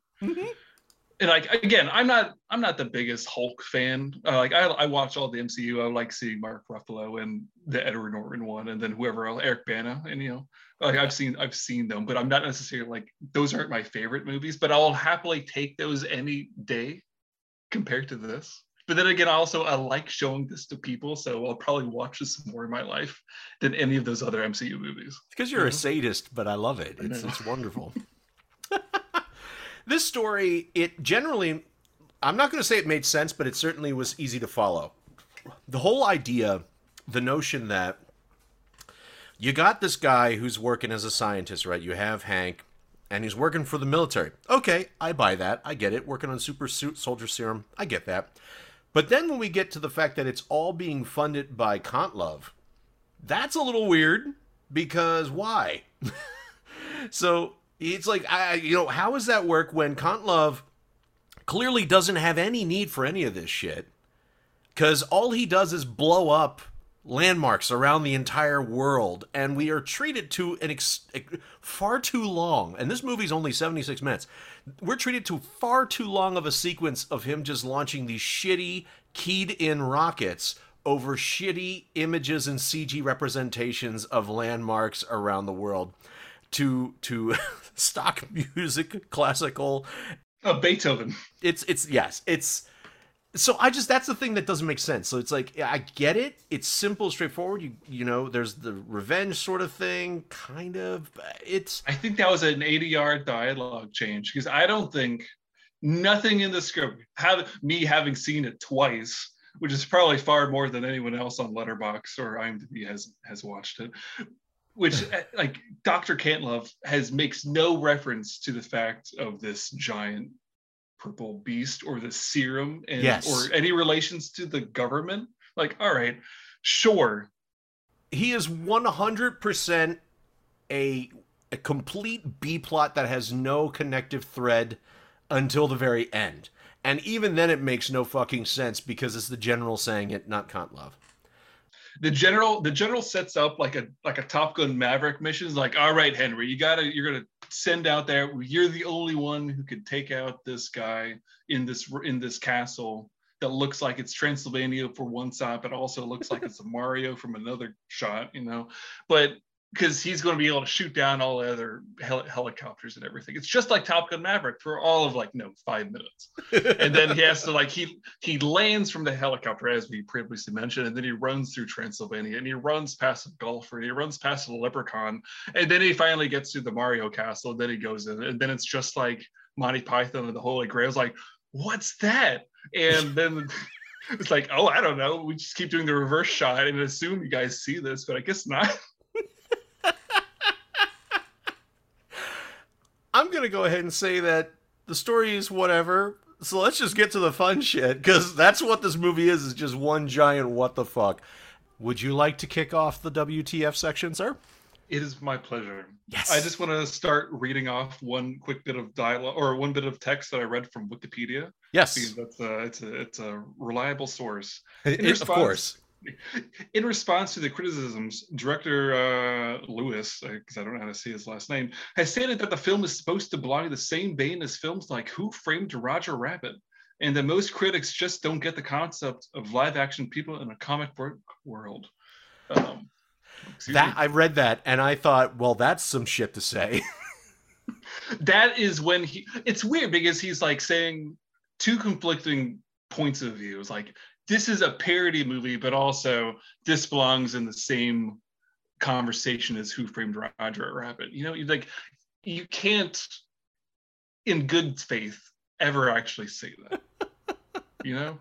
And 1.20 1.28
like 1.28 1.52
again, 1.52 1.88
I'm 1.92 2.06
not 2.06 2.34
I'm 2.48 2.60
not 2.60 2.78
the 2.78 2.84
biggest 2.84 3.28
Hulk 3.28 3.60
fan. 3.64 4.14
Uh, 4.24 4.36
like 4.36 4.52
I, 4.52 4.66
I 4.66 4.86
watch 4.86 5.16
all 5.16 5.28
the 5.28 5.40
MCU. 5.40 5.82
I 5.82 5.90
like 5.90 6.12
seeing 6.12 6.40
Mark 6.40 6.62
Ruffalo 6.70 7.20
and 7.20 7.42
the 7.66 7.84
Edward 7.84 8.12
Norton 8.12 8.44
one, 8.46 8.68
and 8.68 8.80
then 8.80 8.92
whoever 8.92 9.26
else, 9.26 9.40
Eric 9.42 9.66
Bana, 9.66 10.00
and 10.08 10.22
you 10.22 10.28
know, 10.28 10.46
like 10.80 10.94
I've 10.94 11.12
seen 11.12 11.34
I've 11.36 11.56
seen 11.56 11.88
them, 11.88 12.06
but 12.06 12.16
I'm 12.16 12.28
not 12.28 12.44
necessarily 12.44 12.88
like 12.88 13.08
those 13.32 13.52
aren't 13.52 13.68
my 13.68 13.82
favorite 13.82 14.26
movies. 14.26 14.58
But 14.58 14.70
I'll 14.70 14.92
happily 14.92 15.40
take 15.40 15.76
those 15.76 16.04
any 16.04 16.50
day 16.64 17.02
compared 17.72 18.08
to 18.08 18.16
this. 18.16 18.62
But 18.88 18.96
then 18.96 19.08
again, 19.08 19.28
I 19.28 19.32
also 19.32 19.64
I 19.64 19.74
like 19.74 20.08
showing 20.08 20.46
this 20.46 20.64
to 20.66 20.76
people, 20.76 21.14
so 21.14 21.46
I'll 21.46 21.54
probably 21.54 21.84
watch 21.84 22.20
this 22.20 22.44
more 22.46 22.64
in 22.64 22.70
my 22.70 22.80
life 22.80 23.22
than 23.60 23.74
any 23.74 23.96
of 23.96 24.06
those 24.06 24.22
other 24.22 24.42
MCU 24.42 24.80
movies. 24.80 25.20
Because 25.28 25.52
you're 25.52 25.66
a 25.66 25.68
mm-hmm. 25.68 25.76
sadist, 25.76 26.34
but 26.34 26.48
I 26.48 26.54
love 26.54 26.80
it. 26.80 26.96
It's, 26.98 27.22
it's 27.22 27.44
wonderful. 27.46 27.92
this 29.86 30.06
story, 30.06 30.70
it 30.74 31.02
generally, 31.02 31.66
I'm 32.22 32.38
not 32.38 32.50
going 32.50 32.62
to 32.62 32.66
say 32.66 32.78
it 32.78 32.86
made 32.86 33.04
sense, 33.04 33.30
but 33.30 33.46
it 33.46 33.54
certainly 33.54 33.92
was 33.92 34.18
easy 34.18 34.40
to 34.40 34.46
follow. 34.46 34.92
The 35.68 35.80
whole 35.80 36.06
idea, 36.06 36.62
the 37.06 37.20
notion 37.20 37.68
that 37.68 37.98
you 39.38 39.52
got 39.52 39.82
this 39.82 39.96
guy 39.96 40.36
who's 40.36 40.58
working 40.58 40.90
as 40.90 41.04
a 41.04 41.10
scientist, 41.10 41.66
right? 41.66 41.82
You 41.82 41.92
have 41.92 42.22
Hank, 42.22 42.64
and 43.10 43.22
he's 43.22 43.36
working 43.36 43.64
for 43.64 43.76
the 43.76 43.86
military. 43.86 44.30
Okay, 44.48 44.86
I 44.98 45.12
buy 45.12 45.34
that. 45.34 45.60
I 45.62 45.74
get 45.74 45.92
it. 45.92 46.08
Working 46.08 46.30
on 46.30 46.40
super 46.40 46.68
suit 46.68 46.96
soldier 46.96 47.26
serum. 47.26 47.66
I 47.76 47.84
get 47.84 48.06
that. 48.06 48.30
But 48.92 49.08
then 49.08 49.28
when 49.28 49.38
we 49.38 49.48
get 49.48 49.70
to 49.72 49.78
the 49.78 49.90
fact 49.90 50.16
that 50.16 50.26
it's 50.26 50.44
all 50.48 50.72
being 50.72 51.04
funded 51.04 51.56
by 51.56 51.78
Kontlove, 51.78 52.50
that's 53.22 53.54
a 53.54 53.62
little 53.62 53.86
weird 53.86 54.34
because 54.72 55.30
why? 55.30 55.82
so 57.10 57.54
it's 57.78 58.06
like 58.06 58.30
I 58.30 58.54
you 58.54 58.74
know 58.74 58.86
how 58.86 59.12
does 59.12 59.26
that 59.26 59.44
work 59.44 59.72
when 59.72 59.94
Kontlove 59.94 60.62
clearly 61.46 61.84
doesn't 61.84 62.16
have 62.16 62.38
any 62.38 62.64
need 62.64 62.90
for 62.90 63.06
any 63.06 63.24
of 63.24 63.34
this 63.34 63.50
shit 63.50 63.88
because 64.74 65.02
all 65.04 65.32
he 65.32 65.46
does 65.46 65.72
is 65.72 65.84
blow 65.84 66.30
up 66.30 66.62
landmarks 67.08 67.70
around 67.70 68.02
the 68.02 68.14
entire 68.14 68.62
world 68.62 69.26
and 69.32 69.56
we 69.56 69.70
are 69.70 69.80
treated 69.80 70.30
to 70.30 70.58
an 70.60 70.70
ex- 70.70 71.06
far 71.60 71.98
too 71.98 72.22
long 72.22 72.76
and 72.78 72.90
this 72.90 73.02
movie's 73.02 73.32
only 73.32 73.50
76 73.50 74.02
minutes 74.02 74.26
we're 74.82 74.94
treated 74.94 75.24
to 75.24 75.38
far 75.38 75.86
too 75.86 76.04
long 76.04 76.36
of 76.36 76.44
a 76.44 76.52
sequence 76.52 77.06
of 77.10 77.24
him 77.24 77.42
just 77.42 77.64
launching 77.64 78.04
these 78.04 78.20
shitty 78.20 78.84
keyed 79.14 79.50
in 79.52 79.82
rockets 79.82 80.54
over 80.84 81.16
shitty 81.16 81.84
images 81.94 82.46
and 82.46 82.58
CG 82.58 83.02
representations 83.02 84.04
of 84.06 84.28
landmarks 84.28 85.04
around 85.10 85.46
the 85.46 85.52
world 85.52 85.92
to 86.52 86.94
to 87.02 87.34
stock 87.74 88.24
music 88.54 89.10
classical. 89.10 89.84
Uh, 90.44 90.58
Beethoven. 90.60 91.14
It's 91.42 91.62
it's 91.64 91.88
yes 91.90 92.22
it's 92.26 92.68
so 93.34 93.56
I 93.60 93.70
just 93.70 93.88
that's 93.88 94.06
the 94.06 94.14
thing 94.14 94.34
that 94.34 94.46
doesn't 94.46 94.66
make 94.66 94.78
sense. 94.78 95.08
So 95.08 95.18
it's 95.18 95.30
like 95.30 95.58
I 95.60 95.78
get 95.78 96.16
it. 96.16 96.38
It's 96.50 96.66
simple, 96.66 97.10
straightforward. 97.10 97.62
You 97.62 97.72
you 97.86 98.04
know, 98.04 98.28
there's 98.28 98.54
the 98.54 98.72
revenge 98.86 99.36
sort 99.36 99.60
of 99.60 99.72
thing, 99.72 100.24
kind 100.30 100.76
of. 100.76 101.10
It's 101.46 101.82
I 101.86 101.92
think 101.92 102.16
that 102.16 102.30
was 102.30 102.42
an 102.42 102.60
ADR 102.60 103.24
dialogue 103.24 103.92
change 103.92 104.32
because 104.32 104.46
I 104.46 104.66
don't 104.66 104.92
think 104.92 105.26
nothing 105.82 106.40
in 106.40 106.50
the 106.50 106.62
script 106.62 107.02
have 107.16 107.52
me 107.62 107.84
having 107.84 108.14
seen 108.14 108.44
it 108.46 108.60
twice, 108.60 109.32
which 109.58 109.72
is 109.72 109.84
probably 109.84 110.18
far 110.18 110.50
more 110.50 110.70
than 110.70 110.84
anyone 110.84 111.14
else 111.14 111.38
on 111.38 111.54
Letterboxd 111.54 112.18
or 112.18 112.38
IMDb 112.38 112.86
has 112.88 113.12
has 113.26 113.44
watched 113.44 113.80
it. 113.80 113.90
Which 114.72 115.04
like 115.34 115.58
Dr. 115.84 116.16
Cantlove 116.16 116.70
has 116.84 117.12
makes 117.12 117.44
no 117.44 117.78
reference 117.78 118.38
to 118.40 118.52
the 118.52 118.62
fact 118.62 119.10
of 119.18 119.38
this 119.38 119.68
giant 119.70 120.30
purple 120.98 121.34
beast 121.44 121.82
or 121.86 122.00
the 122.00 122.10
serum 122.12 122.82
and 122.88 123.02
Yes. 123.02 123.26
or 123.28 123.52
any 123.54 123.72
relations 123.72 124.30
to 124.32 124.46
the 124.46 124.60
government. 124.60 125.28
Like, 125.56 125.76
all 125.80 125.94
right, 125.94 126.18
sure. 126.62 127.30
he 128.10 128.32
is 128.32 128.48
100% 128.48 129.98
a 130.70 131.10
a 131.50 131.56
complete 131.56 132.40
B 132.40 132.58
plot 132.58 132.94
that 132.94 133.08
has 133.08 133.32
no 133.32 133.68
connective 133.70 134.24
thread 134.24 134.76
until 135.30 135.66
the 135.66 135.74
very 135.76 136.12
end. 136.12 136.50
And 136.84 137.00
even 137.06 137.34
then 137.36 137.48
it 137.50 137.60
makes 137.62 137.90
no 137.90 138.04
fucking 138.04 138.44
sense 138.44 138.80
because 138.80 139.16
it's 139.16 139.28
the 139.28 139.36
general 139.38 139.76
saying 139.78 140.10
it, 140.10 140.28
not 140.28 140.48
Kontlove. 140.48 140.92
the 142.02 142.10
general 142.10 142.60
the 142.60 142.70
general 142.70 143.00
sets 143.02 143.36
up 143.36 143.58
like 143.58 143.74
a 143.76 143.86
like 144.04 144.18
a 144.18 144.22
top 144.22 144.56
gun 144.56 144.76
maverick 144.78 145.20
mission 145.20 145.46
is 145.48 145.56
like 145.56 145.76
all 145.78 145.92
right 145.94 146.14
henry 146.14 146.46
you 146.46 146.56
gotta 146.56 146.84
you're 146.94 147.06
gonna 147.10 147.24
send 147.50 147.86
out 147.86 148.06
there. 148.06 148.30
You're 148.42 148.68
the 148.68 148.84
only 148.84 149.14
one 149.14 149.48
who 149.48 149.62
could 149.62 149.86
take 149.86 150.10
out 150.10 150.44
this 150.44 150.68
guy 150.68 151.14
in 151.48 151.64
this 151.64 151.90
in 152.04 152.20
this 152.20 152.38
castle 152.38 153.10
that 153.40 153.48
looks 153.48 153.80
like 153.80 153.98
it's 153.98 154.12
transylvania 154.12 154.88
for 154.88 155.04
one 155.04 155.30
side 155.30 155.62
but 155.62 155.72
also 155.72 156.04
looks 156.04 156.30
like 156.30 156.42
it's 156.42 156.58
a 156.58 156.64
mario 156.64 157.14
from 157.14 157.36
another 157.36 157.76
shot 157.86 158.30
you 158.34 158.44
know? 158.44 158.68
But 159.08 159.34
because 159.74 160.02
he's 160.02 160.22
going 160.22 160.34
to 160.34 160.38
be 160.38 160.46
able 160.46 160.62
to 160.62 160.66
shoot 160.66 160.94
down 160.94 161.20
all 161.20 161.38
the 161.38 161.52
other 161.52 161.82
hel- 162.00 162.24
helicopters 162.24 162.96
and 162.96 163.04
everything. 163.04 163.36
It's 163.36 163.46
just 163.46 163.70
like 163.70 163.84
Top 163.84 164.10
Gun 164.10 164.22
Maverick 164.22 164.60
for 164.62 164.80
all 164.80 165.04
of 165.04 165.14
like 165.14 165.34
no 165.34 165.52
five 165.66 165.90
minutes, 165.90 166.30
and 166.52 166.94
then 166.94 167.14
he 167.14 167.20
has 167.22 167.42
to 167.44 167.50
like 167.50 167.68
he 167.68 168.00
he 168.20 168.38
lands 168.38 168.90
from 168.90 169.04
the 169.04 169.14
helicopter 169.14 169.68
as 169.68 169.90
we 169.90 170.02
previously 170.02 170.54
mentioned, 170.54 170.86
and 170.86 170.96
then 170.96 171.04
he 171.04 171.12
runs 171.12 171.54
through 171.54 171.66
Transylvania 171.66 172.38
and 172.38 172.46
he 172.46 172.54
runs 172.54 172.94
past 172.96 173.26
a 173.26 173.30
golfer 173.38 173.76
and 173.76 173.84
he 173.84 173.90
runs 173.90 174.16
past 174.16 174.48
a 174.48 174.54
leprechaun, 174.54 175.20
and 175.54 175.70
then 175.70 175.82
he 175.82 175.92
finally 175.92 176.28
gets 176.28 176.52
to 176.52 176.60
the 176.60 176.72
Mario 176.72 177.10
Castle. 177.10 177.50
And 177.50 177.60
then 177.60 177.70
he 177.70 177.76
goes 177.76 178.06
in, 178.06 178.22
and 178.22 178.40
then 178.40 178.50
it's 178.50 178.64
just 178.64 178.96
like 178.96 179.22
Monty 179.56 179.82
Python 179.82 180.26
and 180.26 180.36
the 180.36 180.40
Holy 180.40 180.66
Grail. 180.66 180.88
It's 180.88 180.96
like, 180.96 181.14
what's 181.52 181.96
that? 181.98 182.46
And 182.74 183.14
then. 183.14 183.48
It's 184.10 184.30
like, 184.30 184.48
oh, 184.50 184.68
I 184.68 184.80
don't 184.80 184.96
know. 184.96 185.22
We 185.22 185.34
just 185.34 185.54
keep 185.54 185.68
doing 185.68 185.84
the 185.84 185.94
reverse 185.94 186.28
shot 186.28 186.66
and 186.66 186.80
assume 186.80 187.22
you 187.22 187.28
guys 187.28 187.62
see 187.62 187.78
this, 187.78 188.06
but 188.06 188.16
I 188.16 188.20
guess 188.20 188.46
not. 188.46 188.78
I'm 193.14 193.30
going 193.30 193.42
to 193.42 193.48
go 193.48 193.64
ahead 193.64 193.80
and 193.80 193.92
say 193.92 194.20
that 194.20 194.52
the 194.86 194.94
story 194.94 195.36
is 195.36 195.50
whatever. 195.50 196.18
So 196.40 196.60
let's 196.60 196.78
just 196.78 196.94
get 196.94 197.10
to 197.12 197.18
the 197.18 197.32
fun 197.32 197.60
shit 197.60 197.98
because 197.98 198.34
that's 198.36 198.62
what 198.62 198.80
this 198.82 198.96
movie 198.96 199.28
is, 199.28 199.42
is 199.44 199.54
just 199.54 199.74
one 199.74 200.06
giant 200.08 200.50
what 200.50 200.74
the 200.76 200.84
fuck. 200.84 201.20
Would 201.80 202.00
you 202.02 202.14
like 202.14 202.38
to 202.38 202.46
kick 202.46 202.72
off 202.74 203.02
the 203.02 203.10
WTF 203.10 203.74
section, 203.74 204.14
sir? 204.14 204.36
It 204.88 205.02
is 205.02 205.20
my 205.20 205.36
pleasure. 205.36 205.86
Yes. 206.08 206.30
I 206.32 206.40
just 206.40 206.58
want 206.58 206.72
to 206.72 206.86
start 206.86 207.28
reading 207.32 207.68
off 207.68 208.00
one 208.02 208.38
quick 208.38 208.64
bit 208.64 208.76
of 208.76 208.94
dialogue 208.94 209.34
or 209.36 209.54
one 209.56 209.72
bit 209.72 209.84
of 209.84 210.00
text 210.00 210.30
that 210.30 210.40
I 210.40 210.44
read 210.44 210.70
from 210.72 210.88
Wikipedia. 210.88 211.50
Yes. 211.72 211.94
Because 211.94 212.14
that's 212.14 212.40
a, 212.40 212.58
it's 212.60 212.82
a 212.82 212.94
it's 213.00 213.18
a 213.18 213.42
reliable 213.58 214.06
source. 214.06 214.62
It- 214.84 215.00
In 215.00 215.10
of 215.12 215.26
course. 215.28 215.78
In 216.74 216.86
response 216.86 217.34
to 217.34 217.40
the 217.40 217.50
criticisms, 217.50 218.26
director 218.34 218.94
uh, 218.94 219.58
Lewis, 219.68 220.20
because 220.20 220.56
I 220.56 220.64
don't 220.64 220.74
know 220.74 220.80
how 220.80 220.86
to 220.86 220.94
say 220.94 221.10
his 221.10 221.26
last 221.26 221.50
name, 221.50 221.70
has 221.96 222.10
stated 222.10 222.38
that 222.38 222.50
the 222.50 222.56
film 222.56 222.84
is 222.84 222.96
supposed 222.96 223.30
to 223.32 223.36
belong 223.36 223.64
in 223.64 223.70
the 223.70 223.76
same 223.76 224.16
vein 224.16 224.42
as 224.42 224.56
films 224.56 224.90
like 224.90 225.08
Who 225.10 225.30
Framed 225.32 225.74
Roger 225.74 226.16
Rabbit, 226.16 226.54
and 227.00 227.16
that 227.16 227.24
most 227.24 227.52
critics 227.52 227.92
just 227.92 228.22
don't 228.22 228.38
get 228.38 228.56
the 228.56 228.62
concept 228.62 229.28
of 229.34 229.52
live 229.52 229.76
action 229.76 230.08
people 230.08 230.40
in 230.40 230.50
a 230.50 230.56
comic 230.56 230.94
book 230.94 231.18
world. 231.44 231.86
Um, 232.50 232.88
That 233.68 233.88
me. 233.88 233.94
I 233.96 234.06
read 234.06 234.36
that 234.36 234.60
and 234.64 234.80
I 234.80 234.94
thought, 234.94 235.36
well, 235.36 235.54
that's 235.54 235.82
some 235.82 236.04
shit 236.04 236.34
to 236.34 236.40
say. 236.40 236.82
that 238.20 238.58
is 238.58 238.80
when 238.80 239.04
he 239.04 239.26
it's 239.44 239.64
weird 239.64 239.92
because 239.92 240.20
he's 240.20 240.40
like 240.42 240.60
saying 240.60 241.16
two 241.58 241.76
conflicting 241.76 242.58
points 242.90 243.20
of 243.20 243.34
view 243.34 243.60
it's 243.60 243.68
like 243.68 243.94
this 244.28 244.48
is 244.48 244.62
a 244.62 244.72
parody 244.72 245.24
movie 245.24 245.56
but 245.56 245.72
also 245.72 246.34
this 246.64 246.86
belongs 246.86 247.34
in 247.34 247.44
the 247.44 247.52
same 247.52 248.18
conversation 248.80 249.56
as 249.56 249.72
who 249.72 249.86
framed 249.86 250.16
roger 250.16 250.72
rabbit 250.74 251.12
you 251.12 251.24
know 251.24 251.34
you 251.34 251.44
like 251.46 251.66
you 252.22 252.46
can't 252.46 253.06
in 254.26 254.46
good 254.46 254.78
faith 254.78 255.20
ever 255.60 255.90
actually 255.90 256.28
say 256.28 256.54
that 256.70 257.62
you 257.84 257.94
know 257.94 258.18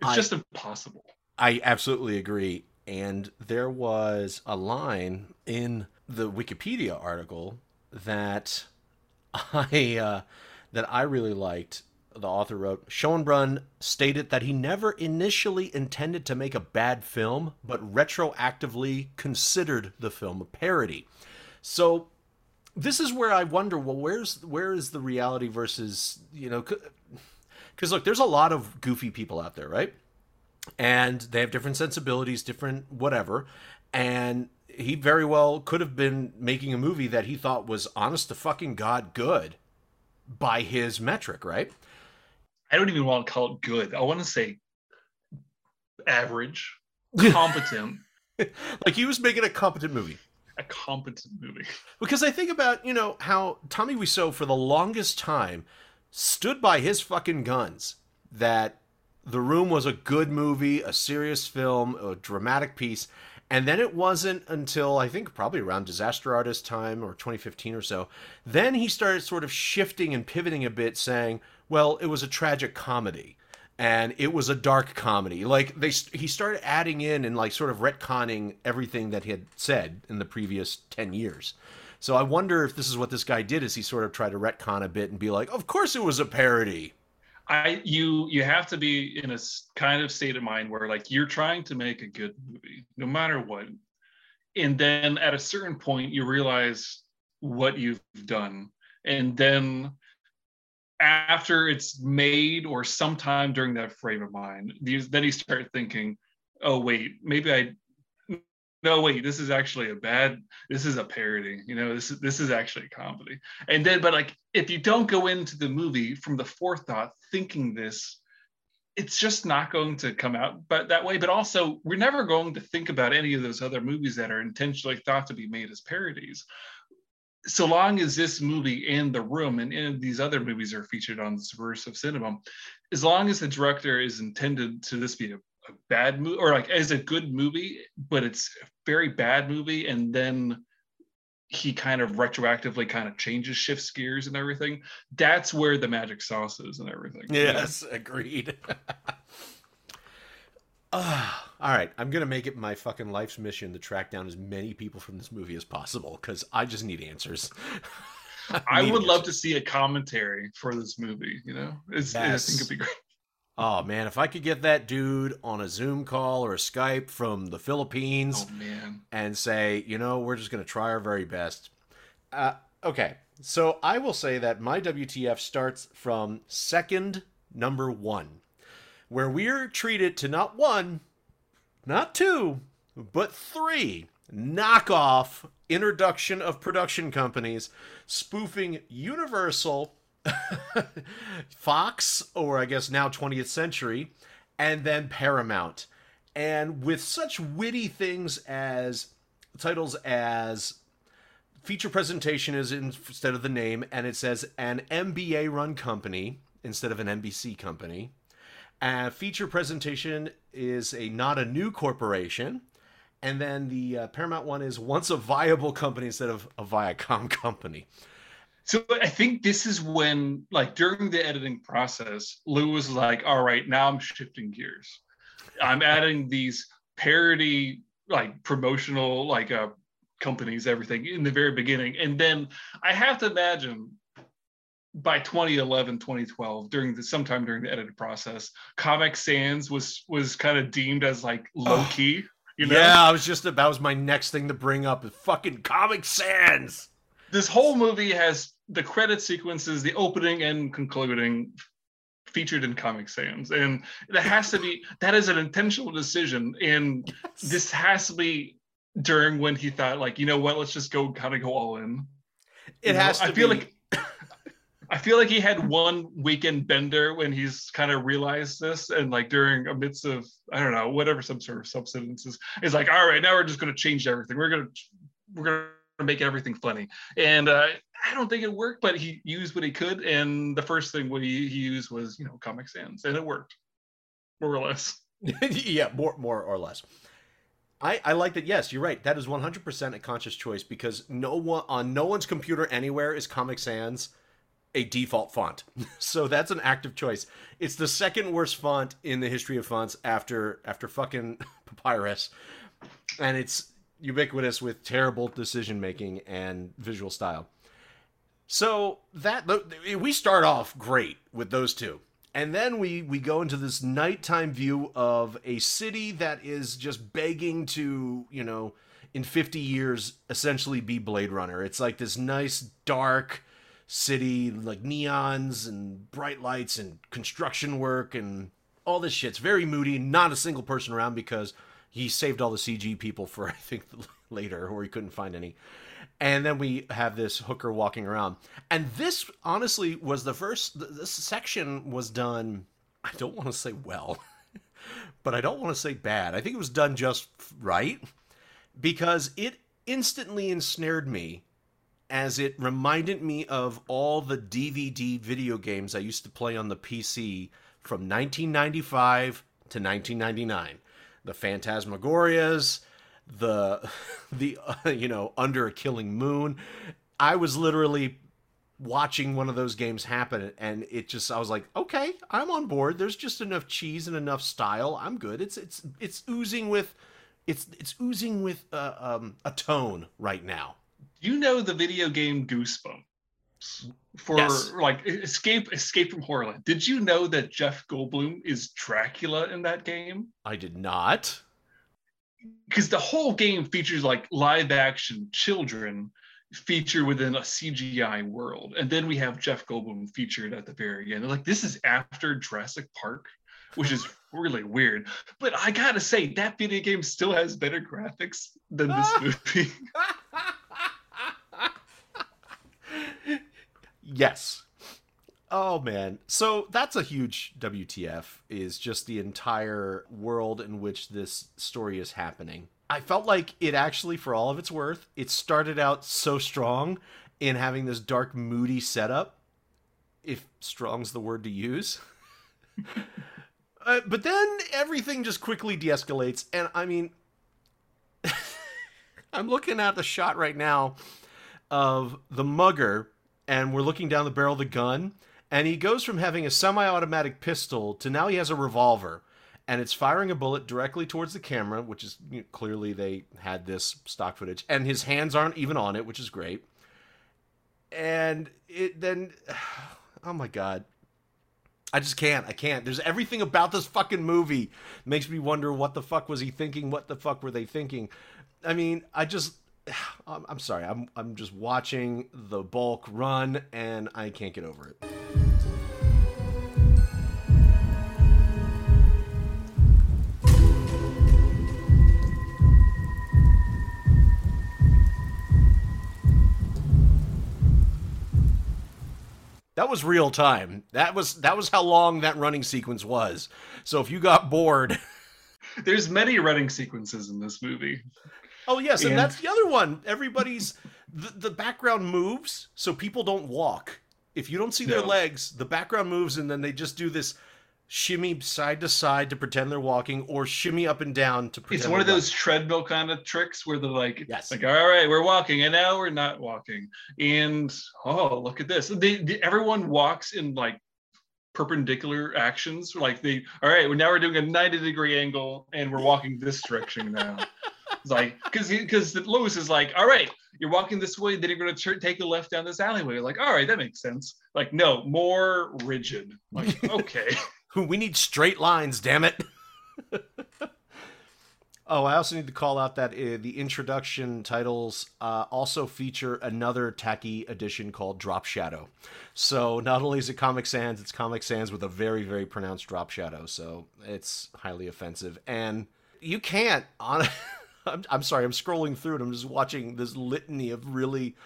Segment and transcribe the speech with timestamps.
[0.00, 1.04] it's I- just impossible
[1.38, 2.64] I absolutely agree.
[2.86, 7.58] And there was a line in the Wikipedia article
[7.92, 8.66] that
[9.34, 10.20] I uh,
[10.72, 11.82] that I really liked.
[12.14, 17.54] The author wrote, Schoenbrun stated that he never initially intended to make a bad film,
[17.64, 21.06] but retroactively considered the film a parody.
[21.62, 22.08] So
[22.76, 26.64] this is where I wonder, well, where's where is the reality versus you know?
[27.74, 29.94] Because look, there's a lot of goofy people out there, right?
[30.78, 33.46] and they have different sensibilities, different whatever.
[33.92, 38.28] And he very well could have been making a movie that he thought was honest
[38.28, 39.56] to fucking god good
[40.26, 41.72] by his metric, right?
[42.72, 44.58] I don't even want to call it good i want to say
[46.06, 46.74] average
[47.30, 47.96] competent
[48.38, 50.18] like he was making a competent movie.
[50.56, 51.64] a competent movie
[52.00, 55.64] Because I think about, you know, how Tommy Wiseau for the longest time
[56.10, 57.96] stood by his fucking guns
[58.32, 58.80] that
[59.24, 63.06] The Room was a good movie, a serious film, a dramatic piece.
[63.50, 67.82] And then it wasn't until I think probably around Disaster Artist time or 2015 or
[67.82, 68.08] so.
[68.46, 71.40] Then he started sort of shifting and pivoting a bit, saying,
[71.72, 73.38] well, it was a tragic comedy
[73.78, 75.46] and it was a dark comedy.
[75.46, 79.46] Like they, he started adding in and like sort of retconning everything that he had
[79.56, 81.54] said in the previous ten years.
[81.98, 84.32] So I wonder if this is what this guy did, is he sort of tried
[84.32, 86.92] to retcon a bit and be like, of course it was a parody.
[87.48, 89.38] I you you have to be in a
[89.74, 93.06] kind of state of mind where like you're trying to make a good movie no
[93.06, 93.66] matter what,
[94.56, 97.00] and then at a certain point you realize
[97.40, 98.68] what you've done,
[99.06, 99.92] and then
[101.02, 106.16] after it's made or sometime during that frame of mind, then you start thinking,
[106.62, 107.72] oh wait, maybe I.
[108.84, 111.62] No, wait, this is actually a bad, this is a parody.
[111.66, 113.38] You know, this is this is actually a comedy.
[113.68, 117.74] And then, but like if you don't go into the movie from the forethought thinking
[117.74, 118.20] this,
[118.96, 121.16] it's just not going to come out but that way.
[121.16, 124.40] But also, we're never going to think about any of those other movies that are
[124.40, 126.44] intentionally thought to be made as parodies.
[127.46, 131.18] So long as this movie and The Room and, and these other movies are featured
[131.18, 132.38] on subversive cinema,
[132.92, 136.52] as long as the director is intended to this be a, a bad movie or
[136.52, 140.64] like as a good movie, but it's a very bad movie, and then
[141.48, 144.80] he kind of retroactively kind of changes, shifts gears and everything.
[145.16, 147.24] That's where the magic sauce is and everything.
[147.28, 148.56] Yes, agreed.
[150.92, 154.36] Ah, all right, I'm gonna make it my fucking life's mission to track down as
[154.36, 157.50] many people from this movie as possible because I just need answers.
[158.68, 161.40] I need would love to see a commentary for this movie.
[161.44, 162.90] You know, it's, I think it'd be great.
[163.58, 167.10] Oh man, if I could get that dude on a Zoom call or a Skype
[167.10, 171.00] from the Philippines Oh man, and say, you know, we're just going to try our
[171.00, 171.70] very best.
[172.32, 177.22] Uh, okay, so I will say that my WTF starts from second
[177.54, 178.40] number one,
[179.12, 181.00] where we're treated to not one,
[181.84, 182.60] not two,
[182.96, 187.68] but three knockoff introduction of production companies
[188.06, 189.94] spoofing Universal,
[191.48, 194.12] Fox, or I guess now 20th Century,
[194.58, 195.86] and then Paramount.
[196.34, 199.08] And with such witty things as
[199.58, 200.74] titles as
[201.62, 206.92] feature presentation is instead of the name, and it says an MBA run company instead
[206.92, 208.12] of an NBC company.
[208.82, 212.62] And feature presentation is a not a new corporation.
[213.22, 217.30] And then the uh, Paramount one is once a viable company instead of a Viacom
[217.30, 217.86] company.
[218.64, 223.42] So I think this is when, like, during the editing process, Lou was like, "All
[223.42, 225.00] right, now I'm shifting gears.
[225.60, 229.68] I'm adding these parody, like, promotional, like, uh,
[230.20, 232.48] companies, everything in the very beginning, and then
[232.82, 233.92] I have to imagine."
[234.94, 240.58] By 2011, 2012, during the sometime during the edited process, Comic Sans was was kind
[240.58, 242.24] of deemed as like low key.
[242.58, 242.76] You know?
[242.76, 245.04] Yeah, I was just that was my next thing to bring up.
[245.04, 246.90] Is fucking Comic Sans.
[247.30, 251.52] This whole movie has the credit sequences, the opening and concluding
[252.26, 253.50] featured in Comic Sans.
[253.50, 256.54] And it has to be that is an intentional decision.
[256.60, 257.40] And yes.
[257.50, 258.56] this has to be
[259.00, 261.76] during when he thought, like, you know what, let's just go kind of go all
[261.76, 262.06] in.
[262.82, 263.54] It you has know, to I feel be.
[263.56, 263.74] like
[264.92, 269.10] I feel like he had one weekend bender when he's kind of realized this, and
[269.10, 272.92] like during a midst of I don't know whatever some sort of substances, is like,
[272.92, 274.36] all right, now we're just going to change everything.
[274.36, 274.68] We're gonna
[275.34, 275.66] we're gonna
[276.04, 277.68] make everything funny, and uh,
[278.04, 281.08] I don't think it worked, but he used what he could, and the first thing
[281.08, 283.56] what he, he used was you know Comic Sans, and it worked
[284.42, 285.00] more or less.
[285.50, 286.82] yeah, more more or less.
[287.80, 288.46] I, I like that.
[288.46, 289.02] Yes, you're right.
[289.02, 293.26] That is 100% a conscious choice because no one on no one's computer anywhere is
[293.26, 294.10] Comic Sans
[294.74, 295.64] a default font.
[295.98, 297.26] so that's an active choice.
[297.58, 302.30] It's the second worst font in the history of fonts after after fucking Papyrus.
[303.18, 307.48] And it's ubiquitous with terrible decision making and visual style.
[308.46, 309.46] So that
[309.98, 312.00] we start off great with those two.
[312.34, 317.12] And then we we go into this nighttime view of a city that is just
[317.12, 318.74] begging to, you know,
[319.14, 321.62] in 50 years essentially be Blade Runner.
[321.62, 323.42] It's like this nice dark
[323.86, 328.50] city, like neons and bright lights and construction work and
[328.84, 329.98] all this shit's very moody.
[329.98, 331.52] Not a single person around because
[331.90, 333.84] he saved all the CG people for I think
[334.30, 335.56] later, or he couldn't find any.
[336.20, 338.36] And then we have this hooker walking around,
[338.70, 340.78] and this honestly was the first.
[340.78, 342.66] This section was done.
[343.02, 344.18] I don't want to say well,
[345.24, 346.34] but I don't want to say bad.
[346.34, 347.28] I think it was done just
[347.60, 348.00] right
[348.80, 351.42] because it instantly ensnared me
[352.12, 356.68] as it reminded me of all the DVD video games I used to play on
[356.68, 357.48] the PC
[357.80, 360.78] from 1995 to 1999.
[361.24, 362.80] The Phantasmagorias,
[363.26, 363.88] the
[364.32, 366.58] the uh, you know Under a Killing Moon.
[367.18, 368.18] I was literally
[368.78, 372.66] watching one of those games happen and it just I was like, "Okay, I'm on
[372.66, 372.98] board.
[372.98, 374.98] There's just enough cheese and enough style.
[375.00, 375.40] I'm good.
[375.40, 376.94] It's it's it's oozing with
[377.46, 380.74] it's it's oozing with uh, um, a tone right now."
[381.22, 384.72] You know the video game Goosebumps for yes.
[384.72, 386.64] like Escape Escape from Horrorland.
[386.64, 390.28] Did you know that Jeff Goldblum is Dracula in that game?
[390.44, 391.40] I did not.
[392.68, 396.10] Because the whole game features like live action children
[396.52, 401.14] feature within a CGI world, and then we have Jeff Goldblum featured at the very
[401.14, 401.28] end.
[401.28, 403.26] Like this is after Jurassic Park,
[403.76, 405.06] which is really weird.
[405.38, 409.70] But I gotta say that video game still has better graphics than this movie.
[414.12, 414.64] Yes.
[415.50, 416.18] Oh man.
[416.26, 422.12] So that's a huge WTF is just the entire world in which this story is
[422.12, 422.68] happening.
[422.88, 426.98] I felt like it actually for all of its worth, it started out so strong
[427.40, 429.38] in having this dark moody setup
[430.24, 432.00] if strong's the word to use.
[433.84, 437.10] uh, but then everything just quickly de-escalates and I mean
[439.34, 440.96] I'm looking at the shot right now
[441.70, 443.11] of the mugger
[443.46, 445.12] and we're looking down the barrel of the gun,
[445.50, 449.22] and he goes from having a semi-automatic pistol to now he has a revolver,
[449.68, 453.24] and it's firing a bullet directly towards the camera, which is you know, clearly they
[453.38, 456.64] had this stock footage, and his hands aren't even on it, which is great.
[457.90, 459.34] And it then,
[460.24, 460.84] oh my god,
[461.92, 462.46] I just can't.
[462.46, 462.84] I can't.
[462.84, 464.70] There's everything about this fucking movie
[465.04, 466.90] makes me wonder what the fuck was he thinking?
[466.90, 468.08] What the fuck were they thinking?
[468.64, 469.54] I mean, I just
[470.26, 470.84] I'm sorry.
[470.84, 474.96] I'm I'm just watching the bulk run and I can't get over it.
[489.74, 490.84] That was real time.
[490.92, 493.48] That was that was how long that running sequence was.
[493.84, 494.98] So if you got bored,
[495.84, 498.02] there's many running sequences in this movie.
[498.68, 500.00] Oh yes, and, and that's the other one.
[500.06, 500.74] Everybody's
[501.12, 504.00] the, the background moves, so people don't walk.
[504.34, 504.94] If you don't see no.
[504.94, 507.34] their legs, the background moves, and then they just do this
[507.88, 511.84] shimmy side to side to pretend they're walking, or shimmy up and down to pretend.
[511.84, 512.38] It's one of those walking.
[512.38, 514.50] treadmill kind of tricks where they're like, yes.
[514.50, 516.88] like, all right, we're walking, and now we're not walking,
[517.20, 517.72] and
[518.04, 518.88] oh, look at this.
[518.88, 520.80] They, they everyone walks in like
[521.54, 522.94] perpendicular actions.
[522.94, 526.38] Like they, all right, well, now we're doing a 90 degree angle, and we're walking
[526.38, 527.38] this direction now.
[528.02, 531.58] It's like because because Lewis is like, all right, you're walking this way, then you're
[531.58, 533.18] going to take a left down this alleyway.
[533.18, 534.36] Like, all right, that makes sense.
[534.54, 536.32] Like, no, more rigid.
[536.52, 537.36] Like, okay,
[537.76, 539.42] we need straight lines, damn it.
[541.94, 546.36] Oh, I also need to call out that uh, the introduction titles uh, also feature
[546.36, 548.88] another tacky edition called Drop Shadow.
[549.34, 552.86] So not only is it Comic Sans, it's Comic Sans with a very, very pronounced
[552.86, 553.44] drop shadow.
[553.44, 555.38] So it's highly offensive.
[555.46, 555.86] And
[556.22, 557.28] you can't, on.
[557.86, 559.20] I'm, I'm sorry, I'm scrolling through it.
[559.20, 561.36] I'm just watching this litany of really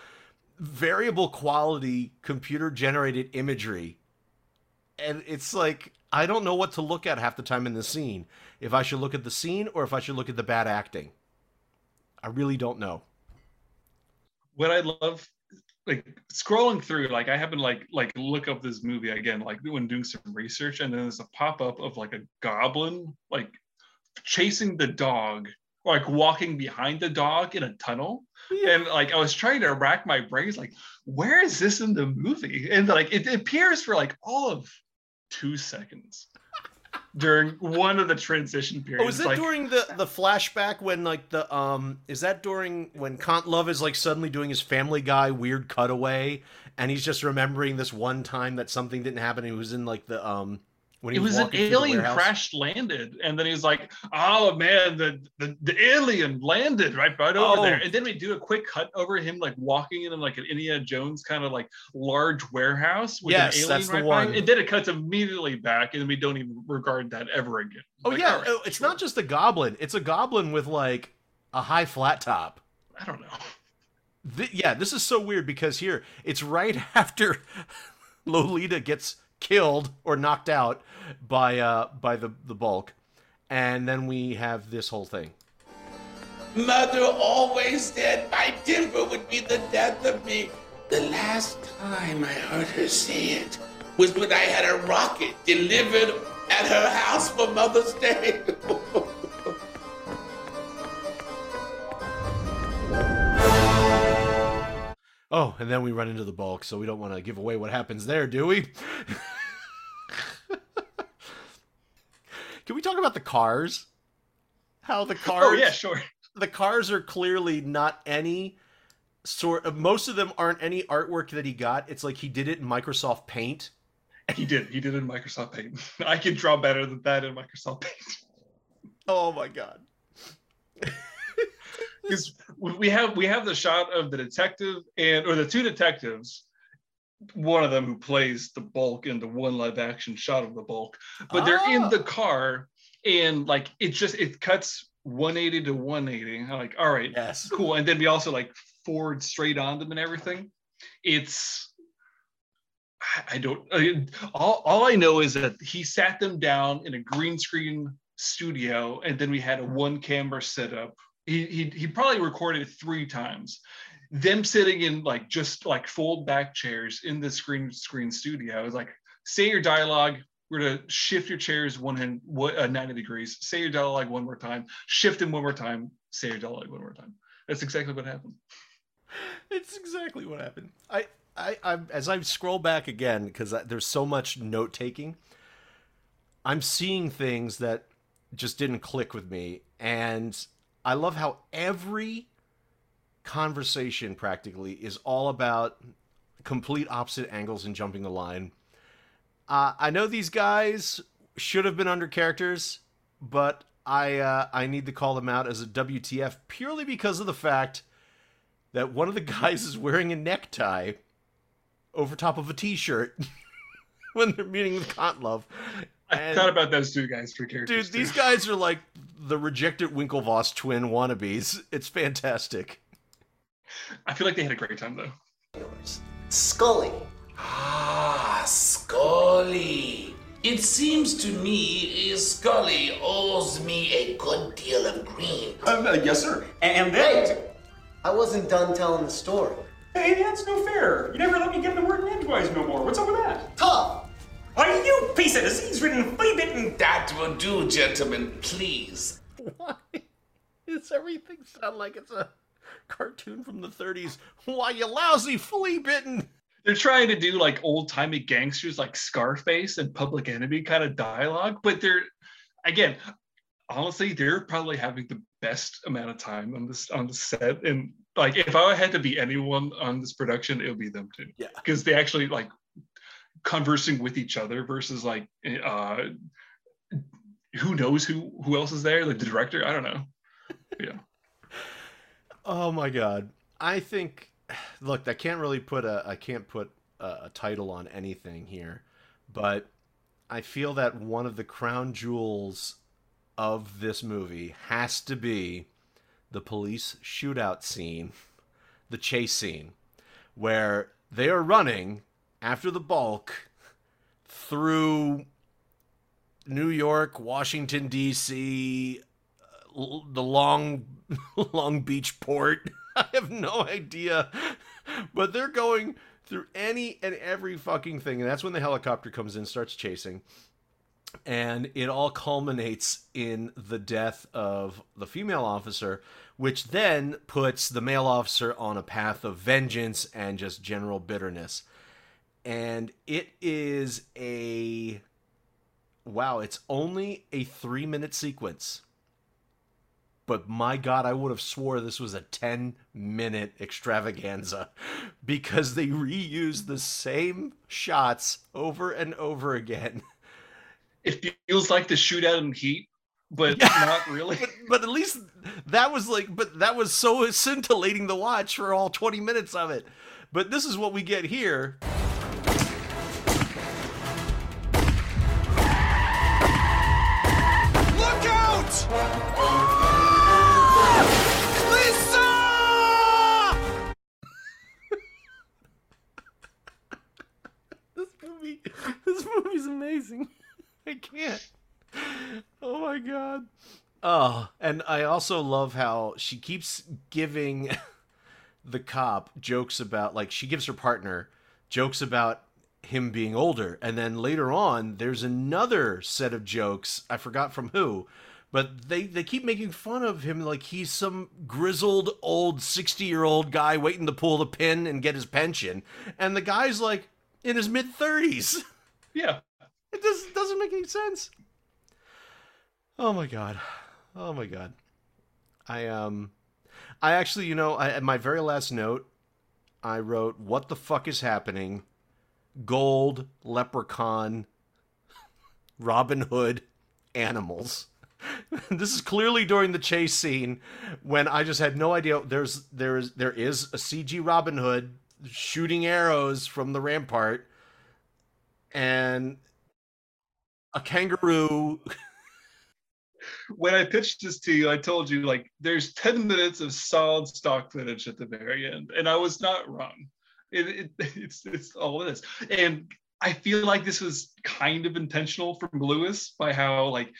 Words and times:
variable 0.60 1.28
quality 1.28 2.12
computer 2.22 2.70
generated 2.70 3.30
imagery. 3.32 3.98
And 4.98 5.22
it's 5.26 5.52
like, 5.52 5.92
I 6.12 6.26
don't 6.26 6.44
know 6.44 6.54
what 6.54 6.72
to 6.72 6.82
look 6.82 7.06
at 7.06 7.18
half 7.18 7.36
the 7.36 7.42
time 7.42 7.66
in 7.66 7.74
the 7.74 7.82
scene. 7.82 8.26
If 8.60 8.72
I 8.72 8.82
should 8.82 9.00
look 9.00 9.14
at 9.14 9.24
the 9.24 9.30
scene 9.30 9.68
or 9.74 9.84
if 9.84 9.92
I 9.92 10.00
should 10.00 10.16
look 10.16 10.28
at 10.28 10.36
the 10.36 10.42
bad 10.42 10.66
acting. 10.66 11.10
I 12.22 12.28
really 12.28 12.56
don't 12.56 12.78
know. 12.78 13.02
What 14.54 14.70
I 14.70 14.80
love, 14.80 15.28
like 15.86 16.06
scrolling 16.32 16.82
through, 16.82 17.08
like 17.08 17.28
I 17.28 17.36
happen 17.36 17.58
like 17.58 17.86
like 17.92 18.10
look 18.16 18.48
up 18.48 18.62
this 18.62 18.82
movie 18.82 19.10
again, 19.10 19.40
like 19.40 19.58
when 19.62 19.86
doing 19.86 20.02
some 20.02 20.22
research, 20.32 20.80
and 20.80 20.92
then 20.92 21.02
there's 21.02 21.20
a 21.20 21.26
pop 21.34 21.60
up 21.60 21.78
of 21.78 21.96
like 21.96 22.14
a 22.14 22.20
goblin 22.40 23.14
like 23.30 23.50
chasing 24.24 24.76
the 24.76 24.86
dog, 24.86 25.48
like 25.84 26.08
walking 26.08 26.56
behind 26.56 27.00
the 27.00 27.10
dog 27.10 27.54
in 27.54 27.64
a 27.64 27.74
tunnel. 27.74 28.24
And 28.66 28.86
like 28.86 29.12
I 29.12 29.16
was 29.16 29.34
trying 29.34 29.60
to 29.60 29.74
rack 29.74 30.06
my 30.06 30.20
brains, 30.20 30.56
like, 30.56 30.72
where 31.04 31.44
is 31.44 31.58
this 31.58 31.80
in 31.80 31.92
the 31.92 32.06
movie? 32.06 32.68
And 32.70 32.88
like 32.88 33.12
it 33.12 33.26
appears 33.32 33.82
for 33.82 33.94
like 33.94 34.16
all 34.22 34.50
of 34.50 34.68
two 35.30 35.56
seconds 35.56 36.26
during 37.16 37.50
one 37.52 37.98
of 37.98 38.08
the 38.08 38.14
transition 38.14 38.82
periods. 38.82 39.04
Oh, 39.04 39.08
is 39.08 39.18
that 39.18 39.26
like, 39.26 39.36
during 39.36 39.68
the 39.68 39.86
the 39.96 40.06
flashback 40.06 40.82
when 40.82 41.04
like 41.04 41.28
the 41.30 41.52
um 41.54 42.00
is 42.08 42.20
that 42.20 42.42
during 42.42 42.90
when 42.94 43.16
Kant 43.16 43.46
Love 43.46 43.68
is 43.68 43.80
like 43.80 43.94
suddenly 43.94 44.30
doing 44.30 44.48
his 44.50 44.60
Family 44.60 45.00
Guy 45.00 45.30
weird 45.30 45.68
cutaway 45.68 46.42
and 46.76 46.90
he's 46.90 47.04
just 47.04 47.22
remembering 47.22 47.76
this 47.76 47.92
one 47.92 48.22
time 48.22 48.56
that 48.56 48.68
something 48.68 49.02
didn't 49.02 49.18
happen. 49.18 49.44
He 49.44 49.52
was 49.52 49.72
in 49.72 49.84
like 49.84 50.06
the 50.06 50.26
um 50.26 50.60
when 51.06 51.14
he 51.14 51.20
it 51.20 51.22
was, 51.22 51.38
an 51.38 51.48
the 51.50 51.62
alien 51.72 51.98
warehouse? 51.98 52.14
crash 52.16 52.54
landed, 52.54 53.16
and 53.24 53.38
then 53.38 53.46
he's 53.46 53.64
like, 53.64 53.90
"Oh 54.12 54.54
man, 54.56 54.96
the, 54.98 55.20
the 55.38 55.56
the 55.62 55.82
alien 55.82 56.40
landed 56.40 56.94
right 56.94 57.18
right 57.18 57.36
over 57.36 57.60
Oh. 57.60 57.62
there." 57.62 57.80
And 57.82 57.90
then 57.92 58.04
we 58.04 58.12
do 58.12 58.34
a 58.34 58.38
quick 58.38 58.66
cut 58.66 58.90
over 58.94 59.16
him 59.16 59.38
like 59.38 59.54
walking 59.56 60.02
in 60.04 60.18
like 60.20 60.36
an 60.36 60.44
Indiana 60.50 60.84
Jones 60.84 61.22
kind 61.22 61.44
of 61.44 61.52
like 61.52 61.68
large 61.94 62.42
warehouse 62.52 63.22
with 63.22 63.32
Yes, 63.32 63.54
an 63.56 63.62
alien 63.62 63.68
that's 63.78 63.88
right 63.92 64.02
behind. 64.04 64.28
one. 64.30 64.38
And 64.38 64.46
then 64.46 64.58
it 64.58 64.66
cuts 64.68 64.88
immediately 64.88 65.54
back, 65.54 65.94
and 65.94 66.06
we 66.06 66.16
don't 66.16 66.36
even 66.36 66.62
regard 66.66 67.10
that 67.12 67.28
ever 67.30 67.60
again. 67.60 67.82
Oh 68.04 68.10
Like, 68.10 68.18
yeah, 68.20 68.36
right, 68.36 68.44
oh, 68.48 68.60
it's 68.66 68.80
not 68.80 68.98
just 68.98 69.16
a 69.16 69.22
goblin. 69.22 69.76
It's 69.80 69.94
a 69.94 70.00
goblin 70.00 70.52
with 70.52 70.66
like 70.66 71.14
a 71.54 71.62
high 71.62 71.84
flat 71.86 72.20
top. 72.20 72.60
I 73.00 73.04
don't 73.04 73.20
know. 73.20 73.26
Th- 74.36 74.52
yeah, 74.52 74.74
this 74.74 74.92
is 74.92 75.02
so 75.04 75.20
weird 75.20 75.46
because 75.46 75.78
here 75.78 76.02
it's 76.24 76.42
right 76.42 76.76
after 76.94 77.42
Lolita 78.24 78.80
gets 78.80 79.16
killed 79.40 79.90
or 80.04 80.16
knocked 80.16 80.48
out 80.48 80.82
by 81.26 81.58
uh 81.58 81.88
by 82.00 82.16
the 82.16 82.32
the 82.46 82.54
bulk, 82.54 82.92
and 83.50 83.88
then 83.88 84.06
we 84.06 84.34
have 84.34 84.70
this 84.70 84.88
whole 84.88 85.06
thing. 85.06 85.32
Mother 86.54 87.02
always 87.02 87.92
said 87.92 88.30
my 88.30 88.54
temper 88.64 89.04
would 89.04 89.28
be 89.28 89.40
the 89.40 89.58
death 89.70 90.04
of 90.06 90.24
me. 90.24 90.50
The 90.88 91.00
last 91.10 91.58
time 91.78 92.24
I 92.24 92.32
heard 92.32 92.68
her 92.68 92.88
say 92.88 93.32
it 93.32 93.58
was 93.96 94.14
when 94.14 94.32
I 94.32 94.46
had 94.54 94.64
a 94.64 94.78
rocket 94.86 95.34
delivered 95.44 96.14
at 96.50 96.66
her 96.66 96.88
house 96.88 97.28
for 97.28 97.50
Mother's 97.50 97.92
Day. 97.94 98.42
Oh, 105.30 105.56
and 105.58 105.70
then 105.70 105.82
we 105.82 105.92
run 105.92 106.08
into 106.08 106.24
the 106.24 106.32
bulk, 106.32 106.64
so 106.64 106.78
we 106.78 106.86
don't 106.86 107.00
want 107.00 107.14
to 107.14 107.20
give 107.20 107.38
away 107.38 107.56
what 107.56 107.70
happens 107.70 108.06
there, 108.06 108.26
do 108.26 108.46
we? 108.46 108.62
Can 112.66 112.74
we 112.74 112.82
talk 112.82 112.98
about 112.98 113.14
the 113.14 113.20
cars? 113.20 113.86
How 114.82 115.04
the 115.04 115.14
oh, 115.14 115.18
cars? 115.18 115.44
Oh 115.46 115.52
yeah, 115.52 115.70
sure. 115.70 116.02
The 116.34 116.46
cars 116.46 116.90
are 116.90 117.00
clearly 117.00 117.60
not 117.60 118.00
any 118.06 118.58
sort 119.24 119.64
of. 119.66 119.76
Most 119.76 120.08
of 120.08 120.16
them 120.16 120.32
aren't 120.38 120.62
any 120.62 120.82
artwork 120.84 121.30
that 121.30 121.44
he 121.44 121.52
got. 121.52 121.88
It's 121.88 122.04
like 122.04 122.16
he 122.16 122.28
did 122.28 122.48
it 122.48 122.58
in 122.58 122.66
Microsoft 122.66 123.26
Paint. 123.26 123.70
He 124.34 124.44
did. 124.44 124.66
He 124.68 124.80
did 124.80 124.94
it 124.94 124.98
in 124.98 125.08
Microsoft 125.08 125.52
Paint. 125.52 125.80
I 126.06 126.16
can 126.16 126.34
draw 126.34 126.56
better 126.56 126.86
than 126.86 127.02
that 127.02 127.24
in 127.24 127.34
Microsoft 127.34 127.82
Paint. 127.82 128.18
Oh 129.08 129.32
my 129.32 129.48
god. 129.48 129.80
Because 132.08 132.34
we 132.58 132.88
have 132.88 133.16
we 133.16 133.26
have 133.26 133.44
the 133.44 133.54
shot 133.54 133.92
of 133.92 134.10
the 134.10 134.16
detective 134.16 134.76
and 134.96 135.26
or 135.26 135.34
the 135.34 135.46
two 135.46 135.62
detectives 135.62 136.44
one 137.32 137.64
of 137.64 137.70
them 137.70 137.86
who 137.86 137.96
plays 137.96 138.52
the 138.54 138.60
bulk 138.60 139.06
in 139.06 139.18
the 139.18 139.26
one 139.26 139.56
live 139.56 139.78
action 139.78 140.14
shot 140.16 140.44
of 140.44 140.54
the 140.54 140.62
bulk 140.62 140.96
but 141.30 141.44
they're 141.44 141.70
in 141.70 141.84
oh. 141.84 141.88
the 141.88 142.00
car 142.00 142.68
and 143.04 143.46
like 143.46 143.68
it 143.80 143.88
just 143.88 144.14
it 144.16 144.40
cuts 144.40 144.90
180 145.04 145.64
to 145.64 145.72
180 145.72 146.40
I'm 146.40 146.58
like 146.58 146.74
all 146.78 146.92
right 146.92 147.10
yes 147.14 147.48
cool 147.48 147.74
and 147.74 147.86
then 147.86 147.98
we 147.98 148.06
also 148.06 148.30
like 148.30 148.52
forward 148.84 149.22
straight 149.22 149.58
on 149.58 149.78
them 149.78 149.90
and 149.90 150.00
everything 150.00 150.50
it's 151.02 151.72
I- 153.16 153.24
I 153.32 153.38
don't. 153.38 153.66
I, 153.72 154.06
all, 154.34 154.62
all 154.64 154.84
I 154.84 154.94
know 154.96 155.20
is 155.20 155.34
that 155.34 155.56
he 155.62 155.84
sat 155.84 156.20
them 156.20 156.38
down 156.38 156.86
in 156.86 156.94
a 156.94 156.98
green 156.98 157.38
screen 157.38 157.92
studio, 158.16 159.00
and 159.00 159.18
then 159.18 159.30
we 159.30 159.40
had 159.40 159.60
a 159.60 159.64
one 159.64 160.00
camera 160.00 160.42
setup. 160.42 160.94
He, 161.26 161.44
he 161.46 161.70
he 161.70 161.86
probably 161.86 162.20
recorded 162.20 162.68
three 162.68 163.06
times. 163.06 163.60
Them 164.12 164.44
sitting 164.44 164.82
in 164.82 165.02
like 165.02 165.28
just 165.28 165.66
like 165.66 165.88
fold 165.88 166.26
back 166.26 166.54
chairs 166.54 167.00
in 167.04 167.20
the 167.20 167.30
screen 167.30 167.72
screen 167.72 168.10
studio. 168.10 168.64
It's 168.64 168.74
like 168.74 168.90
say 169.24 169.50
your 169.50 169.60
dialogue. 169.60 170.18
We're 170.48 170.60
gonna 170.60 170.82
shift 170.86 171.28
your 171.28 171.38
chairs 171.38 171.78
one 171.78 171.96
hand 171.96 172.20
uh, 172.38 172.68
90 172.68 172.94
degrees. 172.94 173.38
Say 173.40 173.60
your 173.60 173.70
dialogue 173.70 174.08
one 174.08 174.24
more 174.24 174.36
time. 174.36 174.66
Shift 174.86 175.18
them 175.18 175.32
one 175.32 175.42
more 175.42 175.52
time. 175.52 175.90
Say 176.10 176.28
your 176.28 176.38
dialogue 176.38 176.68
one 176.68 176.80
more 176.80 176.94
time. 176.94 177.14
That's 177.48 177.62
exactly 177.62 177.92
what 177.92 178.06
happened. 178.06 178.34
It's 179.50 179.76
exactly 179.76 180.26
what 180.26 180.40
happened. 180.40 180.70
I, 180.90 181.06
I, 181.36 181.58
I 181.62 181.78
as 181.90 182.08
I 182.08 182.20
scroll 182.20 182.58
back 182.58 182.88
again 182.88 183.24
because 183.26 183.54
there's 183.66 183.86
so 183.86 184.06
much 184.06 184.38
note 184.38 184.72
taking. 184.72 185.16
I'm 186.44 186.62
seeing 186.62 187.10
things 187.10 187.58
that 187.58 187.86
just 188.34 188.58
didn't 188.58 188.80
click 188.80 189.14
with 189.14 189.30
me, 189.30 189.62
and 189.80 190.46
I 190.86 190.94
love 190.94 191.16
how 191.16 191.38
every 191.52 192.28
conversation 193.24 194.14
practically 194.14 194.72
is 194.74 194.98
all 194.98 195.28
about 195.28 195.78
complete 196.44 196.86
opposite 196.88 197.28
angles 197.32 197.66
and 197.66 197.74
jumping 197.74 198.02
the 198.02 198.08
line. 198.08 198.52
Uh, 199.48 199.72
I 199.80 199.90
know 199.90 200.06
these 200.06 200.30
guys 200.30 201.00
should 201.36 201.64
have 201.64 201.76
been 201.76 201.88
under 201.88 202.06
characters, 202.06 202.78
but 203.20 203.64
I 203.84 204.18
uh, 204.18 204.46
I 204.52 204.68
need 204.68 204.86
to 204.86 204.92
call 204.92 205.16
them 205.16 205.28
out 205.28 205.48
as 205.48 205.60
a 205.60 205.66
WTF 205.66 206.36
purely 206.46 206.84
because 206.84 207.18
of 207.18 207.26
the 207.26 207.34
fact 207.34 207.82
that 208.72 208.92
one 208.92 209.08
of 209.08 209.14
the 209.14 209.20
guys 209.20 209.64
is 209.64 209.76
wearing 209.76 210.12
a 210.12 210.16
necktie 210.16 210.92
over 211.94 212.14
top 212.14 212.38
of 212.38 212.48
a 212.48 212.54
t-shirt 212.54 213.18
when 214.12 214.36
they're 214.36 214.44
meeting 214.44 214.74
with 214.74 214.88
Kontlove. 214.94 215.42
I 216.10 216.32
thought 216.34 216.48
about 216.48 216.70
those 216.70 216.94
two 216.94 217.08
guys 217.08 217.32
for 217.32 217.44
characters. 217.44 217.90
Dude, 217.90 217.92
these 217.92 218.12
guys 218.12 218.48
are 218.48 218.54
like 218.54 218.78
the 219.18 219.38
rejected 219.38 219.90
Winklevoss 219.90 220.54
twin 220.54 220.84
wannabes. 220.84 221.62
It's 221.72 221.88
fantastic. 221.88 222.82
I 224.06 224.14
feel 224.14 224.26
like 224.26 224.36
they 224.36 224.42
had 224.42 224.52
a 224.52 224.56
great 224.56 224.78
time 224.78 224.96
though. 224.96 225.12
Scully. 226.28 226.92
Ah, 227.38 228.42
Scully. 228.46 230.14
It 230.42 230.60
seems 230.60 231.14
to 231.24 231.32
me 231.32 232.14
Scully 232.16 232.98
owes 233.02 233.62
me 233.64 233.92
a 233.92 234.16
good 234.16 234.54
deal 234.54 234.86
of 234.86 235.04
green. 235.04 235.54
Um, 235.66 235.86
uh, 235.86 235.92
yes, 235.94 236.22
sir. 236.22 236.44
And 236.62 236.94
then. 236.94 237.38
I 238.04 238.10
wasn't 238.10 238.48
done 238.48 238.74
telling 238.74 239.04
the 239.04 239.10
story. 239.10 239.56
Hey, 239.92 240.14
that's 240.14 240.46
no 240.46 240.64
fair. 240.64 241.10
You 241.12 241.18
never 241.18 241.38
let 241.38 241.50
me 241.50 241.60
get 241.60 241.74
the 241.74 241.82
word 241.82 242.00
in 242.00 242.08
edgewise 242.08 242.50
no 242.52 242.64
more. 242.66 242.84
What's 242.84 242.98
up 242.98 243.08
with 243.08 243.16
that? 243.16 243.56
Tough. 243.56 244.05
Are 244.56 244.84
you 244.84 245.12
piece 245.14 245.36
of 245.36 245.42
disease-ridden, 245.42 246.16
flea-bitten? 246.16 246.76
That 246.78 247.12
will 247.18 247.34
do, 247.34 247.68
gentlemen, 247.68 248.32
please. 248.40 249.20
Why 249.58 249.74
does 250.66 250.90
everything 250.90 251.38
sound 251.44 251.76
like 251.76 251.96
it's 251.96 252.10
a 252.10 252.30
cartoon 252.88 253.44
from 253.44 253.60
the 253.60 253.68
30s? 253.68 254.16
Why, 254.46 254.70
you 254.70 254.86
lousy 254.86 255.36
flea 255.36 255.78
bitten! 255.78 256.26
They're 256.64 256.74
trying 256.74 257.08
to 257.08 257.18
do 257.18 257.32
like 257.32 257.62
old 257.62 257.88
timey 257.88 258.18
gangsters 258.18 258.78
like 258.78 258.96
Scarface 258.96 259.78
and 259.78 259.94
Public 259.94 260.28
Enemy 260.28 260.62
kind 260.62 260.82
of 260.82 260.96
dialogue, 260.96 261.58
but 261.62 261.80
they're 261.80 262.02
again, 262.64 262.96
honestly, 263.68 264.12
they're 264.12 264.40
probably 264.40 264.76
having 264.76 265.06
the 265.06 265.20
best 265.40 265.80
amount 265.86 266.10
of 266.10 266.18
time 266.18 266.54
on 266.54 266.66
this 266.66 266.90
on 266.90 267.06
the 267.06 267.14
set. 267.14 267.62
And 267.64 267.92
like, 268.16 268.36
if 268.36 268.56
I 268.56 268.74
had 268.74 268.90
to 268.92 268.98
be 268.98 269.18
anyone 269.18 269.70
on 269.80 270.00
this 270.00 270.14
production, 270.14 270.60
it 270.60 270.68
would 270.68 270.78
be 270.78 270.88
them 270.88 271.08
too. 271.16 271.26
Yeah, 271.36 271.48
because 271.54 271.84
they 271.84 271.94
actually 271.94 272.26
like 272.26 272.48
conversing 273.46 274.00
with 274.00 274.18
each 274.18 274.36
other 274.36 274.64
versus 274.64 275.04
like, 275.04 275.28
uh, 275.64 275.98
who 277.54 277.74
knows 277.76 278.04
who 278.04 278.32
who 278.44 278.56
else 278.56 278.72
is 278.72 278.82
there? 278.82 279.06
Like 279.06 279.18
the 279.18 279.24
director, 279.24 279.66
I 279.66 279.72
don't 279.72 279.84
know. 279.84 280.02
Yeah. 280.78 280.98
Oh 282.48 282.70
my 282.70 282.90
god. 282.90 283.30
I 283.60 283.80
think 283.80 284.30
look, 284.80 285.08
I 285.08 285.14
can't 285.14 285.40
really 285.40 285.58
put 285.58 285.84
a 285.84 286.04
I 286.06 286.14
can't 286.14 286.46
put 286.46 286.70
a, 287.00 287.06
a 287.24 287.30
title 287.34 287.72
on 287.72 287.88
anything 287.88 288.46
here, 288.46 288.82
but 289.32 289.66
I 290.30 290.42
feel 290.42 290.72
that 290.74 291.00
one 291.00 291.26
of 291.26 291.34
the 291.34 291.42
crown 291.42 291.92
jewels 291.92 292.76
of 293.36 293.80
this 293.80 294.04
movie 294.04 294.54
has 294.68 295.00
to 295.02 295.16
be 295.16 295.66
the 296.30 296.40
police 296.40 296.98
shootout 297.02 297.64
scene, 297.64 298.12
the 298.90 298.98
chase 298.98 299.32
scene, 299.32 299.72
where 300.36 300.92
they 301.10 301.28
are 301.28 301.42
running 301.42 302.02
after 302.42 302.70
the 302.70 302.80
bulk 302.80 303.48
through 304.26 305.26
New 306.46 306.68
York, 306.68 307.18
Washington 307.18 307.88
D.C., 307.88 309.00
uh, 309.76 309.98
the 310.12 310.22
Long 310.22 310.86
Long 311.52 311.80
Beach 311.80 312.20
port. 312.20 312.70
I 312.96 313.06
have 313.14 313.30
no 313.30 313.66
idea, 313.68 314.30
but 315.12 315.32
they're 315.32 315.48
going 315.48 315.96
through 316.24 316.46
any 316.54 316.98
and 317.02 317.14
every 317.16 317.56
fucking 317.56 318.00
thing, 318.00 318.20
and 318.20 318.30
that's 318.30 318.42
when 318.42 318.52
the 318.52 318.60
helicopter 318.60 319.10
comes 319.10 319.36
in, 319.36 319.44
starts 319.44 319.74
chasing, 319.74 320.22
and 321.24 321.70
it 321.74 321.88
all 321.88 322.10
culminates 322.10 323.04
in 323.12 323.52
the 323.56 323.78
death 323.78 324.26
of 324.32 324.82
the 324.96 325.06
female 325.06 325.44
officer, 325.44 326.02
which 326.36 326.68
then 326.68 327.16
puts 327.26 327.68
the 327.68 327.80
male 327.80 328.06
officer 328.06 328.54
on 328.58 328.76
a 328.76 328.82
path 328.82 329.24
of 329.24 329.36
vengeance 329.36 330.06
and 330.14 330.38
just 330.38 330.62
general 330.62 330.98
bitterness. 330.98 331.62
And 332.46 332.92
it 333.08 333.30
is 333.42 334.02
a 334.16 335.00
wow, 336.04 336.38
it's 336.38 336.60
only 336.68 337.26
a 337.32 337.42
three 337.42 337.86
minute 337.86 338.14
sequence. 338.14 338.82
But 340.26 340.48
my 340.48 340.76
God, 340.76 341.06
I 341.06 341.12
would 341.12 341.30
have 341.30 341.40
swore 341.40 341.80
this 341.80 342.00
was 342.00 342.14
a 342.14 342.20
10 342.20 342.76
minute 342.94 343.54
extravaganza 343.60 344.70
because 345.24 345.74
they 345.74 345.88
reuse 345.88 346.66
the 346.66 346.78
same 346.78 347.52
shots 347.68 348.38
over 348.54 348.92
and 348.92 349.12
over 349.14 349.54
again. 349.54 350.02
It 351.04 351.36
feels 351.46 351.70
like 351.70 351.86
the 351.86 351.94
shootout 351.94 352.38
in 352.38 352.50
Heat, 352.50 352.88
but 353.30 353.60
not 353.60 354.04
really. 354.08 354.34
but, 354.40 354.50
but 354.68 354.82
at 354.82 354.88
least 354.88 355.18
that 355.66 355.92
was 355.92 356.08
like, 356.08 356.34
but 356.34 356.58
that 356.58 356.74
was 356.74 356.92
so 356.92 357.30
scintillating 357.30 358.08
to 358.08 358.16
watch 358.16 358.56
for 358.56 358.74
all 358.74 358.90
20 358.90 359.20
minutes 359.20 359.54
of 359.54 359.70
it. 359.70 359.86
But 360.32 360.50
this 360.50 360.64
is 360.64 360.76
what 360.76 360.92
we 360.92 361.04
get 361.04 361.24
here. 361.26 361.78
Lisa! 368.88 368.94
this 377.96 378.06
movie, 378.22 378.60
this 379.04 379.26
movie's 379.26 379.66
amazing. 379.66 380.28
I 380.86 380.94
can't. 380.94 381.44
Oh 382.62 382.80
my 382.80 383.00
god. 383.00 383.46
Oh, 384.04 384.50
and 384.60 384.84
I 384.86 385.02
also 385.02 385.40
love 385.40 385.74
how 385.74 386.14
she 386.16 386.36
keeps 386.36 386.84
giving 387.10 387.70
the 388.64 388.78
cop 388.78 389.30
jokes 389.40 389.80
about 389.80 390.14
like 390.14 390.30
she 390.30 390.46
gives 390.46 390.66
her 390.66 390.72
partner 390.72 391.28
jokes 391.68 392.00
about 392.00 392.44
him 392.84 393.10
being 393.10 393.34
older 393.34 393.80
and 393.82 393.98
then 393.98 394.16
later 394.16 394.52
on 394.52 394.98
there's 394.98 395.24
another 395.24 396.00
set 396.00 396.32
of 396.32 396.44
jokes 396.44 397.02
I 397.10 397.16
forgot 397.16 397.52
from 397.52 397.70
who 397.70 398.06
but 398.52 398.88
they 398.88 399.04
they 399.04 399.24
keep 399.24 399.44
making 399.44 399.70
fun 399.70 400.02
of 400.02 400.22
him 400.22 400.40
like 400.40 400.64
he's 400.64 400.90
some 400.90 401.28
grizzled 401.46 402.10
old 402.22 402.60
60-year-old 402.60 403.50
guy 403.50 403.76
waiting 403.76 404.06
to 404.06 404.12
pull 404.12 404.38
the 404.38 404.46
pin 404.46 404.86
and 404.86 405.02
get 405.02 405.14
his 405.14 405.26
pension 405.26 405.82
and 406.18 406.36
the 406.36 406.40
guy's 406.40 406.80
like 406.80 407.08
in 407.44 407.56
his 407.56 407.68
mid 407.68 407.96
30s. 407.96 408.62
Yeah. 409.14 409.40
It 409.92 410.02
just 410.02 410.34
doesn't 410.34 410.58
make 410.58 410.74
any 410.74 410.84
sense. 410.84 411.30
Oh 412.98 413.14
my 413.14 413.26
god. 413.26 413.58
Oh 414.14 414.32
my 414.34 414.44
god. 414.44 414.74
I 415.68 415.86
um 415.86 416.32
I 417.00 417.12
actually, 417.12 417.46
you 417.46 417.54
know, 417.54 417.74
I, 417.74 417.90
at 417.90 418.02
my 418.02 418.18
very 418.18 418.40
last 418.40 418.72
note, 418.72 419.08
I 419.82 419.98
wrote 420.00 420.40
what 420.40 420.68
the 420.68 420.76
fuck 420.76 421.06
is 421.08 421.20
happening? 421.20 421.82
Gold, 422.64 423.26
leprechaun, 423.44 424.46
Robin 425.78 426.22
Hood, 426.22 426.62
animals. 427.14 427.86
this 428.70 428.94
is 428.94 429.00
clearly 429.00 429.44
during 429.44 429.72
the 429.72 429.78
chase 429.78 430.14
scene 430.14 430.60
when 431.02 431.28
I 431.28 431.44
just 431.44 431.60
had 431.60 431.76
no 431.76 431.92
idea 431.92 432.20
there's 432.20 432.64
there 432.72 432.96
is 432.96 433.12
there 433.14 433.32
is 433.32 433.64
a 433.72 433.76
CG 433.76 434.24
Robin 434.24 434.58
Hood 434.58 434.94
shooting 435.28 435.86
arrows 435.86 436.46
from 436.46 436.72
the 436.72 436.80
rampart 436.80 437.46
and 438.72 439.36
a 440.74 440.80
kangaroo 440.80 441.80
when 443.56 443.74
I 443.74 443.84
pitched 443.84 444.22
this 444.22 444.38
to 444.40 444.52
you, 444.52 444.70
I 444.70 444.76
told 444.76 445.10
you 445.10 445.22
like 445.22 445.50
there's 445.60 445.92
10 445.94 446.26
minutes 446.26 446.60
of 446.60 446.72
solid 446.72 447.28
stock 447.28 447.72
footage 447.72 448.08
at 448.08 448.16
the 448.16 448.26
very 448.26 448.70
end, 448.70 448.90
and 448.96 449.08
I 449.08 449.16
was 449.16 449.40
not 449.40 449.68
wrong. 449.68 450.08
It, 450.52 450.68
it 450.68 450.90
it's 451.16 451.44
it's 451.46 451.74
all 451.74 451.98
this. 451.98 452.22
and 452.50 452.90
I 453.20 453.32
feel 453.32 453.64
like 453.64 453.84
this 453.84 454.00
was 454.00 454.32
kind 454.44 454.84
of 454.84 454.96
intentional 454.96 455.54
from 455.58 455.80
Lewis 455.80 456.34
by 456.38 456.52
how 456.52 456.88
like 456.88 457.12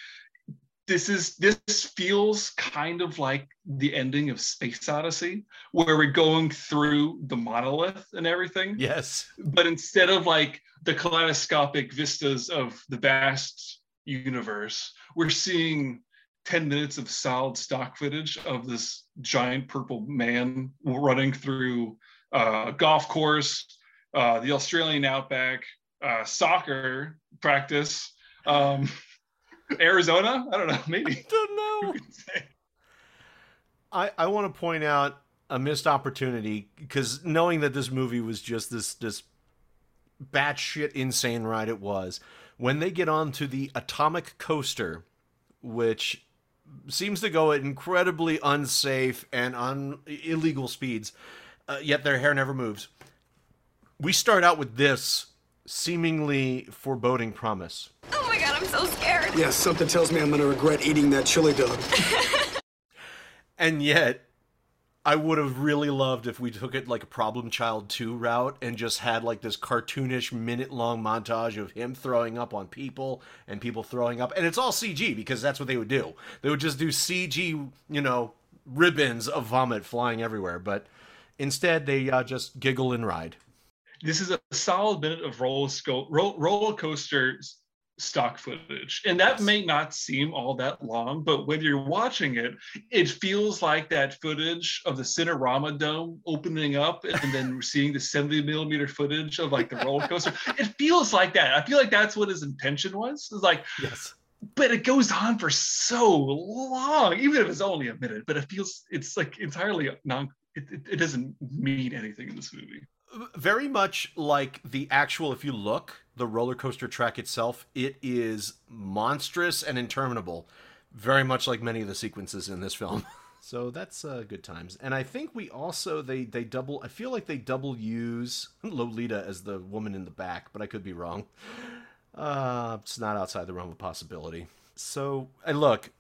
this 0.86 1.08
is 1.08 1.36
this 1.36 1.56
feels 1.96 2.50
kind 2.50 3.02
of 3.02 3.18
like 3.18 3.48
the 3.66 3.94
ending 3.94 4.30
of 4.30 4.40
Space 4.40 4.88
Odyssey, 4.88 5.44
where 5.72 5.96
we're 5.96 6.12
going 6.12 6.50
through 6.50 7.20
the 7.26 7.36
monolith 7.36 8.06
and 8.12 8.26
everything. 8.26 8.76
Yes. 8.78 9.26
But 9.38 9.66
instead 9.66 10.10
of 10.10 10.26
like 10.26 10.60
the 10.82 10.94
kaleidoscopic 10.94 11.92
vistas 11.92 12.48
of 12.48 12.80
the 12.88 12.98
vast 12.98 13.80
universe, 14.04 14.92
we're 15.16 15.30
seeing 15.30 16.02
10 16.44 16.68
minutes 16.68 16.96
of 16.96 17.10
solid 17.10 17.56
stock 17.56 17.96
footage 17.96 18.38
of 18.46 18.66
this 18.66 19.04
giant 19.20 19.66
purple 19.66 20.04
man 20.06 20.70
running 20.84 21.32
through 21.32 21.96
uh, 22.32 22.66
a 22.68 22.72
golf 22.72 23.08
course, 23.08 23.66
uh, 24.14 24.38
the 24.38 24.52
Australian 24.52 25.04
outback, 25.04 25.64
uh, 26.04 26.24
soccer 26.24 27.18
practice, 27.40 28.12
um, 28.46 28.88
Arizona. 29.80 30.46
I 30.52 30.56
don't 30.56 30.68
know, 30.68 30.78
maybe. 30.88 31.24
don't 31.28 31.56
know. 31.56 31.94
I, 33.92 34.10
I 34.18 34.26
want 34.26 34.52
to 34.52 34.58
point 34.58 34.84
out 34.84 35.22
a 35.48 35.58
missed 35.58 35.86
opportunity 35.86 36.68
because 36.76 37.24
knowing 37.24 37.60
that 37.60 37.72
this 37.72 37.90
movie 37.90 38.20
was 38.20 38.42
just 38.42 38.70
this 38.70 38.94
this 38.94 39.22
batshit 40.32 40.92
insane 40.92 41.44
ride 41.44 41.68
it 41.68 41.80
was 41.80 42.20
when 42.56 42.78
they 42.80 42.90
get 42.90 43.08
onto 43.08 43.46
the 43.46 43.70
atomic 43.74 44.38
coaster, 44.38 45.04
which 45.62 46.24
seems 46.88 47.20
to 47.20 47.30
go 47.30 47.52
at 47.52 47.60
incredibly 47.60 48.38
unsafe 48.42 49.24
and 49.32 49.54
un 49.54 49.98
illegal 50.06 50.68
speeds, 50.68 51.12
uh, 51.68 51.78
yet 51.82 52.02
their 52.04 52.18
hair 52.18 52.34
never 52.34 52.54
moves. 52.54 52.88
We 54.00 54.12
start 54.12 54.44
out 54.44 54.58
with 54.58 54.76
this 54.76 55.26
seemingly 55.66 56.66
foreboding 56.70 57.32
promise. 57.32 57.90
My 58.56 58.62
god, 58.62 58.74
I'm 58.74 58.80
so 58.80 58.86
scared. 58.96 59.34
Yes, 59.34 59.54
something 59.54 59.86
tells 59.86 60.10
me 60.10 60.20
I'm 60.20 60.30
gonna 60.30 60.46
regret 60.46 60.86
eating 60.86 61.10
that 61.10 61.26
chili 61.26 61.52
dog. 61.52 61.78
And 63.58 63.82
yet, 63.82 64.20
I 65.06 65.16
would 65.16 65.38
have 65.38 65.60
really 65.60 65.88
loved 65.88 66.26
if 66.26 66.38
we 66.38 66.50
took 66.50 66.74
it 66.74 66.88
like 66.88 67.02
a 67.02 67.06
Problem 67.06 67.48
Child 67.48 67.88
2 67.88 68.14
route 68.14 68.58
and 68.60 68.76
just 68.76 68.98
had 68.98 69.24
like 69.24 69.40
this 69.40 69.56
cartoonish 69.56 70.30
minute 70.30 70.70
long 70.70 71.02
montage 71.02 71.56
of 71.56 71.70
him 71.70 71.94
throwing 71.94 72.36
up 72.36 72.52
on 72.52 72.66
people 72.66 73.22
and 73.48 73.58
people 73.58 73.82
throwing 73.82 74.20
up. 74.20 74.34
And 74.36 74.44
it's 74.44 74.58
all 74.58 74.72
CG 74.72 75.16
because 75.16 75.40
that's 75.40 75.58
what 75.58 75.68
they 75.68 75.78
would 75.78 75.88
do. 75.88 76.12
They 76.42 76.50
would 76.50 76.60
just 76.60 76.78
do 76.78 76.88
CG, 76.88 77.70
you 77.88 78.00
know, 78.02 78.32
ribbons 78.66 79.26
of 79.26 79.46
vomit 79.46 79.86
flying 79.86 80.22
everywhere. 80.22 80.58
But 80.58 80.86
instead, 81.38 81.86
they 81.86 82.10
uh, 82.10 82.24
just 82.24 82.60
giggle 82.60 82.92
and 82.92 83.06
ride. 83.06 83.36
This 84.02 84.20
is 84.20 84.30
a 84.30 84.38
solid 84.52 85.00
minute 85.00 85.24
of 85.24 85.40
roller, 85.40 85.70
sco- 85.70 86.08
ro- 86.10 86.36
roller 86.36 86.74
coaster 86.74 87.36
s- 87.38 87.56
stock 87.98 88.38
footage. 88.38 89.02
And 89.06 89.18
that 89.20 89.40
may 89.40 89.64
not 89.64 89.94
seem 89.94 90.34
all 90.34 90.54
that 90.54 90.84
long, 90.84 91.22
but 91.22 91.46
when 91.46 91.60
you're 91.60 91.82
watching 91.82 92.36
it, 92.36 92.54
it 92.90 93.08
feels 93.08 93.62
like 93.62 93.88
that 93.90 94.20
footage 94.20 94.82
of 94.84 94.96
the 94.96 95.02
Cinerama 95.02 95.78
Dome 95.78 96.20
opening 96.26 96.76
up 96.76 97.04
and 97.04 97.32
then 97.32 97.60
seeing 97.62 97.92
the 97.92 98.00
70 98.00 98.42
millimeter 98.42 98.86
footage 98.86 99.38
of 99.38 99.52
like 99.52 99.70
the 99.70 99.76
roller 99.76 100.06
coaster. 100.08 100.32
it 100.58 100.74
feels 100.78 101.12
like 101.12 101.34
that. 101.34 101.54
I 101.54 101.64
feel 101.64 101.78
like 101.78 101.90
that's 101.90 102.16
what 102.16 102.28
his 102.28 102.42
intention 102.42 102.96
was. 102.96 103.28
It's 103.32 103.42
like, 103.42 103.64
yes. 103.82 104.14
But 104.54 104.70
it 104.70 104.84
goes 104.84 105.10
on 105.10 105.38
for 105.38 105.50
so 105.50 106.16
long, 106.16 107.18
even 107.18 107.40
if 107.40 107.48
it's 107.48 107.62
only 107.62 107.88
a 107.88 107.96
minute, 107.96 108.24
but 108.26 108.36
it 108.36 108.48
feels 108.50 108.84
it's 108.90 109.16
like 109.16 109.38
entirely 109.38 109.90
non 110.04 110.28
it, 110.54 110.64
it, 110.70 110.80
it 110.92 110.96
doesn't 110.96 111.34
mean 111.40 111.94
anything 111.94 112.28
in 112.28 112.36
this 112.36 112.52
movie. 112.52 112.82
Very 113.34 113.68
much 113.68 114.12
like 114.16 114.60
the 114.62 114.88
actual 114.90 115.32
if 115.32 115.44
you 115.44 115.52
look 115.52 116.02
the 116.16 116.26
roller 116.26 116.54
coaster 116.54 116.88
track 116.88 117.18
itself 117.18 117.66
it 117.74 117.96
is 118.02 118.54
monstrous 118.68 119.62
and 119.62 119.78
interminable 119.78 120.48
very 120.92 121.24
much 121.24 121.46
like 121.46 121.62
many 121.62 121.80
of 121.80 121.88
the 121.88 121.94
sequences 121.94 122.48
in 122.48 122.60
this 122.60 122.74
film 122.74 123.04
So 123.46 123.70
that's 123.70 124.04
uh, 124.04 124.24
good 124.26 124.42
times. 124.42 124.76
And 124.80 124.92
I 124.92 125.04
think 125.04 125.30
we 125.32 125.50
also 125.50 126.02
they 126.02 126.24
they 126.24 126.42
double. 126.42 126.80
I 126.82 126.88
feel 126.88 127.12
like 127.12 127.26
they 127.26 127.38
double 127.38 127.76
use 127.76 128.48
Lolita 128.64 129.24
as 129.24 129.44
the 129.44 129.60
woman 129.60 129.94
in 129.94 130.04
the 130.04 130.10
back, 130.10 130.52
but 130.52 130.62
I 130.62 130.66
could 130.66 130.82
be 130.82 130.92
wrong. 130.92 131.26
Uh, 132.12 132.78
it's 132.82 132.98
not 132.98 133.16
outside 133.16 133.46
the 133.46 133.52
realm 133.52 133.70
of 133.70 133.78
possibility. 133.78 134.48
So, 134.74 135.28
and 135.44 135.60
look, 135.60 135.90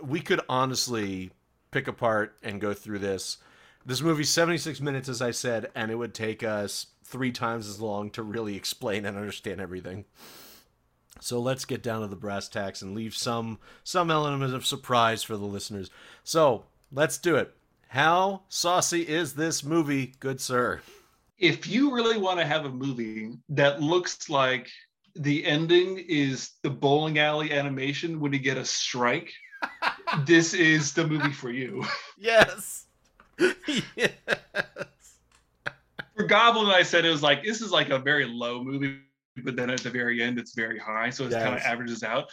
we 0.00 0.20
could 0.20 0.40
honestly 0.48 1.32
pick 1.70 1.86
apart 1.86 2.34
and 2.42 2.62
go 2.62 2.72
through 2.72 3.00
this. 3.00 3.36
This 3.86 4.02
movie's 4.02 4.30
76 4.30 4.80
minutes, 4.80 5.08
as 5.08 5.22
I 5.22 5.30
said, 5.30 5.70
and 5.76 5.92
it 5.92 5.94
would 5.94 6.12
take 6.12 6.42
us 6.42 6.88
three 7.04 7.30
times 7.30 7.68
as 7.68 7.80
long 7.80 8.10
to 8.10 8.22
really 8.24 8.56
explain 8.56 9.06
and 9.06 9.16
understand 9.16 9.60
everything. 9.60 10.06
So 11.20 11.40
let's 11.40 11.64
get 11.64 11.84
down 11.84 12.00
to 12.00 12.08
the 12.08 12.16
brass 12.16 12.48
tacks 12.48 12.82
and 12.82 12.96
leave 12.96 13.14
some 13.16 13.60
some 13.84 14.10
element 14.10 14.54
of 14.54 14.66
surprise 14.66 15.22
for 15.22 15.36
the 15.36 15.44
listeners. 15.44 15.88
So 16.24 16.64
let's 16.90 17.16
do 17.16 17.36
it. 17.36 17.54
How 17.86 18.42
saucy 18.48 19.06
is 19.06 19.34
this 19.34 19.62
movie, 19.62 20.14
good 20.18 20.40
sir? 20.40 20.80
If 21.38 21.68
you 21.68 21.94
really 21.94 22.18
want 22.18 22.40
to 22.40 22.44
have 22.44 22.64
a 22.64 22.70
movie 22.70 23.38
that 23.50 23.80
looks 23.80 24.28
like 24.28 24.68
the 25.14 25.46
ending 25.46 26.04
is 26.08 26.54
the 26.62 26.70
bowling 26.70 27.20
alley 27.20 27.52
animation 27.52 28.18
when 28.18 28.32
you 28.32 28.40
get 28.40 28.56
a 28.56 28.64
strike, 28.64 29.32
this 30.26 30.54
is 30.54 30.92
the 30.92 31.06
movie 31.06 31.32
for 31.32 31.50
you. 31.50 31.84
Yes. 32.18 32.85
yes. 33.96 34.10
For 36.16 36.24
Goblin, 36.24 36.68
I 36.68 36.82
said 36.82 37.04
it 37.04 37.10
was 37.10 37.22
like 37.22 37.44
this 37.44 37.60
is 37.60 37.70
like 37.70 37.90
a 37.90 37.98
very 37.98 38.24
low 38.24 38.62
movie, 38.62 39.00
but 39.44 39.56
then 39.56 39.70
at 39.70 39.80
the 39.80 39.90
very 39.90 40.22
end 40.22 40.38
it's 40.38 40.54
very 40.54 40.78
high, 40.78 41.10
so 41.10 41.24
it 41.24 41.32
kind 41.32 41.54
of 41.54 41.60
averages 41.60 42.02
out. 42.02 42.30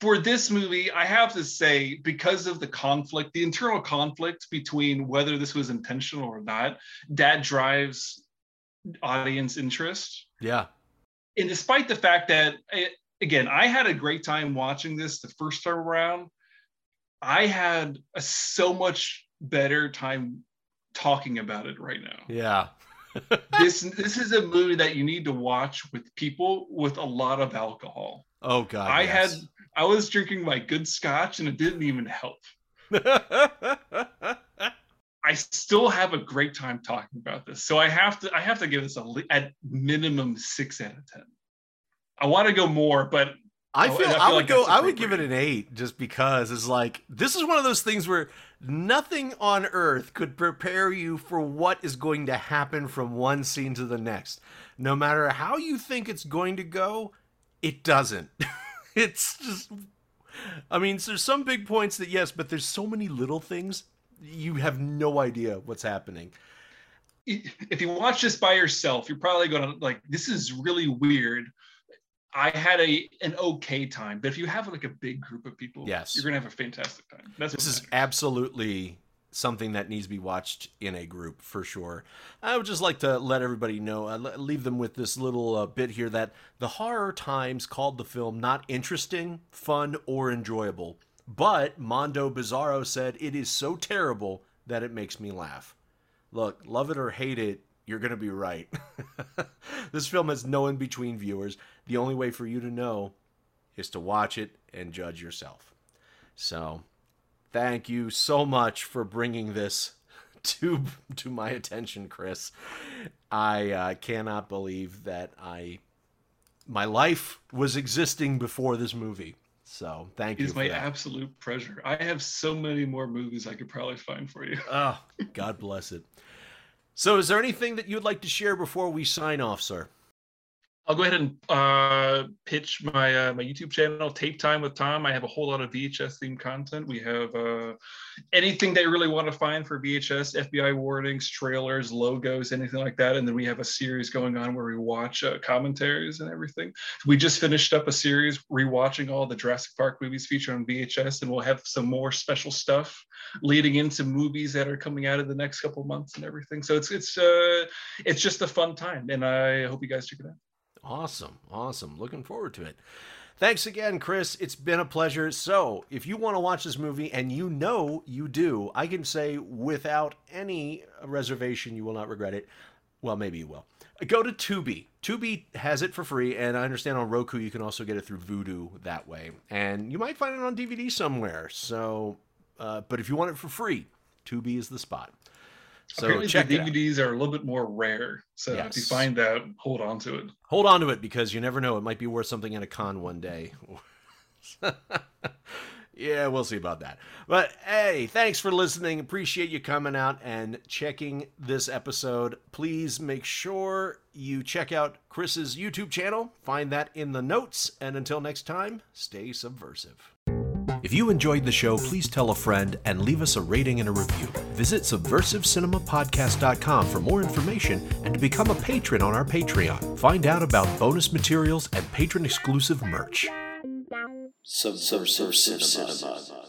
For 0.00 0.18
this 0.18 0.50
movie, 0.50 0.90
I 0.90 1.06
have 1.06 1.32
to 1.32 1.42
say, 1.42 1.98
because 2.02 2.46
of 2.46 2.60
the 2.60 2.66
conflict, 2.66 3.32
the 3.32 3.42
internal 3.42 3.80
conflict 3.80 4.48
between 4.50 5.08
whether 5.08 5.38
this 5.38 5.54
was 5.54 5.70
intentional 5.70 6.28
or 6.28 6.42
not, 6.42 6.78
that 7.10 7.42
drives 7.42 8.22
audience 9.02 9.56
interest. 9.56 10.26
Yeah. 10.40 10.66
And 11.38 11.48
despite 11.48 11.88
the 11.88 11.96
fact 11.96 12.28
that, 12.28 12.56
eh, 12.72 12.88
again, 13.20 13.48
I 13.48 13.66
had 13.66 13.86
a 13.86 13.94
great 13.94 14.24
time 14.24 14.54
watching 14.54 14.96
this 14.96 15.20
the 15.20 15.28
first 15.38 15.64
time 15.64 15.74
around, 15.74 16.28
I 17.22 17.46
had 17.46 17.98
a 18.14 18.20
so 18.20 18.74
much 18.74 19.26
better 19.40 19.88
time 19.90 20.44
talking 20.94 21.38
about 21.38 21.66
it 21.66 21.78
right 21.80 22.02
now 22.02 22.18
Yeah. 22.28 22.68
this 23.60 23.80
this 23.80 24.16
is 24.16 24.32
a 24.32 24.42
movie 24.42 24.74
that 24.74 24.96
you 24.96 25.04
need 25.04 25.24
to 25.24 25.32
watch 25.32 25.82
with 25.92 26.12
people 26.16 26.66
with 26.68 26.96
a 26.96 27.04
lot 27.04 27.40
of 27.40 27.54
alcohol. 27.54 28.26
Oh 28.42 28.62
God. 28.64 28.90
I 28.90 29.02
yes. 29.02 29.34
had 29.34 29.40
I 29.76 29.84
was 29.84 30.08
drinking 30.08 30.42
my 30.42 30.58
good 30.58 30.86
scotch 30.88 31.38
and 31.38 31.48
it 31.48 31.56
didn't 31.56 31.82
even 31.84 32.06
help. 32.06 32.38
I 35.26 35.32
still 35.34 35.88
have 35.88 36.12
a 36.12 36.18
great 36.18 36.54
time 36.54 36.80
talking 36.86 37.18
about 37.18 37.46
this. 37.46 37.64
So 37.64 37.78
I 37.78 37.88
have 37.88 38.20
to 38.20 38.34
I 38.34 38.40
have 38.40 38.58
to 38.58 38.66
give 38.66 38.82
this 38.82 38.96
a 38.96 39.04
at 39.30 39.52
minimum 39.68 40.36
6 40.36 40.80
out 40.80 40.90
of 40.90 41.06
10. 41.12 41.22
I 42.18 42.26
want 42.26 42.48
to 42.48 42.52
go 42.54 42.66
more 42.66 43.04
but 43.04 43.28
I 43.76 43.88
Oh, 43.88 43.94
feel 43.96 44.08
I, 44.08 44.28
would 44.32 44.36
like 44.36 44.46
go 44.48 44.64
I 44.66 44.80
would 44.80 44.96
give 44.96 45.12
it 45.12 45.20
an 45.20 45.32
8 45.32 45.72
just 45.74 45.98
because 45.98 46.50
it's 46.50 46.66
like 46.66 47.02
this 47.08 47.34
is 47.36 47.44
one 47.44 47.58
of 47.58 47.64
those 47.64 47.82
things 47.82 48.06
where 48.06 48.28
nothing 48.68 49.34
on 49.40 49.66
earth 49.66 50.14
could 50.14 50.36
prepare 50.36 50.92
you 50.92 51.18
for 51.18 51.40
what 51.40 51.78
is 51.82 51.96
going 51.96 52.26
to 52.26 52.36
happen 52.36 52.88
from 52.88 53.14
one 53.14 53.44
scene 53.44 53.74
to 53.74 53.84
the 53.84 53.98
next. 53.98 54.40
No 54.78 54.94
matter 54.96 55.28
how 55.28 55.56
you 55.56 55.78
think 55.78 56.08
it's 56.08 56.24
going 56.24 56.56
to 56.56 56.64
go, 56.64 57.12
it 57.62 57.82
doesn't. 57.82 58.30
it's 58.94 59.38
just 59.38 59.70
I 60.70 60.78
mean, 60.78 60.98
there's 61.04 61.22
some 61.22 61.44
big 61.44 61.66
points 61.66 61.96
that 61.98 62.08
yes, 62.08 62.32
but 62.32 62.48
there's 62.48 62.64
so 62.64 62.86
many 62.86 63.08
little 63.08 63.40
things 63.40 63.84
you 64.20 64.54
have 64.54 64.80
no 64.80 65.18
idea 65.18 65.58
what's 65.58 65.82
happening. 65.82 66.32
if 67.26 67.80
you 67.80 67.88
watch 67.88 68.22
this 68.22 68.36
by 68.36 68.54
yourself, 68.54 69.08
you're 69.08 69.18
probably 69.18 69.48
going 69.48 69.62
to 69.62 69.78
like 69.78 70.00
this 70.08 70.28
is 70.28 70.52
really 70.52 70.88
weird. 70.88 71.46
I 72.34 72.50
had 72.50 72.80
a 72.80 73.08
an 73.22 73.34
okay 73.36 73.86
time, 73.86 74.18
but 74.18 74.28
if 74.28 74.36
you 74.38 74.46
have 74.46 74.66
like 74.68 74.84
a 74.84 74.88
big 74.88 75.20
group 75.20 75.46
of 75.46 75.56
people, 75.56 75.84
Yes. 75.88 76.14
you're 76.16 76.24
gonna 76.24 76.40
have 76.40 76.46
a 76.46 76.54
fantastic 76.54 77.08
time. 77.08 77.32
That's 77.38 77.54
this 77.54 77.66
is 77.66 77.82
absolutely 77.92 78.98
something 79.30 79.72
that 79.72 79.88
needs 79.88 80.06
to 80.06 80.10
be 80.10 80.18
watched 80.18 80.68
in 80.80 80.94
a 80.94 81.06
group 81.06 81.42
for 81.42 81.64
sure. 81.64 82.04
I 82.42 82.56
would 82.56 82.66
just 82.66 82.82
like 82.82 83.00
to 83.00 83.18
let 83.18 83.42
everybody 83.42 83.80
know, 83.80 84.08
uh, 84.08 84.16
leave 84.36 84.62
them 84.62 84.78
with 84.78 84.94
this 84.94 85.16
little 85.16 85.56
uh, 85.56 85.66
bit 85.66 85.90
here 85.90 86.08
that 86.10 86.32
the 86.60 86.68
Horror 86.68 87.12
Times 87.12 87.66
called 87.66 87.98
the 87.98 88.04
film 88.04 88.38
not 88.38 88.64
interesting, 88.68 89.40
fun, 89.50 89.96
or 90.06 90.30
enjoyable. 90.30 90.98
But 91.26 91.78
Mondo 91.80 92.30
Bizarro 92.30 92.86
said 92.86 93.16
it 93.18 93.34
is 93.34 93.48
so 93.48 93.74
terrible 93.76 94.44
that 94.66 94.82
it 94.84 94.92
makes 94.92 95.18
me 95.18 95.32
laugh. 95.32 95.74
Look, 96.30 96.62
love 96.64 96.90
it 96.90 96.98
or 96.98 97.10
hate 97.10 97.38
it, 97.38 97.64
you're 97.86 97.98
going 97.98 98.10
to 98.10 98.16
be 98.16 98.30
right. 98.30 98.68
this 99.92 100.06
film 100.06 100.28
has 100.28 100.44
no 100.46 100.66
in 100.66 100.76
between 100.76 101.18
viewers. 101.18 101.56
The 101.86 101.96
only 101.96 102.14
way 102.14 102.30
for 102.30 102.46
you 102.46 102.60
to 102.60 102.70
know 102.70 103.12
is 103.76 103.90
to 103.90 104.00
watch 104.00 104.38
it 104.38 104.56
and 104.72 104.92
judge 104.92 105.22
yourself. 105.22 105.74
So, 106.36 106.82
thank 107.52 107.88
you 107.88 108.10
so 108.10 108.44
much 108.46 108.84
for 108.84 109.04
bringing 109.04 109.54
this 109.54 109.92
to 110.42 110.82
to 111.16 111.30
my 111.30 111.50
attention, 111.50 112.08
Chris. 112.08 112.52
I 113.30 113.70
uh, 113.72 113.94
cannot 113.94 114.48
believe 114.48 115.04
that 115.04 115.32
I 115.40 115.78
my 116.66 116.86
life 116.86 117.40
was 117.52 117.76
existing 117.76 118.38
before 118.38 118.76
this 118.76 118.94
movie. 118.94 119.36
So, 119.66 120.10
thank 120.16 120.38
you 120.38 120.44
It's 120.46 120.54
my 120.54 120.68
that. 120.68 120.82
absolute 120.82 121.38
pleasure. 121.40 121.80
I 121.84 121.96
have 122.02 122.22
so 122.22 122.54
many 122.54 122.84
more 122.84 123.06
movies 123.06 123.46
I 123.46 123.54
could 123.54 123.68
probably 123.68 123.96
find 123.96 124.30
for 124.30 124.44
you. 124.44 124.58
Oh, 124.70 125.00
God 125.32 125.58
bless 125.58 125.90
it. 125.92 126.04
So, 126.94 127.18
is 127.18 127.28
there 127.28 127.38
anything 127.40 127.76
that 127.76 127.88
you'd 127.88 128.04
like 128.04 128.20
to 128.20 128.28
share 128.28 128.54
before 128.54 128.88
we 128.88 129.04
sign 129.04 129.40
off, 129.40 129.60
sir? 129.60 129.88
I'll 130.86 130.94
go 130.94 131.02
ahead 131.02 131.18
and 131.18 131.36
uh, 131.48 132.24
pitch 132.44 132.84
my 132.84 133.28
uh, 133.28 133.32
my 133.32 133.42
YouTube 133.42 133.70
channel, 133.70 134.10
Tape 134.10 134.38
Time 134.38 134.60
with 134.60 134.74
Tom. 134.74 135.06
I 135.06 135.12
have 135.12 135.24
a 135.24 135.26
whole 135.26 135.48
lot 135.48 135.62
of 135.62 135.70
VHS 135.70 136.18
themed 136.22 136.38
content. 136.38 136.86
We 136.86 136.98
have 136.98 137.34
uh, 137.34 137.72
anything 138.34 138.74
that 138.74 138.82
you 138.82 138.90
really 138.90 139.08
want 139.08 139.26
to 139.26 139.32
find 139.32 139.66
for 139.66 139.80
VHS, 139.80 140.36
FBI 140.50 140.76
warnings, 140.76 141.30
trailers, 141.30 141.90
logos, 141.90 142.52
anything 142.52 142.80
like 142.80 142.98
that. 142.98 143.16
And 143.16 143.26
then 143.26 143.34
we 143.34 143.46
have 143.46 143.60
a 143.60 143.64
series 143.64 144.10
going 144.10 144.36
on 144.36 144.54
where 144.54 144.66
we 144.66 144.76
watch 144.76 145.24
uh, 145.24 145.38
commentaries 145.38 146.20
and 146.20 146.30
everything. 146.30 146.70
We 147.06 147.16
just 147.16 147.40
finished 147.40 147.72
up 147.72 147.88
a 147.88 147.92
series 147.92 148.44
rewatching 148.52 149.10
all 149.10 149.24
the 149.24 149.36
Jurassic 149.36 149.72
Park 149.78 150.02
movies 150.02 150.26
featured 150.26 150.54
on 150.54 150.66
VHS, 150.66 151.22
and 151.22 151.30
we'll 151.30 151.40
have 151.40 151.62
some 151.64 151.86
more 151.86 152.12
special 152.12 152.50
stuff 152.50 153.02
leading 153.42 153.76
into 153.76 154.04
movies 154.04 154.52
that 154.52 154.68
are 154.68 154.76
coming 154.76 155.06
out 155.06 155.18
in 155.18 155.28
the 155.28 155.34
next 155.34 155.62
couple 155.62 155.82
months 155.84 156.16
and 156.16 156.26
everything. 156.26 156.62
So 156.62 156.76
it's 156.76 156.90
it's 156.90 157.16
uh, 157.16 157.64
it's 158.04 158.20
just 158.20 158.42
a 158.42 158.46
fun 158.46 158.74
time, 158.74 159.08
and 159.08 159.24
I 159.24 159.64
hope 159.64 159.80
you 159.82 159.88
guys 159.88 160.06
check 160.06 160.20
it 160.20 160.26
out. 160.26 160.34
Awesome. 160.84 161.38
Awesome. 161.50 161.98
Looking 161.98 162.22
forward 162.22 162.54
to 162.54 162.64
it. 162.64 162.76
Thanks 163.36 163.66
again, 163.66 163.98
Chris. 163.98 164.36
It's 164.36 164.54
been 164.54 164.78
a 164.78 164.84
pleasure. 164.84 165.30
So, 165.32 165.84
if 165.90 166.06
you 166.06 166.16
want 166.16 166.36
to 166.36 166.40
watch 166.40 166.62
this 166.62 166.78
movie, 166.78 167.12
and 167.12 167.32
you 167.32 167.50
know 167.50 168.04
you 168.06 168.28
do, 168.28 168.70
I 168.76 168.86
can 168.86 169.02
say 169.02 169.38
without 169.38 170.14
any 170.30 170.84
reservation, 171.04 171.74
you 171.74 171.84
will 171.84 171.94
not 171.94 172.08
regret 172.08 172.34
it. 172.34 172.48
Well, 173.02 173.16
maybe 173.16 173.38
you 173.38 173.48
will. 173.48 173.66
Go 174.06 174.22
to 174.22 174.32
Tubi. 174.32 174.86
Tubi 175.02 175.44
has 175.56 175.82
it 175.82 175.94
for 175.94 176.04
free, 176.04 176.36
and 176.36 176.56
I 176.56 176.62
understand 176.62 176.96
on 176.96 177.10
Roku 177.10 177.38
you 177.38 177.50
can 177.50 177.60
also 177.60 177.84
get 177.84 177.96
it 177.96 178.04
through 178.04 178.18
Vudu 178.18 178.82
that 178.82 179.08
way. 179.08 179.32
And 179.50 179.90
you 179.90 179.98
might 179.98 180.16
find 180.16 180.34
it 180.34 180.40
on 180.40 180.56
DVD 180.56 180.90
somewhere. 180.90 181.48
So, 181.50 182.18
uh, 182.60 182.82
but 182.88 183.00
if 183.00 183.08
you 183.08 183.16
want 183.16 183.30
it 183.30 183.38
for 183.38 183.48
free, 183.48 183.86
Tubi 184.24 184.58
is 184.58 184.68
the 184.68 184.78
spot. 184.78 185.12
So 185.88 186.06
Apparently 186.06 186.28
check 186.28 186.48
the. 186.48 186.58
DVDs 186.58 186.98
are 186.98 187.12
a 187.12 187.16
little 187.16 187.32
bit 187.32 187.44
more 187.44 187.66
rare. 187.66 188.24
So 188.34 188.54
if 188.54 188.76
you 188.76 188.82
find 188.82 189.16
that, 189.16 189.42
hold 189.58 189.80
on 189.80 189.98
to 190.00 190.16
it. 190.16 190.26
Hold 190.44 190.66
on 190.66 190.80
to 190.80 190.88
it 190.88 191.00
because 191.00 191.32
you 191.32 191.40
never 191.40 191.60
know. 191.60 191.76
It 191.76 191.82
might 191.82 191.98
be 191.98 192.06
worth 192.06 192.26
something 192.26 192.54
at 192.54 192.62
a 192.62 192.66
con 192.66 193.00
one 193.00 193.20
day. 193.20 193.52
yeah, 195.94 196.26
we'll 196.26 196.44
see 196.44 196.56
about 196.56 196.80
that. 196.80 196.98
But 197.28 197.52
hey, 197.64 198.06
thanks 198.06 198.40
for 198.40 198.50
listening. 198.50 199.00
Appreciate 199.00 199.50
you 199.50 199.60
coming 199.60 199.96
out 199.96 200.18
and 200.22 200.58
checking 200.66 201.26
this 201.38 201.68
episode. 201.68 202.36
Please 202.52 202.98
make 202.98 203.24
sure 203.24 203.98
you 204.12 204.42
check 204.42 204.72
out 204.72 204.96
Chris's 205.08 205.56
YouTube 205.56 205.90
channel. 205.90 206.32
Find 206.42 206.70
that 206.70 206.90
in 206.94 207.12
the 207.12 207.22
notes. 207.22 207.72
And 207.80 207.96
until 207.96 208.20
next 208.20 208.42
time, 208.42 208.82
stay 208.92 209.32
subversive. 209.32 210.10
If 210.84 210.92
you 210.92 211.08
enjoyed 211.08 211.46
the 211.46 211.50
show, 211.50 211.78
please 211.78 212.06
tell 212.06 212.28
a 212.28 212.34
friend 212.34 212.78
and 212.84 213.00
leave 213.00 213.22
us 213.22 213.36
a 213.36 213.40
rating 213.40 213.80
and 213.80 213.88
a 213.88 213.92
review. 213.92 214.26
Visit 214.52 214.82
subversivecinemapodcast.com 214.82 216.86
for 216.88 217.00
more 217.00 217.22
information 217.22 217.88
and 218.04 218.12
to 218.12 218.20
become 218.20 218.50
a 218.50 218.54
patron 218.54 219.00
on 219.00 219.14
our 219.14 219.24
Patreon. 219.24 219.98
Find 219.98 220.26
out 220.26 220.42
about 220.42 220.78
bonus 220.78 221.10
materials 221.10 221.70
and 221.72 221.90
patron 221.92 222.26
exclusive 222.26 222.82
merch. 222.82 223.26
Subversive 224.42 225.34
Cinema. 225.34 226.44